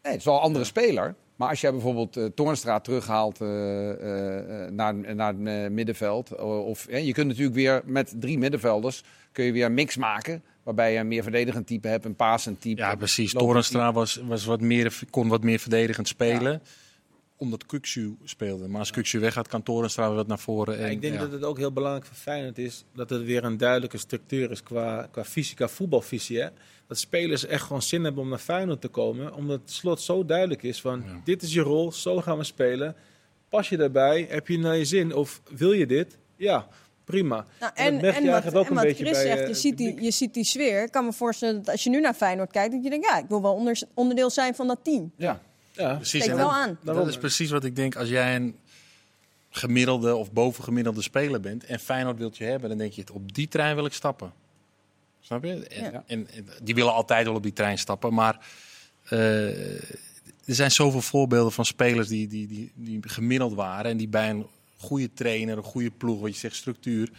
het 0.02 0.16
is 0.16 0.26
wel 0.26 0.36
een 0.36 0.42
andere 0.42 0.66
speler. 0.66 1.16
Maar 1.36 1.50
als 1.50 1.62
jij 1.62 1.72
bijvoorbeeld 1.72 2.18
uh, 2.18 2.26
Toornstra 2.26 2.80
terughaalt 2.80 3.42
uh, 3.42 3.48
uh, 3.48 4.70
naar, 4.70 5.16
naar 5.16 5.34
het 5.38 5.72
middenveld. 5.72 6.36
Of, 6.42 6.88
je 6.92 7.14
kunt 7.14 7.28
natuurlijk 7.28 7.56
weer 7.56 7.82
met 7.86 8.14
drie 8.20 8.38
middenvelders 8.38 9.04
kun 9.36 9.46
je 9.46 9.52
weer 9.52 9.66
een 9.66 9.74
mix 9.74 9.98
maken. 9.98 10.44
Waarbij 10.66 10.94
je 10.94 11.00
een 11.00 11.08
meer 11.08 11.24
verdedigend 11.24 11.68
type 11.68 11.88
hebt, 11.88 12.06
een 12.06 12.16
passend 12.16 12.62
type. 12.62 12.82
Ja, 12.82 12.96
precies. 12.96 13.34
Toornstra 13.34 13.94
was, 13.94 14.16
was 14.16 14.46
wat 14.46 14.62
meer, 14.62 15.00
kon 15.10 15.28
wat 15.28 15.44
meer 15.44 15.60
verdedigend 15.60 16.08
spelen. 16.08 16.52
Ja. 16.52 16.62
Omdat 17.38 17.66
Kuksu 17.66 18.16
speelde. 18.24 18.68
Maar 18.68 18.80
als 18.80 18.92
Kuksu 18.92 19.20
weggaat, 19.20 19.48
kan 19.48 19.64
Toornstra 19.64 20.14
wat 20.14 20.28
naar 20.28 20.40
voren. 20.40 20.78
En, 20.78 20.92
ik 20.92 21.02
denk 21.02 21.14
ja. 21.14 21.20
dat 21.20 21.32
het 21.32 21.44
ook 21.44 21.58
heel 21.58 21.72
belangrijk 21.72 22.06
voor 22.06 22.16
Feyenoord 22.16 22.58
is... 22.58 22.86
dat 22.94 23.12
er 23.12 23.24
weer 23.24 23.44
een 23.44 23.58
duidelijke 23.58 23.98
structuur 23.98 24.52
is 24.52 24.64
qua, 24.64 25.08
qua 25.12 25.24
fysica 25.24 25.68
voetbalvisie. 25.68 26.40
Hè? 26.40 26.48
dat 26.88 26.98
spelers 26.98 27.46
echt 27.46 27.64
gewoon 27.64 27.82
zin 27.82 28.04
hebben 28.04 28.24
om 28.24 28.30
naar 28.30 28.40
Feyenoord 28.40 28.82
te 28.82 28.88
komen. 28.88 29.34
Omdat 29.34 29.60
het 29.60 29.72
slot 29.72 30.02
zo 30.02 30.26
duidelijk 30.26 30.64
is 30.64 30.82
van, 30.82 31.04
ja. 31.06 31.22
dit 31.24 31.42
is 31.42 31.54
je 31.54 31.62
rol, 31.62 31.92
zo 31.92 32.22
gaan 32.22 32.38
we 32.38 32.44
spelen. 32.44 32.96
Pas 33.50 33.70
je 33.70 33.78
daarbij, 33.78 34.26
heb 34.30 34.48
je 34.48 34.58
naar 34.58 34.78
je 34.78 34.86
zin 34.86 35.14
of 35.14 35.42
wil 35.56 35.72
je 35.72 35.86
dit? 35.86 36.18
Ja, 36.36 36.68
prima. 37.06 37.46
Nou, 37.60 37.72
en, 37.76 38.02
en, 38.02 38.14
en, 38.14 38.26
wat, 38.52 38.68
en 38.68 38.74
wat 38.74 38.84
Chris 38.84 39.12
bij, 39.12 39.14
zegt, 39.14 39.40
je, 39.40 39.48
uh, 39.48 39.54
ziet 39.54 39.78
die, 39.78 40.02
je 40.02 40.12
ziet 40.12 40.34
die 40.34 40.44
sfeer. 40.44 40.84
Ik 40.84 40.92
kan 40.92 41.06
me 41.06 41.14
voorstellen 41.14 41.56
dat 41.56 41.70
als 41.70 41.84
je 41.84 41.90
nu 41.90 42.00
naar 42.00 42.14
Feyenoord 42.14 42.52
kijkt, 42.52 42.72
dat 42.72 42.84
je 42.84 42.90
denkt, 42.90 43.06
ja, 43.06 43.18
ik 43.18 43.26
wil 43.28 43.42
wel 43.42 43.54
onder, 43.54 43.82
onderdeel 43.94 44.30
zijn 44.30 44.56
van 44.56 44.68
dat 44.68 44.80
team. 44.84 45.12
Ja, 45.16 45.42
ja. 45.72 45.96
precies. 45.96 46.26
Kijk 46.26 46.38
wel 46.38 46.54
aan. 46.54 46.78
Dat 46.82 47.08
is 47.08 47.18
precies 47.18 47.50
wat 47.50 47.64
ik 47.64 47.76
denk. 47.76 47.96
Als 47.96 48.10
jij 48.10 48.36
een 48.36 48.56
gemiddelde 49.50 50.16
of 50.16 50.32
bovengemiddelde 50.32 51.02
speler 51.02 51.40
bent 51.40 51.66
en 51.66 51.80
Feyenoord 51.80 52.18
wilt 52.18 52.38
je 52.38 52.44
hebben, 52.44 52.70
dan 52.70 52.78
denk 52.78 52.94
je, 52.94 53.04
op 53.14 53.34
die 53.34 53.48
trein 53.48 53.76
wil 53.76 53.86
ik 53.86 53.94
stappen. 53.94 54.34
Snap 55.20 55.44
je? 55.44 55.68
En, 55.68 55.92
ja. 55.92 56.04
en, 56.08 56.28
en, 56.28 56.48
die 56.64 56.76
willen 56.76 56.94
altijd 56.94 57.26
wel 57.26 57.36
op 57.36 57.44
die 57.44 57.54
trein 57.54 57.78
stappen. 57.78 58.14
Maar 58.14 58.46
uh, 59.10 59.82
er 60.46 60.56
zijn 60.56 60.72
zoveel 60.72 61.02
voorbeelden 61.02 61.52
van 61.52 61.66
spelers 61.66 62.08
die, 62.08 62.28
die, 62.28 62.48
die, 62.48 62.72
die 62.76 63.00
gemiddeld 63.02 63.54
waren. 63.54 63.92
En 63.92 63.98
die 63.98 64.08
bij 64.08 64.30
een 64.30 64.46
goede 64.86 65.14
trainer, 65.14 65.58
een 65.58 65.64
goede 65.64 65.92
ploeg, 65.92 66.20
wat 66.20 66.34
je 66.34 66.40
zegt, 66.40 66.56
structuur. 66.56 67.12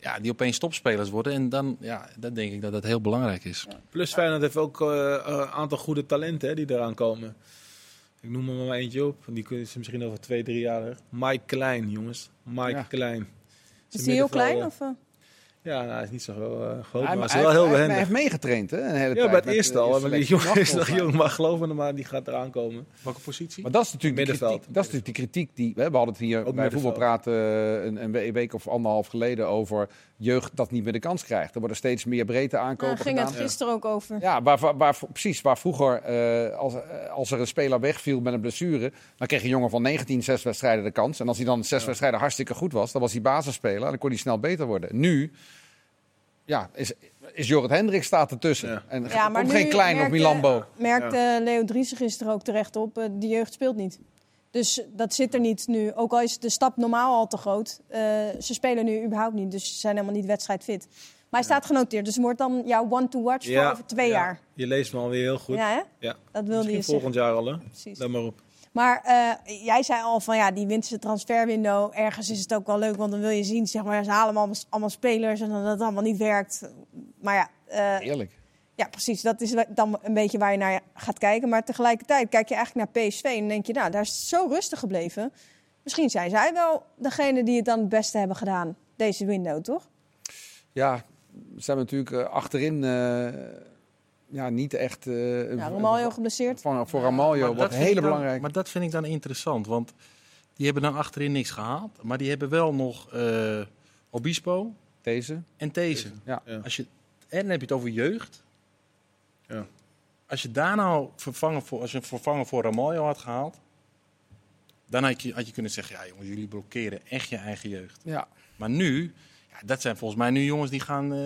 Ja, 0.00 0.18
die 0.18 0.30
opeens 0.30 0.58
topspelers 0.58 1.10
worden. 1.10 1.32
En 1.32 1.48
dan, 1.48 1.76
ja, 1.80 2.08
dan 2.18 2.34
denk 2.34 2.52
ik 2.52 2.60
dat 2.60 2.72
dat 2.72 2.84
heel 2.84 3.00
belangrijk 3.00 3.44
is. 3.44 3.66
Ja. 3.68 3.80
Plus 3.90 4.12
Feyenoord 4.12 4.42
heeft 4.42 4.56
ook 4.56 4.80
een 4.80 4.88
uh, 4.88 5.54
aantal 5.54 5.78
goede 5.78 6.06
talenten 6.06 6.48
hè, 6.48 6.54
die 6.54 6.70
eraan 6.70 6.94
komen. 6.94 7.36
Ik 8.20 8.30
noem 8.30 8.48
er 8.48 8.66
maar 8.66 8.76
eentje 8.76 9.04
op. 9.04 9.24
Die 9.26 9.46
is 9.48 9.76
misschien 9.76 10.04
over 10.04 10.20
twee, 10.20 10.42
drie 10.42 10.60
jaar. 10.60 10.96
Mike 11.08 11.42
Klein, 11.46 11.90
jongens. 11.90 12.30
Mike 12.42 12.70
ja. 12.70 12.82
Klein. 12.82 13.28
Is 13.90 14.06
hij 14.06 14.14
heel 14.14 14.28
klein? 14.28 14.64
Of, 14.64 14.80
uh? 14.80 14.88
Ja, 15.68 15.82
nou, 15.82 15.92
hij 15.92 16.02
is 16.02 16.10
niet 16.10 16.22
zo 16.22 16.32
uh, 16.32 16.84
groot, 16.84 17.06
hij, 17.06 17.16
maar 17.16 17.30
hij, 17.30 17.40
is 17.40 17.46
wel 17.46 17.50
heel 17.50 17.68
behendig. 17.68 17.88
hij 17.88 17.98
heeft 17.98 18.10
meegetraind, 18.10 18.70
hè? 18.70 18.80
Een 18.80 18.94
hele 18.94 19.14
ja, 19.14 19.14
tijd 19.14 19.26
bij 19.26 19.34
het 19.34 19.44
met, 19.44 19.54
eerste 19.54 19.78
al. 19.78 20.00
Maar 20.00 20.10
die 20.10 20.24
jongen 20.24 20.54
is 20.54 20.72
nog 20.72 20.88
jong. 20.88 21.14
maar 21.14 21.30
geloof 21.30 21.60
me 21.60 21.66
maar, 21.66 21.94
die 21.94 22.04
gaat 22.04 22.28
eraan 22.28 22.50
komen. 22.50 22.86
Welke 23.02 23.20
positie? 23.20 23.62
Maar 23.62 23.72
dat 23.72 23.84
is 23.84 23.92
natuurlijk, 23.92 24.20
de 24.20 24.26
Middenveld. 24.26 24.58
kritiek, 24.60 24.74
dat 24.74 24.84
is 24.84 24.92
natuurlijk 24.92 25.16
de 25.16 25.22
kritiek 25.22 25.56
die... 25.56 25.72
We 25.74 25.82
hadden 25.82 26.08
het 26.08 26.18
hier 26.18 26.38
Ook 26.38 26.44
bij 26.44 26.52
middenveld. 26.54 26.82
voetbalpraten 26.82 27.32
uh, 27.32 27.84
een, 27.84 28.14
een 28.14 28.32
week 28.32 28.54
of 28.54 28.68
anderhalf 28.68 29.06
geleden 29.06 29.48
over 29.48 29.88
jeugd 30.20 30.56
dat 30.56 30.70
niet 30.70 30.84
meer 30.84 30.92
de 30.92 30.98
kans 30.98 31.24
krijgt. 31.24 31.52
Er 31.54 31.58
worden 31.58 31.76
steeds 31.76 32.04
meer 32.04 32.24
breedte 32.24 32.56
Daar 32.56 32.64
aankopen 32.64 32.86
Nou, 32.86 33.00
ging 33.00 33.18
gedaan. 33.18 33.32
het 33.32 33.42
gisteren 33.42 33.72
ook 33.72 33.84
over. 33.84 34.16
Ja, 34.20 34.42
waar, 34.42 34.58
waar, 34.58 34.76
waar- 34.76 34.96
precies. 35.12 35.40
Waar 35.40 35.58
vroeger, 35.58 36.02
eh, 36.02 36.56
als, 36.58 36.74
eh, 36.74 37.10
als 37.10 37.30
er 37.30 37.40
een 37.40 37.46
speler 37.46 37.80
wegviel 37.80 38.20
met 38.20 38.32
een 38.32 38.40
blessure, 38.40 38.92
dan 39.16 39.26
kreeg 39.26 39.42
een 39.42 39.48
jongen 39.48 39.70
van 39.70 39.82
19 39.82 40.22
zes 40.22 40.42
wedstrijden 40.42 40.84
de 40.84 40.90
kans. 40.90 41.20
En 41.20 41.28
als 41.28 41.36
hij 41.36 41.46
dan 41.46 41.64
zes 41.64 41.84
wedstrijden 41.84 42.20
hartstikke 42.20 42.54
goed 42.54 42.72
was, 42.72 42.92
dan 42.92 43.00
was 43.00 43.12
hij 43.12 43.20
basisspeler 43.20 43.82
en 43.82 43.88
dan 43.88 43.98
kon 43.98 44.10
hij 44.10 44.18
snel 44.18 44.38
beter 44.38 44.66
worden. 44.66 44.88
Nu 45.00 45.32
ja, 46.44 46.70
is, 46.74 46.92
is 47.32 47.48
Jorrit 47.48 47.70
Hendricks 47.70 48.06
staat 48.06 48.30
ertussen. 48.30 48.68
Ja. 48.70 48.82
En 48.88 49.04
Ja, 49.08 49.28
maar 49.28 49.46
geen 49.46 49.68
klein 49.68 49.92
of 49.94 50.00
merkte- 50.00 50.16
Milambo. 50.16 50.64
Merkte 50.76 51.40
Leo 51.44 51.64
Driessen 51.64 51.96
gisteren 51.96 52.32
ook 52.32 52.42
terecht 52.42 52.76
op. 52.76 52.98
eh, 52.98 53.04
de 53.12 53.26
jeugd 53.28 53.52
speelt 53.52 53.76
niet. 53.76 53.98
Dus 54.50 54.82
dat 54.92 55.14
zit 55.14 55.34
er 55.34 55.40
niet 55.40 55.66
nu. 55.66 55.92
Ook 55.94 56.12
al 56.12 56.20
is 56.20 56.38
de 56.38 56.50
stap 56.50 56.76
normaal 56.76 57.14
al 57.14 57.26
te 57.26 57.36
groot. 57.36 57.80
eh, 57.88 58.00
ze 58.40 58.54
spelen 58.54 58.84
nu 58.84 59.04
überhaupt 59.04 59.34
niet. 59.34 59.50
Dus 59.50 59.68
ze 59.72 59.78
zijn 59.78 59.94
helemaal 59.96 60.16
niet 60.16 60.26
wedstrijdfit. 60.26 60.86
Maar 61.30 61.40
hij 61.40 61.42
staat 61.42 61.66
genoteerd. 61.66 62.04
Dus 62.04 62.14
het 62.14 62.22
wordt 62.22 62.38
dan 62.38 62.62
jouw 62.66 62.86
one 62.90 63.08
to 63.08 63.22
watch 63.22 63.46
voor 63.46 63.70
over 63.70 63.86
twee 63.86 64.06
ja. 64.08 64.12
jaar. 64.12 64.40
Je 64.54 64.66
leest 64.66 64.92
me 64.92 64.98
alweer 64.98 65.22
heel 65.22 65.38
goed. 65.38 65.56
Ja, 65.56 65.68
hè? 65.68 65.80
Ja. 65.98 66.16
Dat 66.32 66.44
wilde 66.44 66.48
Misschien 66.48 66.66
je 66.68 66.74
zeggen. 66.74 66.84
volgend 66.84 67.14
jaar 67.14 67.32
al, 67.32 67.46
hè? 67.46 67.58
Precies. 67.58 67.98
Let 67.98 68.08
maar 68.08 68.22
op. 68.22 68.42
Maar 68.72 69.02
eh, 69.04 69.64
jij 69.64 69.82
zei 69.82 70.02
al 70.02 70.20
van 70.20 70.36
ja, 70.36 70.50
die 70.50 70.66
winterse 70.66 70.98
transferwindow. 70.98 71.92
Ergens 71.94 72.30
is 72.30 72.40
het 72.40 72.54
ook 72.54 72.66
wel 72.66 72.78
leuk, 72.78 72.96
want 72.96 73.10
dan 73.10 73.20
wil 73.20 73.30
je 73.30 73.44
zien, 73.44 73.66
zeg 73.66 73.84
maar, 73.84 74.04
ze 74.04 74.10
halen 74.10 74.36
allemaal, 74.36 74.54
allemaal 74.68 74.90
spelers 74.90 75.40
en 75.40 75.48
dan 75.48 75.62
dat 75.62 75.72
het 75.72 75.80
allemaal 75.80 76.02
niet 76.02 76.16
werkt. 76.16 76.70
Maar 77.20 77.34
ja, 77.34 77.48
eh, 77.66 78.06
Eerlijk. 78.06 78.37
Ja, 78.78 78.88
precies. 78.90 79.22
Dat 79.22 79.40
is 79.40 79.54
dan 79.68 79.98
een 80.02 80.14
beetje 80.14 80.38
waar 80.38 80.52
je 80.52 80.58
naar 80.58 80.80
gaat 80.94 81.18
kijken. 81.18 81.48
Maar 81.48 81.64
tegelijkertijd 81.64 82.28
kijk 82.28 82.48
je 82.48 82.54
eigenlijk 82.54 82.92
naar 82.94 83.04
PSV 83.06 83.22
en 83.24 83.38
dan 83.38 83.48
denk 83.48 83.66
je, 83.66 83.72
nou, 83.72 83.90
daar 83.90 84.02
is 84.02 84.08
het 84.08 84.18
zo 84.18 84.46
rustig 84.50 84.78
gebleven. 84.78 85.32
Misschien 85.82 86.10
zijn 86.10 86.30
zij 86.30 86.52
wel 86.52 86.82
degene 86.96 87.44
die 87.44 87.56
het 87.56 87.64
dan 87.64 87.78
het 87.78 87.88
beste 87.88 88.18
hebben 88.18 88.36
gedaan, 88.36 88.76
deze 88.96 89.24
window, 89.26 89.62
toch? 89.62 89.88
Ja, 90.72 90.96
ze 91.58 91.64
hebben 91.72 91.84
natuurlijk 91.84 92.10
eh, 92.10 92.32
achterin 92.34 92.84
eh, 92.84 93.28
ja, 94.26 94.48
niet 94.48 94.74
echt... 94.74 95.06
eh, 95.06 95.54
Ja, 95.56 95.68
Romario 95.68 96.10
geblesseerd. 96.10 96.60
Van, 96.60 96.88
voor 96.88 97.00
Ramaljo 97.00 97.54
vind 97.54 97.74
hele 97.74 97.94
dan- 97.94 98.02
belangrijk. 98.02 98.40
Maar 98.40 98.52
dat 98.52 98.68
vind 98.68 98.84
ik 98.84 98.90
dan 98.90 99.04
interessant, 99.04 99.66
want 99.66 99.92
die 100.54 100.64
hebben 100.64 100.82
dan 100.82 100.96
achterin 100.96 101.32
niks 101.32 101.50
gehaald. 101.50 102.02
Maar 102.02 102.18
die 102.18 102.28
hebben 102.28 102.48
wel 102.48 102.74
nog 102.74 103.12
eh, 103.12 103.60
Obispo 104.10 104.74
Deze. 105.02 105.40
en 105.56 105.70
These. 105.70 106.08
Ja. 106.24 106.42
Ja. 106.44 106.60
Als 106.64 106.76
je, 106.76 106.86
en 107.28 107.40
dan 107.40 107.50
heb 107.50 107.60
je 107.60 107.66
het 107.66 107.74
over 107.74 107.88
jeugd. 107.88 108.46
Ja. 109.48 109.66
Als 110.26 110.42
je 110.42 110.50
daar 110.50 110.76
nou 110.76 111.08
vervangen 111.16 111.62
voor, 111.62 111.80
als 111.80 111.90
je 111.90 111.96
een 111.96 112.02
vervanger 112.02 112.46
voor 112.46 112.62
Ramaljo 112.62 113.04
had 113.04 113.18
gehaald, 113.18 113.56
dan 114.90 115.04
had 115.04 115.22
je, 115.22 115.32
had 115.32 115.46
je 115.46 115.52
kunnen 115.52 115.72
zeggen, 115.72 115.96
ja 115.96 116.06
jongens, 116.08 116.28
jullie 116.28 116.46
blokkeren 116.46 117.00
echt 117.08 117.28
je 117.28 117.36
eigen 117.36 117.68
jeugd. 117.68 118.00
Ja. 118.04 118.28
Maar 118.56 118.70
nu, 118.70 119.12
ja, 119.50 119.56
dat 119.66 119.80
zijn 119.80 119.96
volgens 119.96 120.20
mij 120.20 120.30
nu 120.30 120.44
jongens 120.44 120.70
die 120.70 120.80
gaan, 120.80 121.12
eh, 121.14 121.18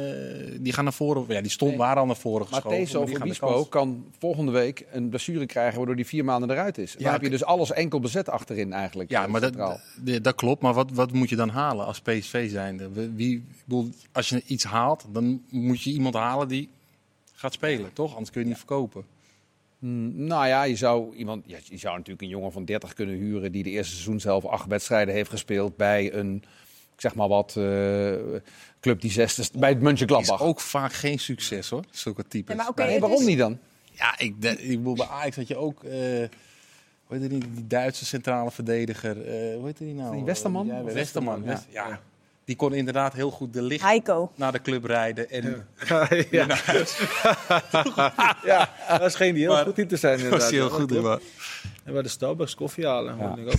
die 0.60 0.72
gaan 0.72 0.84
naar 0.84 0.92
voren. 0.92 1.24
Ja, 1.28 1.40
die 1.40 1.50
stond, 1.50 1.70
Nee. 1.70 1.80
waren 1.80 1.96
al 2.00 2.06
naar 2.06 2.16
voren 2.16 2.46
geschoven. 2.46 2.70
Maar 2.70 2.78
of 2.80 2.86
die 3.06 3.16
gaan 3.16 3.28
de 3.28 3.32
Obispo 3.44 3.46
kans- 3.52 3.68
kan 3.68 4.06
volgende 4.18 4.52
week 4.52 4.86
een 4.92 5.08
blessure 5.08 5.46
krijgen 5.46 5.76
waardoor 5.76 5.96
die 5.96 6.06
vier 6.06 6.24
maanden 6.24 6.50
eruit 6.50 6.78
is. 6.78 6.92
Dan 6.92 7.02
Ja, 7.02 7.12
heb 7.12 7.22
je 7.22 7.30
dus 7.30 7.44
alles 7.44 7.72
enkel 7.72 8.00
bezet 8.00 8.28
achterin 8.28 8.72
eigenlijk. 8.72 9.10
Ja, 9.10 9.24
eh, 9.24 9.30
maar 9.30 9.40
dat, 9.40 9.80
dat, 10.22 10.34
klopt. 10.34 10.62
Maar 10.62 10.74
wat, 10.74 10.90
wat 10.90 11.12
moet 11.12 11.28
je 11.28 11.36
dan 11.36 11.48
halen 11.48 11.86
als 11.86 12.00
PSV 12.00 12.50
zijnde? 12.50 13.12
Wie, 13.14 13.44
als 14.12 14.28
je 14.28 14.42
iets 14.46 14.64
haalt, 14.64 15.04
dan 15.12 15.42
moet 15.50 15.82
je 15.82 15.90
iemand 15.90 16.14
halen 16.14 16.48
die 16.48 16.68
gaat 17.42 17.52
spelen, 17.52 17.92
toch? 17.92 18.10
Anders 18.12 18.30
kun 18.30 18.40
je 18.40 18.46
niet 18.46 18.56
verkopen. 18.56 19.04
Mm, 19.78 20.24
nou 20.26 20.46
ja, 20.46 20.62
je 20.62 20.76
zou, 20.76 21.14
iemand, 21.16 21.44
ja, 21.46 21.58
je 21.64 21.76
zou 21.76 21.94
natuurlijk 21.96 22.22
een 22.22 22.28
jongen 22.28 22.52
van 22.52 22.64
30 22.64 22.92
kunnen 22.94 23.14
huren 23.14 23.52
die 23.52 23.62
de 23.62 23.70
eerste 23.70 23.92
seizoen 23.92 24.20
zelf 24.20 24.44
acht 24.44 24.66
wedstrijden 24.66 25.14
heeft 25.14 25.30
gespeeld 25.30 25.76
bij 25.76 26.12
een, 26.14 26.34
ik 26.94 27.00
zeg 27.00 27.14
maar 27.14 27.28
wat, 27.28 27.56
eh, 27.56 28.14
club 28.80 29.00
die 29.00 29.10
zesde, 29.10 29.58
bij 29.58 29.68
het 29.68 29.78
Is 29.78 29.84
Mönchengladbach. 29.84 30.42
ook 30.42 30.60
vaak 30.60 30.92
geen 30.92 31.18
succes 31.18 31.68
hoor, 31.70 31.84
zulke 31.90 32.24
types. 32.28 32.56
Ja, 32.56 32.72
maar 32.76 32.86
Nee, 32.86 33.00
waarom 33.00 33.18
is- 33.20 33.26
niet 33.26 33.38
dan? 33.38 33.58
Ja, 33.92 34.18
ik, 34.18 34.42
de- 34.42 34.62
ik 34.62 34.76
bedoel, 34.78 34.94
bij 34.94 35.06
Ajax 35.06 35.36
had 35.36 35.48
je 35.48 35.56
ook, 35.56 35.84
eh 35.84 35.90
hoe 37.06 37.18
heet 37.20 37.30
die, 37.30 37.38
die 37.50 37.66
Duitse 37.66 38.04
centrale 38.04 38.50
verdediger, 38.50 39.22
eh 39.26 39.56
hoe 39.56 39.66
heet 39.66 39.78
die 39.78 39.94
nou? 39.94 40.14
Die 40.16 40.24
Westerman? 40.24 40.66
Ja, 40.66 40.72
Westerman, 40.72 40.94
Westerman, 40.94 41.42
West- 41.44 41.66
ja. 41.70 42.00
Die 42.44 42.56
kon 42.56 42.72
inderdaad 42.74 43.12
heel 43.12 43.30
goed 43.30 43.52
de 43.52 43.62
licht 43.62 43.82
Heiko. 43.82 44.32
naar 44.34 44.52
de 44.52 44.60
club 44.62 44.84
rijden. 44.84 45.30
En 45.30 45.66
ja. 46.30 46.46
ja, 48.44 48.70
dat 48.88 49.02
is 49.02 49.14
geen 49.14 49.34
die 49.34 49.42
heel 49.42 49.52
Maar- 49.52 49.64
goed 49.64 49.78
in 49.78 49.88
te 49.88 49.96
zijn 49.96 50.16
inderdaad. 50.16 50.40
was 50.40 50.50
heel 50.50 50.64
Ja, 50.68 50.74
goed 50.74 50.88
dat 50.88 50.98
in. 50.98 51.04
maar- 51.04 51.20
En 51.84 51.92
bij 51.92 52.02
de 52.02 52.08
Starbucks 52.08 52.54
koffie 52.54 52.86
halen. 52.86 53.16
Ja. 53.18 53.36
ik 53.36 53.46
ook. 53.46 53.52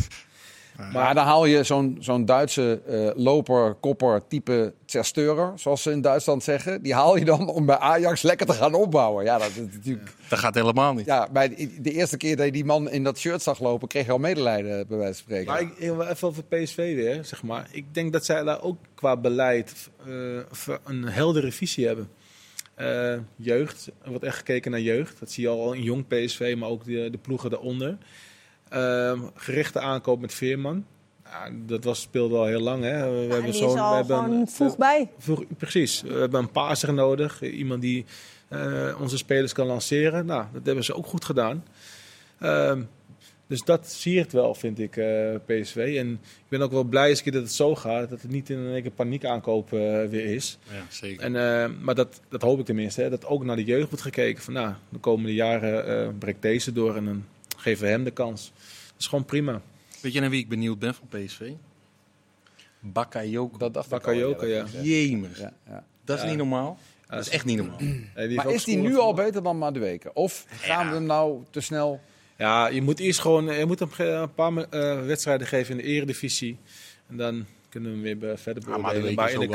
Maar 0.91 1.15
dan 1.15 1.25
haal 1.25 1.45
je 1.45 1.63
zo'n 1.63 1.97
zo'n 1.99 2.25
Duitse 2.25 2.81
eh, 2.87 3.23
loper, 3.23 3.73
kopper, 3.73 4.27
type 4.27 4.73
Zersteurer, 4.85 5.51
zoals 5.55 5.81
ze 5.81 5.91
in 5.91 6.01
Duitsland 6.01 6.43
zeggen. 6.43 6.81
Die 6.81 6.93
haal 6.93 7.17
je 7.17 7.25
dan 7.25 7.47
om 7.47 7.65
bij 7.65 7.77
Ajax 7.77 8.21
lekker 8.21 8.45
te 8.45 8.53
gaan 8.53 8.73
opbouwen. 8.73 9.25
Ja, 9.25 9.37
dat 9.37 9.49
is 9.49 9.55
natuurlijk... 9.55 10.11
Dat 10.29 10.39
gaat 10.39 10.55
helemaal 10.55 10.93
niet. 10.93 11.05
Ja, 11.05 11.27
bij 11.31 11.49
de, 11.49 11.81
de 11.81 11.91
eerste 11.91 12.17
keer 12.17 12.35
dat 12.35 12.45
je 12.45 12.51
die 12.51 12.65
man 12.65 12.89
in 12.89 13.03
dat 13.03 13.17
shirt 13.17 13.41
zag 13.41 13.59
lopen, 13.59 13.87
kreeg 13.87 14.05
je 14.05 14.11
al 14.11 14.17
medelijden, 14.17 14.87
bij 14.87 14.97
wijze 14.97 15.13
van 15.13 15.23
spreken. 15.23 15.51
Maar 15.51 15.61
ik, 15.61 15.79
even 16.09 16.27
over 16.27 16.43
PSV 16.43 16.75
weer, 16.75 17.25
zeg 17.25 17.43
maar. 17.43 17.67
Ik 17.71 17.93
denk 17.93 18.13
dat 18.13 18.25
zij 18.25 18.43
daar 18.43 18.61
ook 18.61 18.77
qua 18.95 19.17
beleid 19.17 19.89
eh, 20.05 20.75
een 20.83 21.03
heldere 21.03 21.51
visie 21.51 21.85
hebben. 21.85 22.09
Eh, 22.75 23.15
jeugd, 23.35 23.91
er 24.03 24.09
wordt 24.09 24.23
echt 24.23 24.37
gekeken 24.37 24.71
naar 24.71 24.79
jeugd. 24.79 25.19
Dat 25.19 25.31
zie 25.31 25.43
je 25.43 25.49
al 25.49 25.73
in 25.73 25.83
jong 25.83 26.07
PSV, 26.07 26.55
maar 26.57 26.69
ook 26.69 26.85
de, 26.85 27.09
de 27.11 27.17
ploegen 27.17 27.49
daaronder. 27.49 27.97
Ehm, 28.73 29.19
gerichte 29.35 29.79
aankoop 29.79 30.21
met 30.21 30.33
Veerman. 30.33 30.85
Ja, 31.25 31.49
dat 31.65 31.83
was, 31.83 32.01
speelde 32.01 32.35
al 32.37 32.45
heel 32.45 32.59
lang. 32.59 32.83
Hè. 32.83 33.09
We, 33.11 33.15
Ja, 33.15 33.19
hebben 33.21 33.41
die 33.41 33.49
is 33.49 33.57
zo'n- 33.57 33.73
we 33.73 33.79
al 33.79 33.95
hebben 33.95 34.17
een- 34.17 34.47
vroeg 34.47 34.77
bij. 34.77 35.09
Vroeg- 35.17 35.43
precies. 35.57 36.01
We 36.01 36.13
hebben 36.13 36.39
een 36.39 36.51
paaser 36.51 36.93
nodig. 36.93 37.41
Iemand 37.41 37.81
die 37.81 38.05
eh, 38.47 38.95
onze 39.01 39.17
spelers 39.17 39.53
kan 39.53 39.67
lanceren. 39.67 40.25
Nou, 40.25 40.45
dat 40.53 40.65
hebben 40.65 40.83
ze 40.83 40.93
ook 40.95 41.05
goed 41.05 41.25
gedaan. 41.25 41.63
Ehm, 42.39 42.81
dus 43.47 43.61
dat 43.63 43.87
siert 43.91 44.31
wel, 44.33 44.55
vind 44.55 44.79
ik, 44.79 44.97
eh, 44.97 45.35
PSV. 45.45 45.95
En 45.99 46.11
ik 46.23 46.47
ben 46.49 46.61
ook 46.61 46.71
wel 46.71 46.83
blij 46.83 47.09
eens 47.09 47.23
dat 47.23 47.33
het 47.33 47.51
zo 47.51 47.75
gaat. 47.75 48.09
Dat 48.09 48.21
het 48.21 48.31
niet 48.31 48.49
in 48.49 48.57
een 48.57 48.73
één 48.73 48.81
keer 48.81 48.91
paniek 48.91 49.25
aankoop 49.25 49.73
eh, 49.73 49.79
weer 50.05 50.25
is. 50.25 50.57
Ja, 50.69 50.85
zeker. 50.89 51.23
En, 51.23 51.35
eh, 51.35 51.69
maar 51.81 51.95
dat, 51.95 52.21
dat 52.29 52.41
hoop 52.41 52.59
ik 52.59 52.65
tenminste. 52.65 53.01
Hè, 53.01 53.09
dat 53.09 53.25
ook 53.25 53.43
naar 53.45 53.55
de 53.55 53.63
jeugd 53.63 53.87
wordt 53.87 54.03
gekeken. 54.03 54.43
Van 54.43 54.53
nou, 54.53 54.73
de 54.89 54.99
komende 54.99 55.33
jaren 55.33 55.87
eh 55.87 56.07
breekt 56.19 56.41
deze 56.41 56.71
door. 56.73 56.95
En 56.95 57.05
dan 57.05 57.25
geven 57.57 57.83
we 57.83 57.89
hem 57.89 58.03
de 58.03 58.11
kans. 58.11 58.51
Is 59.03 59.09
gewoon 59.09 59.25
prima. 59.25 59.61
Weet 60.01 60.13
je 60.13 60.19
naar 60.19 60.29
wie 60.29 60.39
ik 60.39 60.49
benieuwd 60.49 60.79
ben 60.79 60.93
van 60.93 61.07
PSV? 61.07 61.51
Bakayoko. 62.79 63.57
Dat 63.57 63.73
dacht 63.73 63.89
Bakayoko, 63.89 64.45
ik 64.45 64.63
al, 64.63 64.71
ja. 64.73 64.81
Jemig. 64.81 65.39
ja, 65.39 65.53
ja. 65.67 65.85
Dat 66.05 66.17
is 66.17 66.23
Ja. 66.23 66.29
niet 66.29 66.37
normaal. 66.37 66.77
Dat 67.07 67.19
is 67.19 67.29
echt 67.29 67.45
niet 67.45 67.57
normaal. 67.57 67.77
Maar 68.35 68.51
is 68.53 68.63
die 68.63 68.77
nu 68.77 68.97
al 68.97 69.13
beter 69.13 69.43
dan 69.43 69.57
Madueke? 69.57 70.13
Of 70.13 70.45
gaan 70.49 70.87
we 70.87 70.93
hem 70.93 71.03
nou 71.05 71.43
te 71.49 71.61
snel... 71.61 72.01
Ja, 72.37 72.67
je 72.67 72.81
moet 72.81 72.99
eerst 72.99 73.19
gewoon 73.19 73.45
je 73.45 73.65
moet 73.65 73.79
hem 73.79 73.89
een 73.97 74.33
paar 74.33 74.57
eh, 74.57 75.05
wedstrijden 75.05 75.47
geven 75.47 75.71
in 75.71 75.77
de 75.77 75.83
eredivisie. 75.83 76.57
En 77.07 77.17
dan 77.17 77.45
kunnen 77.73 78.01
we 78.01 78.07
hem 78.09 78.19
weer 78.19 78.37
verder 78.37 78.63
Ah, 78.63 78.75
beoordelen. 78.75 79.03
week 79.03 79.15
maar 79.15 79.31
in 79.31 79.39
de 79.39 79.47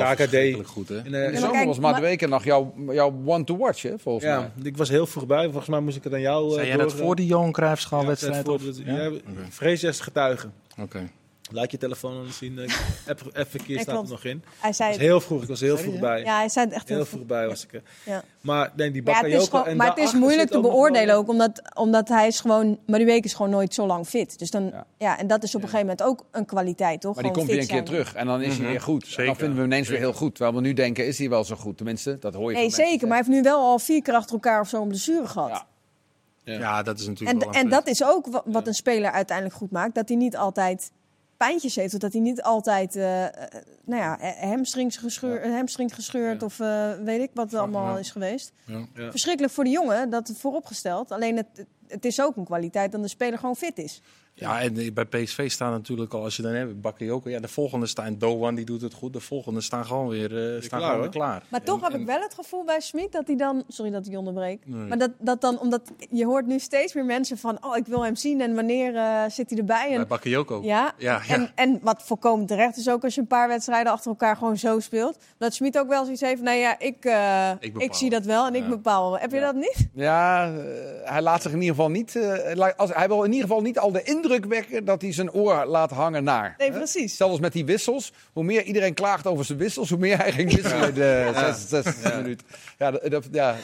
KKD... 0.56 0.66
goed, 0.66 0.88
hè? 0.88 0.96
In 1.04 1.10
de, 1.10 1.18
Ja, 1.32 1.38
zomer 1.40 1.66
was 1.66 1.78
Madueke 1.78 2.26
nog 2.26 2.44
jouw, 2.44 2.74
jouw 2.90 3.22
one 3.24 3.44
to 3.44 3.56
watch, 3.56 3.82
hè, 3.82 3.98
volgens 3.98 4.24
ja, 4.24 4.38
mij. 4.54 4.66
ik 4.66 4.76
was 4.76 4.88
heel 4.88 5.06
vroeg 5.06 5.26
bij. 5.26 5.44
Volgens 5.44 5.68
mij 5.68 5.80
moest 5.80 5.96
ik 5.96 6.04
het 6.04 6.12
aan 6.12 6.20
jou 6.20 6.48
eh, 6.48 6.54
Zei 6.54 6.66
jij 6.66 6.76
dat 6.76 6.94
voor 6.94 7.16
die 7.16 7.26
Johan 7.26 7.52
Cruijffschaal 7.52 8.00
Ja, 8.00 8.06
wedstrijd? 8.06 8.44
voor 8.46 8.58
de- 8.58 8.82
Ja? 8.84 8.96
ja, 9.02 9.06
Oké. 9.08 9.20
Vrees 9.48 9.84
is 9.84 10.00
getuige. 10.00 10.48
Oké. 10.80 11.10
Laat 11.50 11.70
je 11.70 11.76
telefoon 11.78 12.16
anders 12.16 12.36
zien. 12.36 12.58
Heb 13.06 13.20
even 13.32 13.46
verkeer 13.50 13.80
staat 13.80 14.02
er 14.04 14.08
nog 14.10 14.24
in. 14.24 14.42
Hij 14.58 14.70
Ik 14.70 14.76
zei 14.76 14.88
was 14.88 14.98
het. 14.98 15.06
heel 15.06 15.20
vroeg. 15.20 15.42
Ik 15.42 15.48
was 15.48 15.60
heel 15.60 15.76
vroeg 15.78 15.98
bij. 15.98 16.22
Ja, 16.22 16.36
hij 16.38 16.48
zei 16.48 16.66
het 16.66 16.74
echt 16.74 16.88
heel, 16.88 17.04
vroeg 17.04 17.26
bij 17.26 17.46
was 17.48 17.64
ik 17.64 17.72
er. 17.74 17.82
Ja. 18.04 18.22
Maar 18.40 18.72
nee, 18.76 18.90
die 18.90 19.02
Maar 19.02 19.12
ja, 19.14 19.18
het 19.18 19.26
is, 19.26 19.32
Bakayoko... 19.32 19.56
gewoon, 19.56 19.70
en 19.70 19.76
maar 19.76 19.88
het 19.88 19.98
is 19.98 20.12
moeilijk 20.12 20.50
te 20.50 20.60
beoordelen 20.60 21.14
ook, 21.14 21.28
omdat, 21.28 21.62
omdat 21.74 22.08
hij 22.08 22.26
is 22.26 22.40
gewoon... 22.40 22.78
Madueke 22.86 23.24
is 23.24 23.34
gewoon 23.34 23.50
nooit 23.50 23.74
zo 23.74 23.86
lang 23.86 24.06
fit. 24.06 24.38
Dus 24.38 24.50
dan, 24.50 24.64
ja. 24.66 24.86
Ja. 24.98 25.18
en 25.18 25.26
dat 25.26 25.42
is 25.42 25.54
op 25.54 25.62
een 25.62 25.68
gegeven 25.68 25.86
moment 25.96 26.06
ook 26.06 26.24
een 26.30 26.44
kwaliteit, 26.46 27.00
toch? 27.00 27.14
Maar 27.14 27.22
die 27.24 27.32
Gewoon 27.32 27.46
komt 27.48 27.58
weer 27.58 27.68
een 27.68 27.82
keer 27.84 27.86
zijn. 27.94 28.04
terug. 28.04 28.14
En 28.20 28.26
dan 28.26 28.40
is 28.42 28.48
hij 28.52 28.60
Mhm. 28.62 28.70
weer 28.70 28.80
goed. 28.80 29.06
Zeker. 29.06 29.24
dan 29.26 29.36
vinden 29.36 29.54
we 29.54 29.60
hem 29.62 29.70
ineens 29.72 29.88
weer 29.88 29.98
heel 29.98 30.12
goed. 30.12 30.34
Terwijl 30.34 30.56
we 30.56 30.62
nu 30.62 30.72
denken, 30.72 31.06
is 31.06 31.18
hij 31.18 31.28
wel 31.28 31.44
zo 31.44 31.56
goed? 31.56 31.76
Tenminste, 31.76 32.18
dat 32.18 32.34
hoor 32.34 32.50
je 32.50 32.56
Nee, 32.56 32.70
zeker. 32.70 33.08
Maar 33.08 33.16
hij 33.16 33.26
heeft 33.26 33.38
nu 33.38 33.42
wel 33.50 33.58
al 33.60 33.78
vier 33.78 34.02
keer 34.02 34.14
achter 34.14 34.32
elkaar 34.34 34.60
of 34.60 34.68
zo 34.68 34.82
een 34.82 34.88
blessure 34.88 35.26
gehad. 35.26 35.48
Ja. 35.50 35.66
Ja. 36.44 36.58
Ja, 36.58 36.82
dat 36.82 36.98
is 36.98 37.06
natuurlijk 37.06 37.42
En, 37.44 37.50
en 37.52 37.68
dat 37.68 37.86
is 37.86 38.04
ook 38.04 38.26
wa- 38.26 38.42
wat 38.44 38.66
een 38.66 38.74
speler 38.74 39.10
uiteindelijk 39.10 39.56
goed 39.56 39.70
maakt. 39.70 39.94
Dat 39.94 40.08
hij 40.08 40.16
niet 40.16 40.36
altijd 40.36 40.90
pijntjes 41.38 41.74
heeft. 41.74 41.94
Of 41.94 42.00
dat 42.00 42.12
hij 42.12 42.20
niet 42.22 42.42
altijd 42.42 42.96
eh, 42.96 43.24
nou 43.84 44.02
ja, 44.02 44.18
hamstrings 44.40 44.96
gescheurd, 44.96 45.44
hamstring 45.44 45.94
gescheurd 45.94 46.40
Ja. 46.40 46.46
of 46.46 46.60
eh, 46.60 46.92
weet 47.04 47.20
ik 47.20 47.30
wat 47.34 47.52
er 47.52 47.58
allemaal 47.58 47.98
is 47.98 48.10
geweest. 48.10 48.52
Verschrikkelijk 48.94 49.52
voor 49.52 49.64
de 49.64 49.70
jongen, 49.70 50.10
dat 50.10 50.32
vooropgesteld. 50.36 51.10
Alleen 51.10 51.36
het, 51.36 51.66
het 51.88 52.04
is 52.04 52.20
ook 52.20 52.36
een 52.36 52.44
kwaliteit 52.44 52.92
dat 52.92 53.02
de 53.02 53.08
speler 53.08 53.38
gewoon 53.38 53.56
fit 53.56 53.78
is. 53.78 54.02
Ja, 54.38 54.60
en 54.60 54.94
bij 54.94 55.04
PSV 55.04 55.50
staan 55.50 55.70
natuurlijk 55.72 56.12
al, 56.14 56.22
als 56.22 56.36
je 56.36 56.42
dan 56.42 56.52
hebt, 56.52 56.80
Bakayoko. 56.80 57.30
Ja, 57.30 57.40
de 57.40 57.48
volgende 57.48 57.86
staan 57.86 58.18
Doan, 58.18 58.54
die 58.54 58.64
doet 58.64 58.80
het 58.80 58.94
goed. 58.94 59.12
De 59.12 59.20
volgende 59.20 59.60
staan 59.60 59.84
gewoon 59.86 60.08
weer, 60.08 60.54
eh, 60.54 60.62
staan 60.62 60.78
klaar, 60.78 60.82
gewoon 60.90 61.00
weer 61.00 61.10
klaar. 61.10 61.42
Maar 61.48 61.62
toch 61.62 61.76
En- 61.78 61.84
heb 61.84 61.92
en- 61.92 62.00
ik 62.00 62.06
wel 62.06 62.20
het 62.20 62.34
gevoel 62.34 62.64
bij 62.64 62.80
Smit 62.80 63.12
dat 63.12 63.26
hij 63.26 63.36
dan... 63.36 63.64
Sorry 63.68 63.90
dat 63.90 64.06
ik 64.06 64.12
je 64.12 64.18
onderbreek. 64.18 64.60
Nee. 64.66 64.88
Maar 64.88 64.98
dat, 64.98 65.10
dat 65.18 65.40
dan, 65.40 65.58
omdat 65.60 65.80
je 66.10 66.24
hoort 66.24 66.46
nu 66.46 66.58
steeds 66.58 66.94
meer 66.94 67.04
mensen 67.04 67.38
van... 67.38 67.58
Oh, 67.64 67.76
ik 67.76 67.86
wil 67.86 68.04
hem 68.04 68.16
zien 68.16 68.40
en 68.40 68.54
wanneer 68.54 68.96
eh, 68.96 69.22
zit 69.28 69.50
hij 69.50 69.58
erbij? 69.58 69.86
Bij 69.88 69.96
En, 69.98 70.08
Bakayoko. 70.08 70.60
ja, 70.62 70.92
Ja, 70.98 71.20
ja. 71.26 71.34
En, 71.34 71.50
en 71.54 71.78
wat 71.82 72.02
volkomen 72.02 72.46
terecht 72.46 72.76
is 72.76 72.88
ook 72.90 73.04
als 73.04 73.14
je 73.14 73.20
een 73.20 73.26
paar 73.26 73.48
wedstrijden 73.48 73.92
achter 73.92 74.10
elkaar 74.10 74.36
gewoon 74.36 74.56
zo 74.56 74.80
speelt. 74.80 75.18
Dat 75.38 75.54
Smit 75.54 75.78
ook 75.78 75.88
wel 75.88 76.02
zoiets 76.04 76.20
heeft. 76.22 76.42
Nou 76.42 76.56
ja, 76.56 76.78
ik, 76.78 77.04
eh, 77.04 77.50
Ik 77.76 77.94
zie 77.94 78.10
dat 78.10 78.24
wel 78.24 78.46
en 78.46 78.54
ik 78.54 78.68
bepaal. 78.68 79.18
Heb 79.18 79.32
je 79.32 79.40
dat 79.40 79.54
niet? 79.54 79.88
Ja, 79.94 80.52
hij 81.04 81.22
laat 81.22 81.42
zich 81.42 81.52
in 81.52 81.60
ieder 81.60 81.74
geval 81.74 81.90
niet. 81.90 82.16
eh, 82.16 82.68
als, 82.76 82.90
hij 82.94 83.08
wil 83.08 83.22
in 83.22 83.32
ieder 83.32 83.48
geval 83.48 83.62
niet 83.62 83.78
al 83.78 83.92
de 83.92 84.02
indruk 84.02 84.26
wekken 84.48 84.84
dat 84.84 85.02
hij 85.02 85.12
zijn 85.12 85.32
oor 85.32 85.64
laat 85.64 85.90
hangen 85.90 86.24
naar. 86.24 86.54
Nee, 86.58 86.70
hè? 86.70 86.76
precies. 86.76 87.16
Zelfs 87.16 87.40
met 87.40 87.52
die 87.52 87.64
wissels. 87.64 88.12
Hoe 88.32 88.44
meer 88.44 88.62
iedereen 88.62 88.94
klaagt 88.94 89.26
over 89.26 89.44
zijn 89.44 89.58
wissels, 89.58 89.88
hoe 89.90 89.98
meer 89.98 90.16
hij 90.18 90.32
ging 90.32 90.54
wisselen 90.54 90.88
in 90.88 90.94
de 90.94 91.30
66 91.34 92.16
minuut. 92.16 92.42
Ja, 92.78 92.90
dat, 92.90 93.10
dat- 93.10 93.28
ja. 93.40 93.56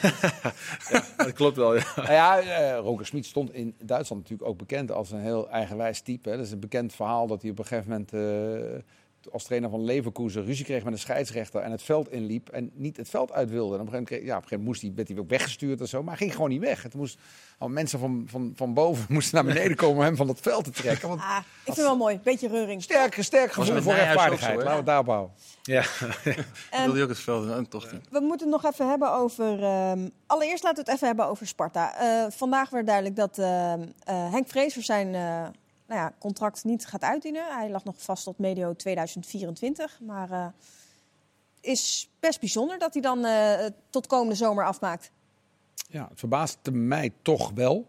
Dat 1.17 1.33
klopt 1.33 1.55
wel, 1.57 1.75
ja. 1.75 1.83
Nou 1.95 2.11
ja, 2.11 2.39
eh, 2.39 2.77
Roger 2.79 3.05
Smit 3.05 3.25
stond 3.25 3.53
in 3.53 3.75
Duitsland 3.81 4.21
natuurlijk 4.21 4.49
ook 4.49 4.57
bekend 4.57 4.91
als 4.91 5.11
een 5.11 5.19
heel 5.21 5.49
eigenwijs 5.49 6.01
type. 6.01 6.29
Hè. 6.29 6.37
Dat 6.37 6.45
is 6.45 6.51
een 6.51 6.59
bekend 6.59 6.93
verhaal 6.93 7.27
dat 7.27 7.41
hij 7.41 7.51
op 7.51 7.59
een 7.59 7.65
gegeven 7.65 7.89
moment 7.91 8.13
eh, 8.13 8.81
als 9.31 9.43
trainer 9.43 9.69
van 9.69 9.83
Leverkusen 9.83 10.45
ruzie 10.45 10.65
kreeg 10.65 10.83
met 10.83 10.93
een 10.93 10.99
scheidsrechter 10.99 11.61
en 11.61 11.71
het 11.71 11.81
veld 11.83 12.11
inliep 12.11 12.49
en 12.49 12.71
niet 12.73 12.97
het 12.97 13.09
veld 13.09 13.31
uit 13.31 13.49
wilde. 13.49 13.75
En 13.75 13.81
op 13.81 13.87
een 13.87 13.91
gegeven 13.93 14.13
moment, 14.13 14.29
ja, 14.29 14.37
op 14.37 14.43
een 14.43 14.47
gegeven 14.47 14.57
moment 14.57 14.67
moest 14.67 14.81
hij, 14.81 14.91
werd 14.95 15.07
hij 15.07 15.17
ook 15.17 15.29
weggestuurd 15.29 15.79
en 15.79 15.87
zo, 15.87 15.99
maar 16.03 16.09
hij 16.09 16.17
ging 16.17 16.33
gewoon 16.33 16.49
niet 16.49 16.61
weg. 16.61 16.83
Het 16.83 16.93
moest, 16.93 17.19
al 17.57 17.69
mensen 17.69 17.99
van, 17.99 18.23
van, 18.29 18.53
van 18.55 18.73
boven 18.73 19.05
moesten 19.13 19.35
naar 19.35 19.53
beneden 19.53 19.77
komen 19.77 19.97
om 19.97 20.03
hem 20.03 20.15
van 20.15 20.27
het 20.27 20.39
veld 20.39 20.63
te 20.63 20.71
trekken. 20.71 21.07
Want 21.07 21.21
Ah, 21.21 21.37
ik 21.37 21.43
vind 21.63 21.77
het 21.77 21.85
wel 21.85 21.97
mooi. 21.97 22.19
Beetje 22.23 22.47
reuring. 22.47 22.83
sterk, 22.83 23.17
sterk 23.19 23.51
gevoel 23.51 23.81
voor 23.81 23.93
rechtvaardigheid. 23.93 24.55
Laten 24.55 24.69
we 24.71 24.75
het 24.77 24.85
daarop 24.85 25.07
houden. 25.07 25.35
ja. 25.63 25.83
En 26.71 26.83
wilde 26.83 26.97
je 26.97 27.03
ook 27.03 27.09
het 27.09 27.19
veld 27.19 27.49
en 27.49 27.69
toch 27.69 27.91
niet. 27.91 28.01
we 28.09 28.19
moeten 28.19 28.51
het 28.51 28.61
nog 28.61 28.71
even 28.73 28.89
hebben 28.89 29.11
over... 29.13 29.63
ehm, 29.63 30.09
allereerst 30.27 30.63
laten 30.63 30.83
we 30.83 30.89
het 30.89 30.95
even 30.95 31.07
hebben 31.07 31.25
over 31.27 31.47
Sparta. 31.47 31.95
Eh, 31.97 32.31
vandaag 32.31 32.69
werd 32.69 32.85
duidelijk 32.85 33.15
dat 33.15 33.37
ehm, 33.37 33.81
eh, 34.03 34.31
Henk 34.31 34.47
Vrees 34.47 34.73
voor 34.73 34.83
zijn 34.83 35.15
eh, 35.15 35.45
nou 35.87 35.99
ja, 35.99 36.13
contract 36.19 36.63
niet 36.63 36.85
gaat 36.85 37.01
uitdienen. 37.01 37.57
Hij 37.57 37.69
lag 37.69 37.83
nog 37.83 37.95
vast 37.97 38.23
tot 38.23 38.37
medio 38.37 38.75
2024. 38.75 39.99
Maar 40.01 40.31
eh 40.31 40.47
is 41.65 42.09
best 42.19 42.39
bijzonder 42.39 42.79
dat 42.79 42.93
hij 42.93 43.01
dan 43.01 43.25
eh, 43.25 43.65
tot 43.89 44.07
komende 44.07 44.35
zomer 44.35 44.65
afmaakt. 44.65 45.11
Ja, 45.87 46.07
het 46.09 46.19
verbaasde 46.19 46.71
mij 46.71 47.13
toch 47.21 47.51
wel. 47.55 47.87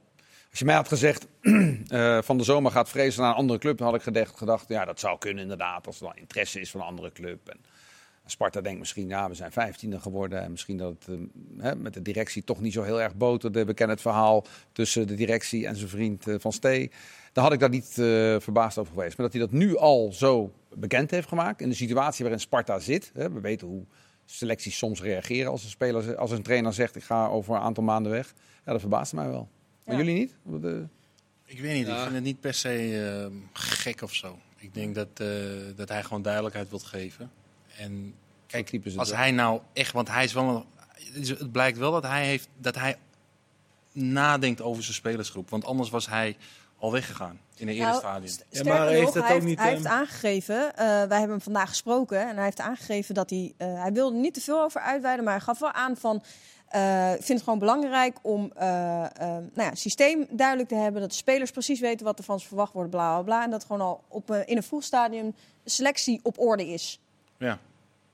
Als 0.50 0.58
je 0.58 0.64
mij 0.64 0.74
had 0.74 0.88
gezegd, 0.88 1.26
eh, 1.40 2.18
van 2.22 2.38
de 2.38 2.44
zomer 2.44 2.70
gaat 2.70 2.88
Vrezen 2.88 3.22
naar 3.22 3.30
een 3.30 3.36
andere 3.36 3.58
club, 3.58 3.78
dan 3.78 3.86
had 3.86 3.96
ik 3.96 4.02
gedacht, 4.02 4.38
gedacht, 4.38 4.68
ja, 4.68 4.84
dat 4.84 5.00
zou 5.00 5.18
kunnen 5.18 5.42
inderdaad, 5.42 5.86
als 5.86 6.00
er 6.00 6.06
dan 6.06 6.16
interesse 6.16 6.60
is 6.60 6.70
van 6.70 6.80
een 6.80 6.86
andere 6.86 7.12
club. 7.12 7.48
En 7.48 7.60
Sparta 8.26 8.60
denkt 8.60 8.78
misschien, 8.78 9.08
ja, 9.08 9.28
we 9.28 9.34
zijn 9.34 9.52
vijftiende 9.52 10.00
geworden 10.00 10.42
en 10.42 10.50
misschien 10.50 10.76
dat 10.76 11.06
het 11.60 11.78
met 11.78 11.94
de 11.94 12.02
directie 12.02 12.44
toch 12.44 12.60
niet 12.60 12.72
zo 12.72 12.82
heel 12.82 13.00
erg 13.00 13.14
boterde. 13.14 13.64
We 13.64 13.74
kennen 13.74 13.94
het 13.94 14.04
verhaal 14.04 14.44
tussen 14.72 15.06
de 15.06 15.14
directie 15.14 15.66
en 15.66 15.76
zijn 15.76 15.88
vriend 15.88 16.24
Van 16.38 16.52
Stee. 16.52 16.90
Dan 17.36 17.44
had 17.44 17.52
ik 17.54 17.60
daar 17.60 17.68
niet 17.70 17.98
eh, 17.98 18.36
verbaasd 18.40 18.78
over 18.78 18.92
geweest. 18.92 19.16
Maar 19.16 19.26
dat 19.26 19.34
hij 19.34 19.44
dat 19.44 19.52
nu 19.52 19.76
al 19.76 20.12
zo 20.12 20.52
bekend 20.74 21.10
heeft 21.10 21.28
gemaakt, 21.28 21.60
in 21.60 21.68
de 21.68 21.74
situatie 21.74 22.22
waarin 22.24 22.40
Sparta 22.40 22.78
zit. 22.78 23.10
Hè, 23.14 23.32
we 23.32 23.40
weten 23.40 23.66
hoe 23.66 23.84
selecties 24.24 24.76
soms 24.78 25.00
reageren 25.02 25.50
als 25.50 25.64
een, 25.64 25.70
speler, 25.70 26.16
als 26.16 26.30
een 26.30 26.42
trainer 26.42 26.72
zegt, 26.74 26.96
ik 26.96 27.02
ga 27.02 27.26
over 27.26 27.54
een 27.54 27.60
aantal 27.60 27.84
maanden 27.84 28.12
weg. 28.12 28.34
Ja, 28.64 28.72
dat 28.72 28.80
verbaasde 28.80 29.16
mij 29.16 29.28
wel. 29.28 29.48
Maar 29.84 29.94
Ja. 29.96 30.00
jullie 30.04 30.18
niet? 30.18 30.34
Eh, 30.64 30.70
Ik 31.44 31.60
weet 31.60 31.74
niet, 31.74 31.88
ik 31.88 31.94
vind 31.98 32.14
het 32.14 32.22
niet 32.22 32.40
per 32.40 32.54
se 32.54 33.04
eh, 33.30 33.36
gek 33.52 34.02
of 34.02 34.14
zo. 34.14 34.38
Ik 34.56 34.74
denk 34.74 34.94
dat, 34.94 35.08
eh, 35.14 35.26
dat 35.76 35.88
hij 35.88 36.02
gewoon 36.02 36.22
duidelijkheid 36.22 36.68
wil 36.70 36.78
geven. 36.78 37.30
En 37.78 38.14
Kijk, 38.46 38.66
type 38.66 38.84
is 38.86 38.90
het 38.90 39.00
als 39.00 39.10
wel. 39.10 39.18
hij 39.18 39.30
nou 39.30 39.60
echt, 39.72 39.92
want 39.92 40.08
hij 40.08 40.24
is 40.24 40.32
wel 40.32 40.66
een, 41.14 41.26
het 41.26 41.52
blijkt 41.52 41.78
wel 41.78 41.92
dat 41.92 42.02
hij 42.02 42.26
heeft, 42.26 42.48
dat 42.58 42.74
hij 42.74 42.96
nadenkt 43.92 44.60
over 44.62 44.82
zijn 44.82 44.94
spelersgroep. 44.94 45.50
Want 45.50 45.64
anders 45.64 45.90
was 45.90 46.08
hij 46.08 46.36
al 46.86 46.92
weggegaan 46.92 47.40
in 47.56 47.68
een 47.68 47.74
eerder 47.74 47.88
Nou, 47.88 47.98
stadium. 48.00 48.28
st- 48.28 48.38
Ja, 48.38 48.44
sterker 48.48 48.72
maar 48.72 48.88
heeft 48.88 49.00
nog, 49.04 49.14
het 49.14 49.22
hij, 49.22 49.32
ook 49.34 49.38
heeft, 49.38 49.46
niet, 49.46 49.58
hij 49.58 49.66
ehm, 49.66 49.76
heeft 49.76 49.88
aangegeven, 49.90 50.76
eh, 50.76 50.86
wij 50.86 51.18
hebben 51.18 51.28
hem 51.28 51.40
vandaag 51.40 51.68
gesproken, 51.68 52.28
en 52.28 52.34
hij 52.34 52.44
heeft 52.44 52.60
aangegeven 52.60 53.14
dat 53.14 53.30
hij, 53.30 53.52
eh, 53.56 53.82
hij 53.82 53.92
wilde 53.92 54.16
niet 54.16 54.34
te 54.34 54.40
veel 54.40 54.62
over 54.62 54.80
uitweiden, 54.80 55.24
maar 55.24 55.34
hij 55.34 55.42
gaf 55.42 55.58
wel 55.58 55.72
aan 55.72 55.96
van, 55.96 56.22
eh, 56.68 57.10
ik 57.12 57.22
vind 57.22 57.28
het 57.28 57.42
gewoon 57.42 57.58
belangrijk 57.58 58.18
om 58.22 58.50
nou 58.58 59.10
ja, 59.54 59.68
het 59.68 59.78
systeem 59.78 60.26
duidelijk 60.30 60.68
te 60.68 60.74
hebben, 60.74 61.00
dat 61.00 61.10
de 61.10 61.16
spelers 61.16 61.50
precies 61.50 61.80
weten 61.80 62.06
wat 62.06 62.18
er 62.18 62.24
van 62.24 62.40
ze 62.40 62.46
verwacht 62.46 62.72
wordt, 62.72 62.90
bla 62.90 63.12
bla 63.12 63.22
bla, 63.22 63.44
en 63.44 63.50
dat 63.50 63.64
gewoon 63.64 63.80
al 63.80 64.02
op, 64.08 64.30
in 64.30 64.56
een 64.56 64.62
vroeg 64.62 64.82
stadium 64.82 65.34
de 65.62 65.70
selectie 65.70 66.20
op 66.22 66.38
orde 66.38 66.66
is. 66.66 67.00
Ja. 67.38 67.58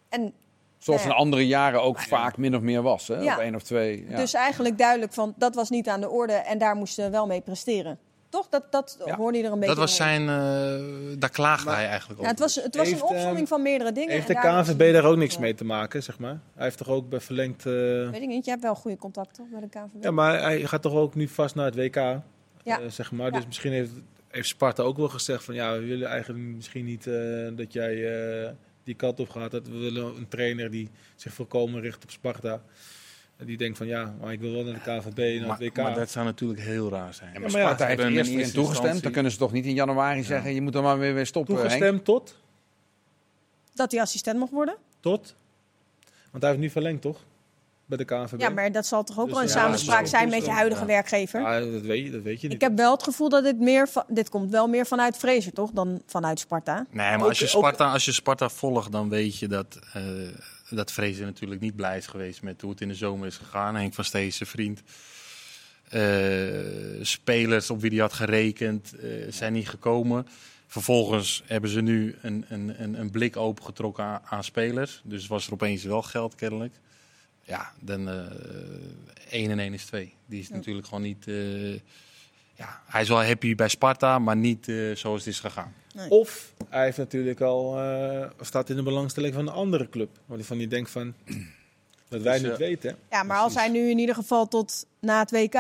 En 0.09 0.33
Zoals 0.79 1.05
in 1.05 1.11
andere 1.11 1.47
jaren 1.47 1.83
ook 1.83 2.01
vaak 2.01 2.37
min 2.37 2.57
of 2.57 2.63
meer 2.63 2.83
was. 2.83 3.09
Hè? 3.09 3.21
Ja. 3.21 3.35
Op 3.35 3.41
één 3.41 3.55
of 3.55 3.63
twee. 3.63 4.07
Ja. 4.09 4.17
dus 4.17 4.35
eigenlijk 4.35 4.79
duidelijk 4.79 5.13
van, 5.13 5.35
dat 5.37 5.55
was 5.55 5.71
niet 5.71 5.89
aan 5.89 6.01
de 6.01 6.09
orde 6.09 6.33
en 6.33 6.59
daar 6.59 6.77
moesten 6.77 7.05
we 7.05 7.11
wel 7.11 7.27
mee 7.27 7.41
presteren. 7.41 7.99
Toch? 8.33 8.49
Dat, 8.49 8.65
dat 8.71 8.99
Ja. 9.07 9.17
hoorde 9.17 9.39
je 9.39 9.45
er 9.45 9.53
een 9.53 9.59
beetje 9.59 9.75
Dat 9.75 9.85
was 9.85 9.97
zijn, 9.97 10.21
eh, 10.29 11.19
daar 11.19 11.31
klaagde 11.31 11.71
hij 11.71 11.87
eigenlijk 11.87 12.09
Ja, 12.09 12.15
over. 12.17 12.31
het 12.31 12.39
was, 12.39 12.55
het 12.55 12.77
was 12.77 12.87
Heeft, 12.89 13.01
een 13.01 13.07
opzomming 13.09 13.37
ehm, 13.39 13.47
van 13.47 13.63
meerdere 13.63 13.93
dingen. 13.93 14.13
Heeft 14.13 14.27
de 14.27 14.35
KNVB 14.35 14.93
daar 14.93 15.05
ook 15.05 15.17
niks 15.17 15.39
mee 15.39 15.55
te 15.55 15.65
maken, 15.65 16.03
zeg 16.03 16.19
maar? 16.19 16.41
Hij 16.55 16.65
heeft 16.65 16.79
toch 16.79 16.89
ook 16.89 17.09
bij 17.09 17.21
verlengd... 17.21 17.67
eh, 17.67 17.73
Weet 17.73 18.15
ik 18.23 18.29
niet, 18.29 18.45
je 18.45 18.51
hebt 18.51 18.63
wel 18.63 18.75
goede 18.75 18.97
contacten 18.97 19.49
bij 19.51 19.61
de 19.61 19.69
KNVB. 19.69 20.03
Ja, 20.05 20.11
maar 20.11 20.41
hij 20.43 20.67
gaat 20.67 20.83
toch 20.83 20.95
ook 20.95 21.15
nu 21.15 21.29
vast 21.29 21.55
naar 21.55 21.65
het 21.65 21.75
WK, 21.75 21.95
Ja. 21.95 22.23
eh, 22.65 22.77
zeg 22.89 23.13
maar. 23.13 23.27
Ja. 23.27 23.37
Dus 23.37 23.47
misschien 23.47 23.73
heeft, 23.73 23.91
heeft 24.29 24.49
Sparta 24.49 24.83
ook 24.83 24.97
wel 24.97 25.09
gezegd 25.09 25.45
van... 25.45 25.55
ja, 25.55 25.73
we 25.73 25.85
willen 25.87 26.09
eigenlijk 26.09 26.45
misschien 26.45 26.85
niet 26.85 27.07
eh, 27.07 27.49
dat 27.57 27.73
jij 27.73 27.95
eh, 28.45 28.51
die 28.85 28.95
kant 28.95 29.21
op 29.21 29.29
gaat. 29.29 29.51
Dat 29.51 29.67
we 29.69 29.79
willen 29.79 30.17
een 30.17 30.29
trainer 30.29 30.71
die 30.71 30.89
zich 31.17 31.33
volkomen 31.33 31.81
richt 31.81 32.03
op 32.05 32.11
Sparta. 32.11 32.63
En 33.43 33.49
die 33.49 33.57
denkt 33.57 33.77
van 33.79 33.87
ja, 33.87 34.15
maar 34.21 34.33
ik 34.33 34.41
wil 34.41 34.53
wel 34.53 34.65
naar 34.65 34.73
de 34.75 34.81
KNVB, 34.81 35.39
naar 35.39 35.47
maar, 35.49 35.59
het 35.59 35.69
WK. 35.69 35.77
maar 35.77 35.95
dat 35.95 36.11
zou 36.11 36.25
natuurlijk 36.25 36.61
heel 36.61 36.91
raar 36.91 37.15
zijn. 37.15 37.33
Ja, 37.33 37.39
maar 37.41 37.49
Ja, 37.49 37.53
maar 37.53 37.61
ja, 37.63 37.67
Sparta 37.67 37.85
ze 37.85 37.91
heeft 37.91 38.03
er 38.03 38.17
eerst 38.17 38.31
in 38.31 38.37
toegestemd. 38.37 38.69
instantie- 38.69 39.03
Dan 39.03 39.13
kunnen 39.13 39.33
ze 39.33 39.39
toch 39.39 39.53
niet 39.53 39.65
in 39.67 39.75
januari 39.75 40.23
zeggen, 40.23 40.55
je 40.55 40.61
moet 40.63 40.75
er 40.75 40.83
maar 40.83 40.99
weer, 40.99 41.15
weer 41.15 41.27
stoppen, 41.27 41.55
Henk. 41.55 41.69
Toegestemd 41.69 42.05
tot? 42.05 42.37
Dat 43.75 43.91
hij 43.93 44.01
assistent 44.01 44.39
mag 44.39 44.51
worden? 44.51 44.75
Tot? 45.01 45.35
Want 46.31 46.43
hij 46.43 46.53
heeft 46.53 46.63
nu 46.63 46.71
verlengd, 46.71 47.03
toch? 47.03 47.19
Bij 47.87 47.97
de 47.99 48.05
KNVB. 48.05 48.41
Ja, 48.41 48.49
maar 48.49 48.73
dat 48.73 48.87
zal 48.87 49.05
toch 49.05 49.19
ook 49.19 49.25
Dus 49.25 49.35
wel 49.35 49.43
in 49.43 49.49
ja, 49.49 49.55
samenspraak 49.55 50.07
zijn 50.07 50.29
met 50.29 50.45
je 50.45 50.51
huidige 50.51 50.81
Ja. 50.81 50.87
werkgever? 50.87 51.41
Ja, 51.41 51.61
dat, 51.61 51.81
weet 51.81 52.05
je, 52.05 52.11
dat 52.11 52.23
weet 52.23 52.41
je 52.41 52.47
niet. 52.47 52.57
Ik 52.57 52.61
heb 52.63 52.77
wel 52.77 52.93
het 52.93 53.03
gevoel 53.03 53.29
dat 53.29 53.45
dit 53.45 53.59
meer 53.59 53.89
van, 53.89 54.05
dit 54.09 54.29
komt 54.29 54.51
wel 54.51 54.69
meer 54.69 54.87
vanuit 54.87 55.17
Fraser, 55.17 55.53
toch? 55.53 55.71
Dan 55.71 56.03
vanuit 56.07 56.39
Sparta. 56.41 56.87
Nee, 56.91 57.07
maar 57.11 57.21
Ook- 57.21 57.29
als 57.29 57.39
je, 57.39 57.45
ook- 57.45 57.51
Sparta, 57.51 57.93
als 57.93 58.05
je 58.05 58.13
Sparta 58.13 58.49
volgt, 58.49 58.93
dan 58.93 59.09
weet 59.09 59.39
je 59.39 59.49
dat, 59.49 59.79
eh 59.93 60.03
dat 60.77 60.93
Vrezen 60.93 61.25
natuurlijk 61.27 61.61
niet 61.61 61.77
blij 61.77 61.97
is 61.97 62.07
geweest 62.07 62.43
met 62.43 62.61
hoe 62.61 62.71
het 62.71 62.81
in 62.81 62.89
de 62.89 62.95
zomer 62.95 63.27
is 63.27 63.37
gegaan. 63.37 63.75
Henk 63.75 63.95
van 63.95 64.05
Stees, 64.05 64.37
zijn 64.37 64.49
vriend. 64.49 64.83
Eh, 65.89 67.05
spelers 67.05 67.71
op 67.71 67.81
wie 67.81 67.91
hij 67.91 67.99
had 67.99 68.13
gerekend 68.13 68.95
eh, 68.99 69.09
zijn 69.31 69.53
niet 69.53 69.69
gekomen. 69.69 70.27
Vervolgens 70.67 71.43
hebben 71.47 71.71
ze 71.71 71.81
nu 71.81 72.17
een, 72.23 72.45
een, 72.49 72.83
een, 72.83 73.01
een 73.01 73.11
blik 73.11 73.37
opengetrokken 73.37 74.05
aan, 74.05 74.21
aan 74.25 74.45
spelers. 74.45 75.01
Dus 75.05 75.27
was 75.27 75.47
er 75.47 75.53
opeens 75.53 75.85
wel 75.85 76.03
geld 76.03 76.35
kennelijk. 76.35 76.75
Ja, 77.43 77.73
dan 77.81 78.09
eh 78.09 78.21
1 79.31 79.51
en 79.51 79.59
1 79.59 79.75
is 79.75 79.85
2. 79.85 80.15
Die 80.27 80.41
is 80.41 80.49
Ja. 80.49 80.55
natuurlijk 80.55 80.87
gewoon 80.87 81.03
niet... 81.03 81.25
ja, 82.55 82.83
hij 82.87 83.01
is 83.03 83.09
wel 83.09 83.25
happy 83.25 83.55
bij 83.55 83.69
Sparta, 83.69 84.19
maar 84.19 84.37
niet 84.37 84.65
zoals 84.95 85.19
het 85.19 85.27
is 85.27 85.41
gegaan. 85.41 85.73
Of 86.09 86.53
hij 86.69 86.85
heeft 86.85 86.97
natuurlijk 86.99 87.41
al, 87.41 87.79
eh, 87.81 88.27
staat 88.41 88.71
in 88.71 88.77
de 88.77 88.83
belangstelling 88.83 89.35
van 89.35 89.47
een 89.47 89.53
andere 89.55 89.89
club. 89.89 90.09
Waarvan 90.27 90.57
hij 90.57 90.69
denkt 90.69 90.91
van, 90.91 91.15
dat 92.09 92.23
wij 92.23 92.33
Dus, 92.33 92.43
niet 92.43 92.51
eh, 92.53 92.59
weten. 92.59 92.97
Ja, 93.11 93.23
maar 93.23 93.39
als 93.39 93.55
hij 93.55 93.69
nu 93.69 93.91
in 93.91 93.99
ieder 93.99 94.15
geval 94.15 94.49
tot 94.49 94.87
na 95.01 95.19
het 95.19 95.31
WK 95.31 95.55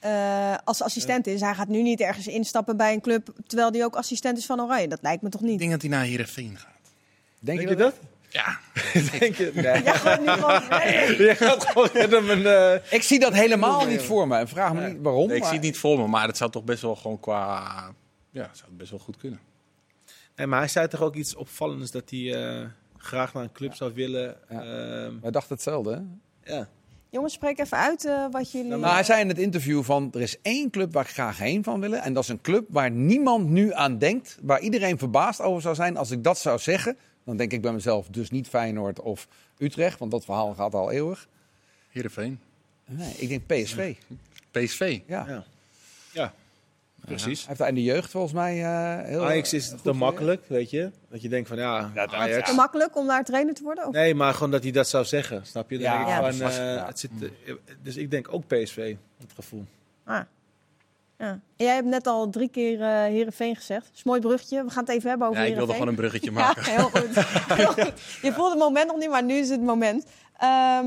eh, 0.00 0.54
als 0.64 0.82
assistent 0.82 1.26
is, 1.26 1.40
hij 1.40 1.54
gaat 1.54 1.68
nu 1.68 1.82
niet 1.82 2.00
ergens 2.00 2.26
instappen 2.26 2.76
bij 2.76 2.92
een 2.92 3.00
club 3.00 3.28
terwijl 3.46 3.70
hij 3.72 3.84
ook 3.84 3.96
assistent 3.96 4.38
is 4.38 4.46
van 4.46 4.60
Oranje. 4.60 4.88
Dat 4.88 4.98
lijkt 5.02 5.22
me 5.22 5.28
toch 5.28 5.40
Ik 5.40 5.46
niet? 5.46 5.58
denk 5.58 5.70
dat 5.70 5.80
hij 5.80 5.90
naar 5.90 6.04
Heerenveen 6.04 6.56
gaat. 6.58 6.74
Denk, 7.40 7.58
Denk 7.58 7.68
je 7.70 7.76
dat? 7.76 7.94
Ja, 8.28 8.58
Denk 9.18 9.34
je? 9.36 9.50
Nee. 9.54 9.82
Ja, 9.82 9.92
gewoon 9.92 10.20
niet 10.20 10.30
van- 10.44 10.62
nee. 10.78 11.16
Je 11.26 11.34
gaat 11.36 11.64
gewoon 11.66 11.88
met 11.92 12.12
een... 12.12 12.46
eh, 12.46 12.92
Ik 12.92 13.02
zie 13.02 13.18
dat 13.18 13.32
helemaal 13.32 13.86
niet 13.86 14.02
voor 14.02 14.28
me. 14.28 14.36
En 14.36 14.48
vraag 14.48 14.72
me 14.72 14.88
niet 14.88 14.96
waarom. 15.02 15.30
ik 15.30 15.38
maar- 15.38 15.48
zie 15.48 15.56
het 15.56 15.66
niet 15.66 15.78
voor 15.78 15.98
me, 15.98 16.06
maar 16.06 16.26
het 16.26 16.36
zou 16.36 16.50
toch 16.50 16.64
best 16.64 16.82
wel 16.82 16.96
gewoon 16.96 17.20
qua... 17.20 17.62
Ja, 18.36 18.46
het 18.48 18.56
zou 18.56 18.70
best 18.72 18.90
wel 18.90 18.98
goed 18.98 19.16
kunnen. 19.16 19.40
Nee, 20.36 20.46
maar 20.46 20.58
hij 20.58 20.68
zei 20.68 20.88
toch 20.88 21.00
ook 21.00 21.14
iets 21.14 21.34
opvallends 21.34 21.90
dat 21.90 22.10
hij 22.10 22.34
eh, 22.34 22.66
graag 22.96 23.34
naar 23.34 23.42
een 23.42 23.52
club 23.52 23.74
zou 23.74 23.94
willen. 23.94 24.36
Ja. 24.48 24.60
Ehm, 24.60 25.20
Wij 25.20 25.30
dachten 25.30 25.54
hetzelfde. 25.54 26.04
hè? 26.40 26.54
ja. 26.54 26.68
Jongens, 27.10 27.32
spreek 27.34 27.58
even 27.58 27.78
uit 27.78 28.04
eh, 28.04 28.26
wat 28.30 28.52
jullie... 28.52 28.68
Nou, 28.68 28.80
Nou, 28.80 28.94
hij 28.94 29.04
zei 29.04 29.20
in 29.20 29.28
het 29.28 29.38
interview 29.38 29.82
van 29.82 30.12
er 30.12 30.20
is 30.20 30.40
één 30.42 30.70
club 30.70 30.92
waar 30.92 31.04
ik 31.04 31.10
graag 31.10 31.38
heen 31.38 31.64
van 31.64 31.80
willen. 31.80 32.02
En 32.02 32.12
dat 32.12 32.22
is 32.22 32.28
een 32.28 32.40
club 32.40 32.66
waar 32.68 32.90
niemand 32.90 33.48
nu 33.48 33.72
aan 33.72 33.98
denkt. 33.98 34.38
Waar 34.42 34.60
iedereen 34.60 34.98
verbaasd 34.98 35.40
over 35.40 35.62
zou 35.62 35.74
zijn 35.74 35.96
als 35.96 36.10
ik 36.10 36.24
dat 36.24 36.38
zou 36.38 36.58
zeggen. 36.58 36.96
Dan 37.24 37.36
denk 37.36 37.52
ik 37.52 37.62
bij 37.62 37.72
mezelf 37.72 38.08
dus 38.08 38.30
niet 38.30 38.48
Feyenoord 38.48 39.00
of 39.00 39.28
Utrecht. 39.58 39.98
Want 39.98 40.10
dat 40.10 40.24
verhaal 40.24 40.54
gaat 40.54 40.74
al 40.74 40.90
eeuwig. 40.90 41.28
Heerenveen. 41.88 42.40
Nee, 42.84 43.14
ik 43.16 43.28
denk 43.28 43.46
PSV. 43.46 43.94
PSV. 44.50 44.78
Hij 44.78 45.04
ja. 45.06 45.24
Ja, 45.28 45.44
precies. 47.06 47.46
heeft 47.46 47.58
daar 47.58 47.68
in 47.68 47.74
de 47.74 47.82
jeugd 47.82 48.10
volgens 48.10 48.32
mij 48.32 48.62
eh 48.64 49.08
heel 49.08 49.24
Ajax 49.24 49.52
is 49.52 49.62
goed 49.62 49.70
te 49.72 49.76
gereden. 49.78 49.98
makkelijk, 50.00 50.44
weet 50.48 50.70
je. 50.70 50.90
Dat 51.10 51.22
je 51.22 51.28
denkt 51.28 51.48
van 51.48 51.58
ja, 51.58 51.90
Ajax. 51.94 52.48
Te 52.48 52.54
makkelijk 52.54 52.96
om 52.96 53.06
daar 53.06 53.24
trainer 53.24 53.54
te 53.54 53.62
worden? 53.62 53.86
Of? 53.86 53.92
Nee, 53.92 54.14
maar 54.14 54.34
gewoon 54.34 54.50
dat 54.50 54.62
hij 54.62 54.72
dat 54.72 54.88
zou 54.88 55.04
zeggen, 55.04 55.46
snap 55.46 55.70
je? 55.70 55.78
Dan 55.78 55.92
Ja, 55.92 56.08
ja, 56.08 56.32
van, 56.32 56.48
eh, 56.48 56.56
Ja. 56.56 56.86
het 56.86 56.98
zit, 56.98 57.10
eh, 57.46 57.54
dus 57.82 57.96
ik 57.96 58.10
denk 58.10 58.26
ook 58.30 58.46
PSV, 58.46 58.94
het 59.20 59.32
gevoel. 59.34 59.64
Ah. 60.04 60.20
Ja. 61.18 61.28
En 61.56 61.66
jij 61.66 61.74
hebt 61.74 61.86
net 61.86 62.06
al 62.06 62.30
drie 62.30 62.48
keer 62.48 62.80
eh 62.82 62.88
Heerenveen 63.02 63.56
gezegd. 63.56 63.80
Dat 63.84 63.90
is 63.94 63.98
een 63.98 64.10
mooi 64.10 64.20
bruggetje. 64.20 64.64
We 64.64 64.70
gaan 64.70 64.84
het 64.84 64.92
even 64.94 65.08
hebben 65.08 65.26
over 65.28 65.40
Ja, 65.42 65.48
ik 65.48 65.54
wilde 65.54 65.72
gewoon 65.72 65.88
een 65.88 65.94
bruggetje 65.94 66.30
Ja, 66.32 66.36
maken. 66.38 66.64
heel 66.64 66.88
goed. 66.90 67.14
Heel 67.56 67.72
goed. 67.72 67.92
Je 68.22 68.32
voelt 68.32 68.50
het 68.50 68.58
moment 68.58 68.86
nog 68.86 68.96
niet, 68.98 69.08
maar 69.10 69.24
nu 69.24 69.34
is 69.34 69.48
het 69.48 69.60
moment. 69.62 70.06
Ehm, 70.38 70.86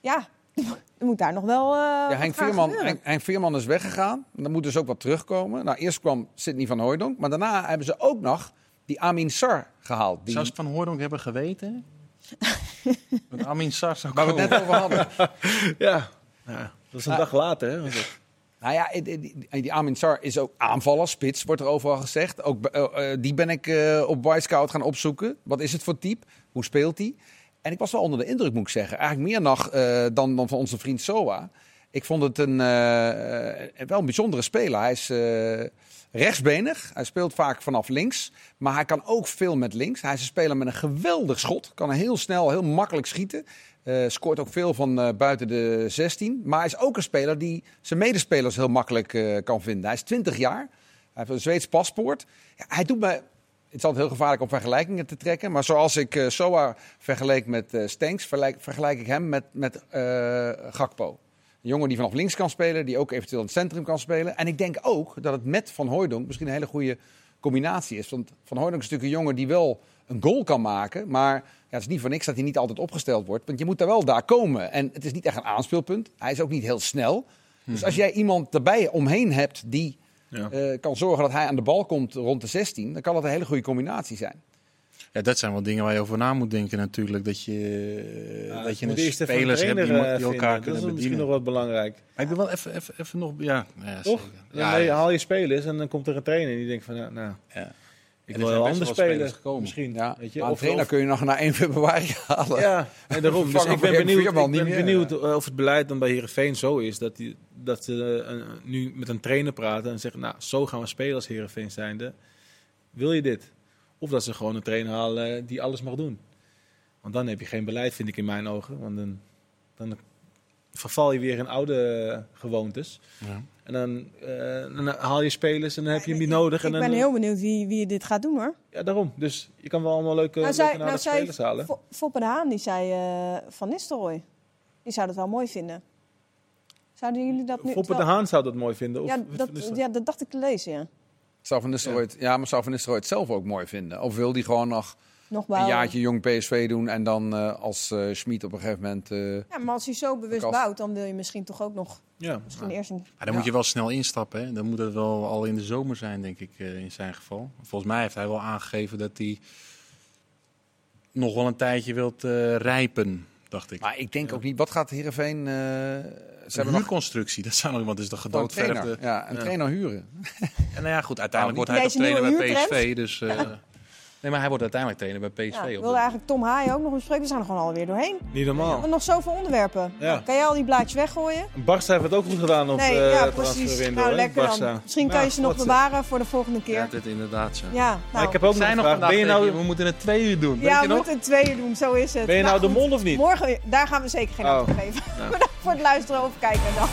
ja, 0.00 0.26
moet 0.98 1.18
daar 1.18 1.32
nog 1.32 1.44
wel 1.44 1.74
eh 1.74 1.80
Ja, 1.80 2.08
wat 2.08 2.18
Henk 2.18 2.34
Veerman. 2.34 2.70
Henk, 2.70 3.00
Henk 3.02 3.20
Veerman 3.20 3.56
is 3.56 3.64
weggegaan. 3.64 4.24
Dan 4.32 4.52
moet 4.52 4.62
dus 4.62 4.76
ook 4.76 4.86
wat 4.86 5.00
terugkomen. 5.00 5.64
Nou, 5.64 5.78
eerst 5.78 6.00
kwam 6.00 6.28
Sidney 6.34 6.66
van 6.66 6.78
Hooijdonk. 6.78 7.18
Maar 7.18 7.30
daarna 7.30 7.66
hebben 7.66 7.86
ze 7.86 7.94
ook 7.98 8.20
nog 8.20 8.52
die 8.84 9.00
Amin 9.00 9.30
Sar 9.30 9.70
gehaald. 9.80 10.20
Die, 10.24 10.34
Zou 10.34 10.46
ze 10.46 10.52
Van 10.54 10.66
Hooydonk 10.66 11.00
hebben 11.00 11.20
geweten? 11.20 11.84
Want 13.30 13.44
Amin 13.44 13.72
Sar 13.72 13.96
zou 13.96 14.12
waar 14.14 14.26
we 14.26 14.40
het 14.40 14.50
net 14.50 14.60
over 14.62 14.74
hadden. 14.74 15.06
Ja, 15.78 16.08
ja 16.46 16.72
dat 16.90 17.00
is 17.00 17.06
een 17.06 17.16
dag 17.16 17.32
later. 17.32 17.70
Hè. 17.70 17.88
Nou 18.60 18.74
ja, 18.74 19.00
die, 19.00 19.20
die, 19.20 19.34
die 19.50 19.72
Amin 19.72 19.96
Sar 19.96 20.18
is 20.20 20.38
ook 20.38 20.52
aanvaller, 20.56 21.08
spits, 21.08 21.44
wordt 21.44 21.60
er 21.60 21.66
overal 21.66 21.96
gezegd. 21.96 22.42
Ook, 22.42 22.66
eh, 22.66 23.12
eh, 23.12 23.18
die 23.20 23.34
ben 23.34 23.50
ik 23.50 23.66
eh, 23.66 24.04
op 24.06 24.24
White 24.24 24.40
Scout 24.40 24.70
gaan 24.70 24.82
opzoeken. 24.82 25.36
Wat 25.42 25.60
is 25.60 25.72
het 25.72 25.82
voor 25.82 25.98
type? 25.98 26.26
Hoe 26.52 26.64
speelt 26.64 26.98
hij? 26.98 27.14
En 27.66 27.72
ik 27.72 27.78
was 27.78 27.92
wel 27.92 28.00
onder 28.00 28.18
de 28.18 28.24
indruk, 28.24 28.52
moet 28.52 28.62
ik 28.62 28.68
zeggen. 28.68 28.98
Eigenlijk 28.98 29.28
meer 29.28 29.40
nog 29.40 29.70
eh, 29.70 30.06
dan, 30.12 30.36
dan 30.36 30.48
van 30.48 30.58
onze 30.58 30.78
vriend 30.78 31.00
Soa. 31.00 31.50
Ik 31.90 32.04
vond 32.04 32.22
het 32.22 32.38
een, 32.38 32.60
eh, 32.60 33.86
wel 33.86 33.98
een 33.98 34.04
bijzondere 34.04 34.42
speler. 34.42 34.80
Hij 34.80 34.92
is 34.92 35.10
eh, 35.10 35.64
rechtsbenig. 36.10 36.90
Hij 36.94 37.04
speelt 37.04 37.34
vaak 37.34 37.62
vanaf 37.62 37.88
links. 37.88 38.32
Maar 38.56 38.74
hij 38.74 38.84
kan 38.84 39.04
ook 39.04 39.26
veel 39.26 39.56
met 39.56 39.74
links. 39.74 40.00
Hij 40.00 40.12
is 40.12 40.20
een 40.20 40.26
speler 40.26 40.56
met 40.56 40.66
een 40.66 40.72
geweldig 40.72 41.38
schot. 41.38 41.72
Kan 41.74 41.90
heel 41.90 42.16
snel, 42.16 42.50
heel 42.50 42.62
makkelijk 42.62 43.06
schieten. 43.06 43.46
Scoort 44.08 44.40
ook 44.40 44.52
veel 44.52 44.74
van 44.74 45.16
buiten 45.16 45.48
de 45.48 45.84
16. 45.88 46.42
Maar 46.44 46.58
hij 46.58 46.68
is 46.68 46.78
ook 46.78 46.96
een 46.96 47.02
speler 47.02 47.38
die 47.38 47.64
zijn 47.80 47.98
medespelers 47.98 48.56
heel 48.56 48.68
makkelijk 48.68 49.40
kan 49.44 49.60
vinden. 49.62 49.84
Hij 49.84 49.94
is 49.94 50.02
20 50.02 50.36
jaar. 50.36 50.68
Hij 50.68 50.68
heeft 51.14 51.30
een 51.30 51.40
Zweeds 51.40 51.66
paspoort. 51.66 52.26
Hij 52.56 52.84
doet 52.84 52.98
me. 52.98 53.20
Het 53.68 53.74
is 53.74 53.84
altijd 53.84 54.02
heel 54.04 54.12
gevaarlijk 54.12 54.42
om 54.42 54.48
vergelijkingen 54.48 55.06
te 55.06 55.16
trekken. 55.16 55.52
Maar 55.52 55.64
zoals 55.64 55.96
ik 55.96 56.14
eh, 56.14 56.28
Soa 56.28 56.76
vergeleek 56.98 57.46
met 57.46 57.74
eh 57.74 57.86
Stenks, 57.86 58.26
vergelijk, 58.26 58.60
vergelijk 58.60 58.98
ik 58.98 59.06
hem 59.06 59.28
met, 59.28 59.44
met 59.50 59.84
eh, 59.88 60.50
Gakpo. 60.70 61.18
Een 61.62 61.72
jongen 61.72 61.88
die 61.88 61.96
vanaf 61.96 62.12
links 62.12 62.34
kan 62.34 62.50
spelen, 62.50 62.86
die 62.86 62.98
ook 62.98 63.10
eventueel 63.10 63.40
in 63.40 63.46
het 63.46 63.54
centrum 63.54 63.84
kan 63.84 63.98
spelen. 63.98 64.36
En 64.36 64.46
ik 64.46 64.58
denk 64.58 64.78
ook 64.82 65.22
dat 65.22 65.32
het 65.32 65.44
met 65.44 65.70
Van 65.70 65.88
Hooijdonk 65.88 66.26
misschien 66.26 66.46
een 66.46 66.52
hele 66.52 66.66
goede 66.66 66.98
combinatie 67.40 67.98
is. 67.98 68.08
Want 68.08 68.32
Van 68.44 68.56
Hooijdonk 68.56 68.82
is 68.82 68.90
natuurlijk 68.90 69.14
een 69.14 69.20
jongen 69.20 69.36
die 69.36 69.46
wel 69.46 69.80
een 70.06 70.22
goal 70.22 70.44
kan 70.44 70.60
maken. 70.60 71.08
Maar 71.08 71.34
ja, 71.34 71.42
het 71.68 71.80
is 71.80 71.86
niet 71.86 72.00
voor 72.00 72.10
niks 72.10 72.26
dat 72.26 72.34
hij 72.34 72.44
niet 72.44 72.58
altijd 72.58 72.78
opgesteld 72.78 73.26
wordt. 73.26 73.46
Want 73.46 73.58
je 73.58 73.64
moet 73.64 73.78
daar 73.78 73.88
wel 73.88 74.04
daar 74.04 74.22
komen. 74.22 74.72
En 74.72 74.90
het 74.92 75.04
is 75.04 75.12
niet 75.12 75.26
echt 75.26 75.36
een 75.36 75.44
aanspeelpunt. 75.44 76.10
Hij 76.18 76.32
is 76.32 76.40
ook 76.40 76.50
niet 76.50 76.62
heel 76.62 76.80
snel. 76.80 77.26
Dus 77.64 77.84
als 77.84 77.94
jij 77.94 78.12
iemand 78.12 78.54
erbij 78.54 78.88
omheen 78.88 79.32
hebt 79.32 79.62
die 79.66 79.98
Ja. 80.28 80.50
eh, 80.50 80.80
kan 80.80 80.96
zorgen 80.96 81.22
dat 81.22 81.32
hij 81.32 81.46
aan 81.46 81.56
de 81.56 81.62
bal 81.62 81.84
komt 81.84 82.14
rond 82.14 82.40
de 82.40 82.46
16, 82.46 82.92
dan 82.92 83.02
kan 83.02 83.14
dat 83.14 83.24
een 83.24 83.30
hele 83.30 83.44
goede 83.44 83.62
combinatie 83.62 84.16
zijn. 84.16 84.42
Ja, 85.12 85.22
dat 85.22 85.38
zijn 85.38 85.52
wel 85.52 85.62
dingen 85.62 85.84
waar 85.84 85.92
je 85.92 86.00
over 86.00 86.18
na 86.18 86.34
moet 86.34 86.50
denken 86.50 86.78
natuurlijk. 86.78 87.24
Dat 87.24 87.42
je, 87.42 87.52
Ja, 88.48 88.62
dat 88.62 88.78
je 88.78 88.86
een 88.86 89.12
spelers 89.12 89.62
hebt 89.62 89.76
die, 89.86 89.92
eh, 89.96 90.16
die 90.16 90.24
elkaar 90.26 90.26
vinden. 90.26 90.36
kunnen 90.36 90.62
Dat 90.62 90.64
is 90.64 90.72
misschien 90.72 90.92
bedienen. 90.94 91.18
nog 91.18 91.28
wat 91.28 91.44
belangrijk. 91.44 91.94
Maar 92.14 92.24
ik 92.24 92.28
ben 92.28 92.36
wel 92.38 92.50
even, 92.50 92.74
even, 92.74 92.94
even 92.98 93.18
nog... 93.18 93.32
Ja, 93.38 93.66
ja 93.84 94.00
Toch? 94.02 94.28
Ja, 94.50 94.76
ja, 94.76 94.94
haal 94.94 95.10
je 95.10 95.18
spelers 95.18 95.64
en 95.64 95.76
dan 95.76 95.88
komt 95.88 96.06
er 96.06 96.16
een 96.16 96.22
trainer 96.22 96.56
die 96.56 96.66
denkt 96.66 96.84
van, 96.84 96.94
nou, 96.96 97.12
nou 97.12 97.32
ja. 97.54 97.72
Ik 98.26 98.36
wil 98.36 98.46
best 98.46 98.58
anders 98.58 98.78
wel 98.78 98.94
spelen. 98.94 99.60
Misschien, 99.60 99.94
Ja, 99.94 100.16
weet 100.18 100.32
je. 100.32 100.38
maar 100.38 100.48
een 100.48 100.52
Of- 100.54 100.58
trainer 100.58 100.82
of- 100.82 100.88
kun 100.88 100.98
je 100.98 101.04
nog 101.04 101.24
naar 101.24 101.38
1 101.46 101.54
februari 101.54 102.14
halen. 102.26 102.60
Ja, 102.60 102.88
en 103.08 103.22
daarom. 103.22 103.52
Dus 103.52 103.64
ik 103.64 103.80
ben 103.80 103.92
benieuwd, 103.92 104.22
Veerman 104.22 104.44
ik 104.44 104.50
niet 104.50 104.60
ben 104.60 104.68
meer, 104.68 104.84
benieuwd 104.84 105.34
of 105.34 105.44
het 105.44 105.56
beleid 105.56 105.88
dan 105.88 105.98
bij 105.98 106.10
Heerenveen 106.10 106.56
zo 106.56 106.78
is. 106.78 106.98
Dat, 106.98 107.16
die, 107.16 107.36
dat 107.54 107.84
ze 107.84 108.24
eh, 108.28 108.36
nu 108.64 108.92
met 108.94 109.08
een 109.08 109.20
trainer 109.20 109.52
praten 109.52 109.90
en 109.90 110.00
zeggen, 110.00 110.20
nou, 110.20 110.34
zo 110.38 110.66
gaan 110.66 110.80
we 110.80 110.86
spelen 110.86 111.14
als 111.14 111.26
Heerenveen 111.26 111.70
zijnde. 111.70 112.12
Wil 112.90 113.12
je 113.12 113.22
dit? 113.22 113.52
Of 113.98 114.10
dat 114.10 114.24
ze 114.24 114.34
gewoon 114.34 114.56
een 114.56 114.62
trainer 114.62 114.92
halen 114.92 115.46
die 115.46 115.62
alles 115.62 115.82
mag 115.82 115.94
doen. 115.94 116.18
Want 117.00 117.14
dan 117.14 117.26
heb 117.26 117.40
je 117.40 117.46
geen 117.46 117.64
beleid, 117.64 117.94
vind 117.94 118.08
ik 118.08 118.16
in 118.16 118.24
mijn 118.24 118.48
ogen. 118.48 118.78
Want 118.78 118.96
dan, 118.96 119.20
dan 119.76 119.98
verval 120.76 121.12
je 121.12 121.18
weer 121.18 121.38
in 121.38 121.48
oude 121.48 122.10
eh, 122.12 122.38
gewoontes. 122.40 123.00
Ja. 123.18 123.42
En 123.62 123.72
dan, 123.72 124.08
eh, 124.20 124.76
dan 124.76 124.86
haal 124.86 125.22
je 125.22 125.30
spelers 125.30 125.76
en 125.76 125.84
dan 125.84 125.92
heb 125.92 126.04
je 126.04 126.10
hem 126.10 126.20
niet 126.20 126.28
nodig. 126.28 126.58
Ik 126.58 126.64
en 126.64 126.72
dan, 126.72 126.80
ben 126.80 126.92
heel 126.92 127.12
benieuwd 127.12 127.40
wie, 127.40 127.66
wie 127.66 127.86
dit 127.86 128.04
gaat 128.04 128.22
doen 128.22 128.36
hoor. 128.38 128.54
Ja, 128.70 128.82
daarom. 128.82 129.12
Dus 129.16 129.50
je 129.56 129.68
kan 129.68 129.82
wel 129.82 129.92
allemaal 129.92 130.14
leuke, 130.14 130.40
Nou, 130.40 130.54
leuke 130.56 130.76
nou, 130.78 130.98
spelers 130.98 131.38
halen. 131.38 131.64
Fo- 131.64 131.80
Foppe 131.90 132.18
de 132.18 132.24
Haan, 132.24 132.48
die 132.48 132.58
zei 132.58 132.90
eh, 132.92 133.42
Van 133.48 133.68
Nistelrooy. 133.68 134.24
Die 134.82 134.92
zou 134.92 135.06
dat 135.06 135.16
wel 135.16 135.28
mooi 135.28 135.48
vinden. 135.48 135.82
Zouden 136.94 137.26
jullie 137.26 137.44
dat 137.44 137.62
nu... 137.64 137.72
Foppe 137.72 137.96
de 137.96 138.02
Haan 138.02 138.26
zou 138.26 138.42
dat 138.42 138.54
mooi 138.54 138.74
vinden. 138.74 139.02
Of, 139.02 139.08
ja, 139.08 139.18
dat, 139.36 139.48
ja, 139.74 139.88
dat 139.88 140.06
dacht 140.06 140.20
ik 140.20 140.28
te 140.28 140.38
lezen, 140.38 140.72
ja. 140.72 140.86
Zou 141.40 141.60
Van 141.60 141.70
Nistelrooy 141.70 142.02
het- 142.02 142.16
ja. 142.18 142.36
maar 142.36 142.46
zou 142.46 142.62
Van 142.62 142.72
Nistelrooy 142.72 143.00
het 143.00 143.08
zelf 143.08 143.30
ook 143.30 143.44
mooi 143.44 143.66
vinden? 143.66 144.02
Of 144.02 144.16
wil 144.16 144.32
die 144.32 144.44
gewoon 144.44 144.68
nog 144.68 144.96
Nog 145.28 145.48
een 145.48 145.66
jaartje 145.66 146.00
jong 146.00 146.20
PSV 146.20 146.68
doen 146.68 146.88
en 146.88 147.02
dan 147.02 147.34
eh, 147.34 147.54
als 147.60 147.90
eh 147.90 148.08
Schmid 148.12 148.44
op 148.44 148.52
een 148.52 148.58
gegeven 148.60 148.82
moment... 148.82 149.10
eh, 149.10 149.34
Ja, 149.36 149.58
maar 149.64 149.74
als 149.74 149.84
hij 149.84 149.94
zo 149.94 150.18
bewust 150.18 150.40
Kast. 150.40 150.52
bouwt, 150.52 150.76
dan 150.76 150.94
wil 150.94 151.04
je 151.04 151.14
misschien 151.14 151.44
toch 151.44 151.62
ook 151.62 151.74
nog 151.74 152.00
Ja, 152.16 152.40
misschien 152.44 152.70
eerst 152.70 152.90
een... 152.90 153.06
Maar 153.16 153.26
dan 153.26 153.34
moet 153.34 153.44
je 153.44 153.52
wel 153.52 153.62
snel 153.62 153.88
instappen. 153.90 154.44
Hè? 154.46 154.52
Dan 154.52 154.66
moet 154.66 154.78
het 154.78 154.92
wel 154.92 155.26
al 155.26 155.44
in 155.44 155.54
de 155.54 155.62
zomer 155.64 155.96
zijn, 155.96 156.22
denk 156.22 156.38
ik, 156.40 156.50
eh, 156.56 156.78
in 156.78 156.92
zijn 156.92 157.14
geval. 157.14 157.50
Volgens 157.62 157.90
mij 157.92 158.02
heeft 158.02 158.14
hij 158.14 158.28
wel 158.28 158.40
aangegeven 158.40 158.98
dat 158.98 159.18
hij 159.18 159.38
nog 161.12 161.34
wel 161.34 161.46
een 161.46 161.56
tijdje 161.56 161.94
wilt 161.94 162.24
eh, 162.24 162.56
rijpen, 162.56 163.26
dacht 163.48 163.70
ik. 163.72 163.80
maar 163.80 163.98
ik 163.98 164.12
denk 164.12 164.32
ook 164.32 164.42
niet, 164.42 164.58
wat 164.58 164.70
gaat 164.70 164.90
Heerenveen... 164.90 165.46
eh 165.46 165.54
ze 166.46 166.60
Een 166.60 166.68
huurconstructie, 166.74 167.42
dat 167.42 167.54
zou 167.54 167.78
nog, 167.78 167.88
het 167.88 167.98
is 167.98 168.08
de 168.08 168.16
gedoodverfde... 168.16 168.96
ja, 169.00 169.28
een 169.28 169.34
Ja. 169.34 169.40
trainer 169.40 169.68
huren. 169.68 170.08
En 170.74 170.82
nou 170.82 170.88
ja, 170.88 171.00
goed, 171.00 171.20
uiteindelijk 171.20 171.68
Nou, 171.68 171.80
wordt 171.80 171.98
hij 172.00 172.10
toch 172.12 172.20
trainer 172.20 172.56
bij 172.56 172.66
PSV. 172.66 172.94
Dus, 172.96 173.20
eh, 173.20 173.40
Nee, 174.26 174.34
maar 174.34 174.44
hij 174.44 174.54
wordt 174.56 174.64
uiteindelijk 174.72 175.02
trainer 175.02 175.30
bij 175.32 175.48
PSV. 175.48 175.60
Ja, 175.60 175.66
ik 175.66 175.70
wilde 175.70 175.88
de- 175.88 175.94
eigenlijk 175.94 176.26
Tom 176.26 176.42
Haaien 176.42 176.74
ook 176.74 176.82
nog 176.82 176.92
bespreken. 176.92 177.22
We 177.22 177.28
zijn 177.28 177.40
er 177.40 177.46
gewoon 177.46 177.60
alweer 177.60 177.86
doorheen. 177.86 178.16
niet 178.30 178.44
We 178.46 178.52
normaal. 178.52 178.70
hebben 178.70 178.90
nog 178.90 179.02
zoveel 179.02 179.32
onderwerpen. 179.32 179.92
Ja. 179.98 180.06
Nou, 180.06 180.20
kan 180.22 180.34
jij 180.34 180.46
al 180.46 180.54
die 180.54 180.64
blaadjes 180.64 180.92
weggooien? 180.92 181.46
Barça 181.60 181.86
heeft 181.86 182.02
het 182.02 182.14
ook 182.14 182.24
goed 182.24 182.38
gedaan 182.38 182.70
op 182.70 182.76
nee, 182.76 183.00
eh 183.00 183.12
ja, 183.12 183.30
transferwindow, 183.30 183.74
precies. 183.76 183.90
Nou, 183.94 184.12
lekker 184.12 184.46
dan. 184.46 184.58
Barça. 184.78 184.82
Misschien 184.82 185.06
kan 185.06 185.14
Nou, 185.16 185.28
je 185.28 185.34
ze 185.34 185.40
nog 185.40 185.52
ze- 185.52 185.58
bewaren 185.58 186.04
voor 186.04 186.18
de 186.18 186.24
volgende 186.24 186.62
keer. 186.62 186.74
Ja, 186.74 186.86
dit 186.90 187.06
inderdaad 187.06 187.56
zo. 187.56 187.64
Ja, 187.72 187.98
nou, 188.12 188.26
ik 188.26 188.32
heb 188.32 188.42
ook 188.42 188.52
We 188.54 188.58
nog 188.58 188.68
een 188.68 188.78
vraag. 188.96 188.98
Ben 189.08 189.16
je, 189.18 189.24
nou, 189.24 189.50
we 189.52 189.62
moeten 189.62 189.86
het 189.86 190.00
twee 190.00 190.24
uur 190.30 190.38
doen. 190.38 190.58
ja, 190.60 190.64
Weet 190.68 190.74
we 190.76 190.82
je 190.82 190.86
nog? 190.88 190.96
moeten 190.96 191.14
het 191.14 191.22
twee 191.22 191.50
uur 191.50 191.56
doen, 191.56 191.76
zo 191.76 191.92
is 191.92 192.14
het. 192.14 192.26
ben 192.26 192.36
je 192.36 192.42
nou 192.42 192.60
de 192.60 192.66
goed. 192.66 192.74
mol 192.76 192.90
of 192.92 193.02
niet? 193.02 193.16
Morgen, 193.18 193.58
daar 193.64 193.86
gaan 193.88 194.02
we 194.02 194.08
zeker 194.08 194.34
geen 194.34 194.46
Oh. 194.46 194.56
antwoord 194.56 194.78
geven. 194.80 195.02
Nou. 195.18 195.30
Bedankt 195.32 195.54
voor 195.60 195.72
het 195.72 195.80
luisteren 195.80 196.22
of 196.22 196.30
kijken. 196.38 196.60
Dag. 196.76 196.88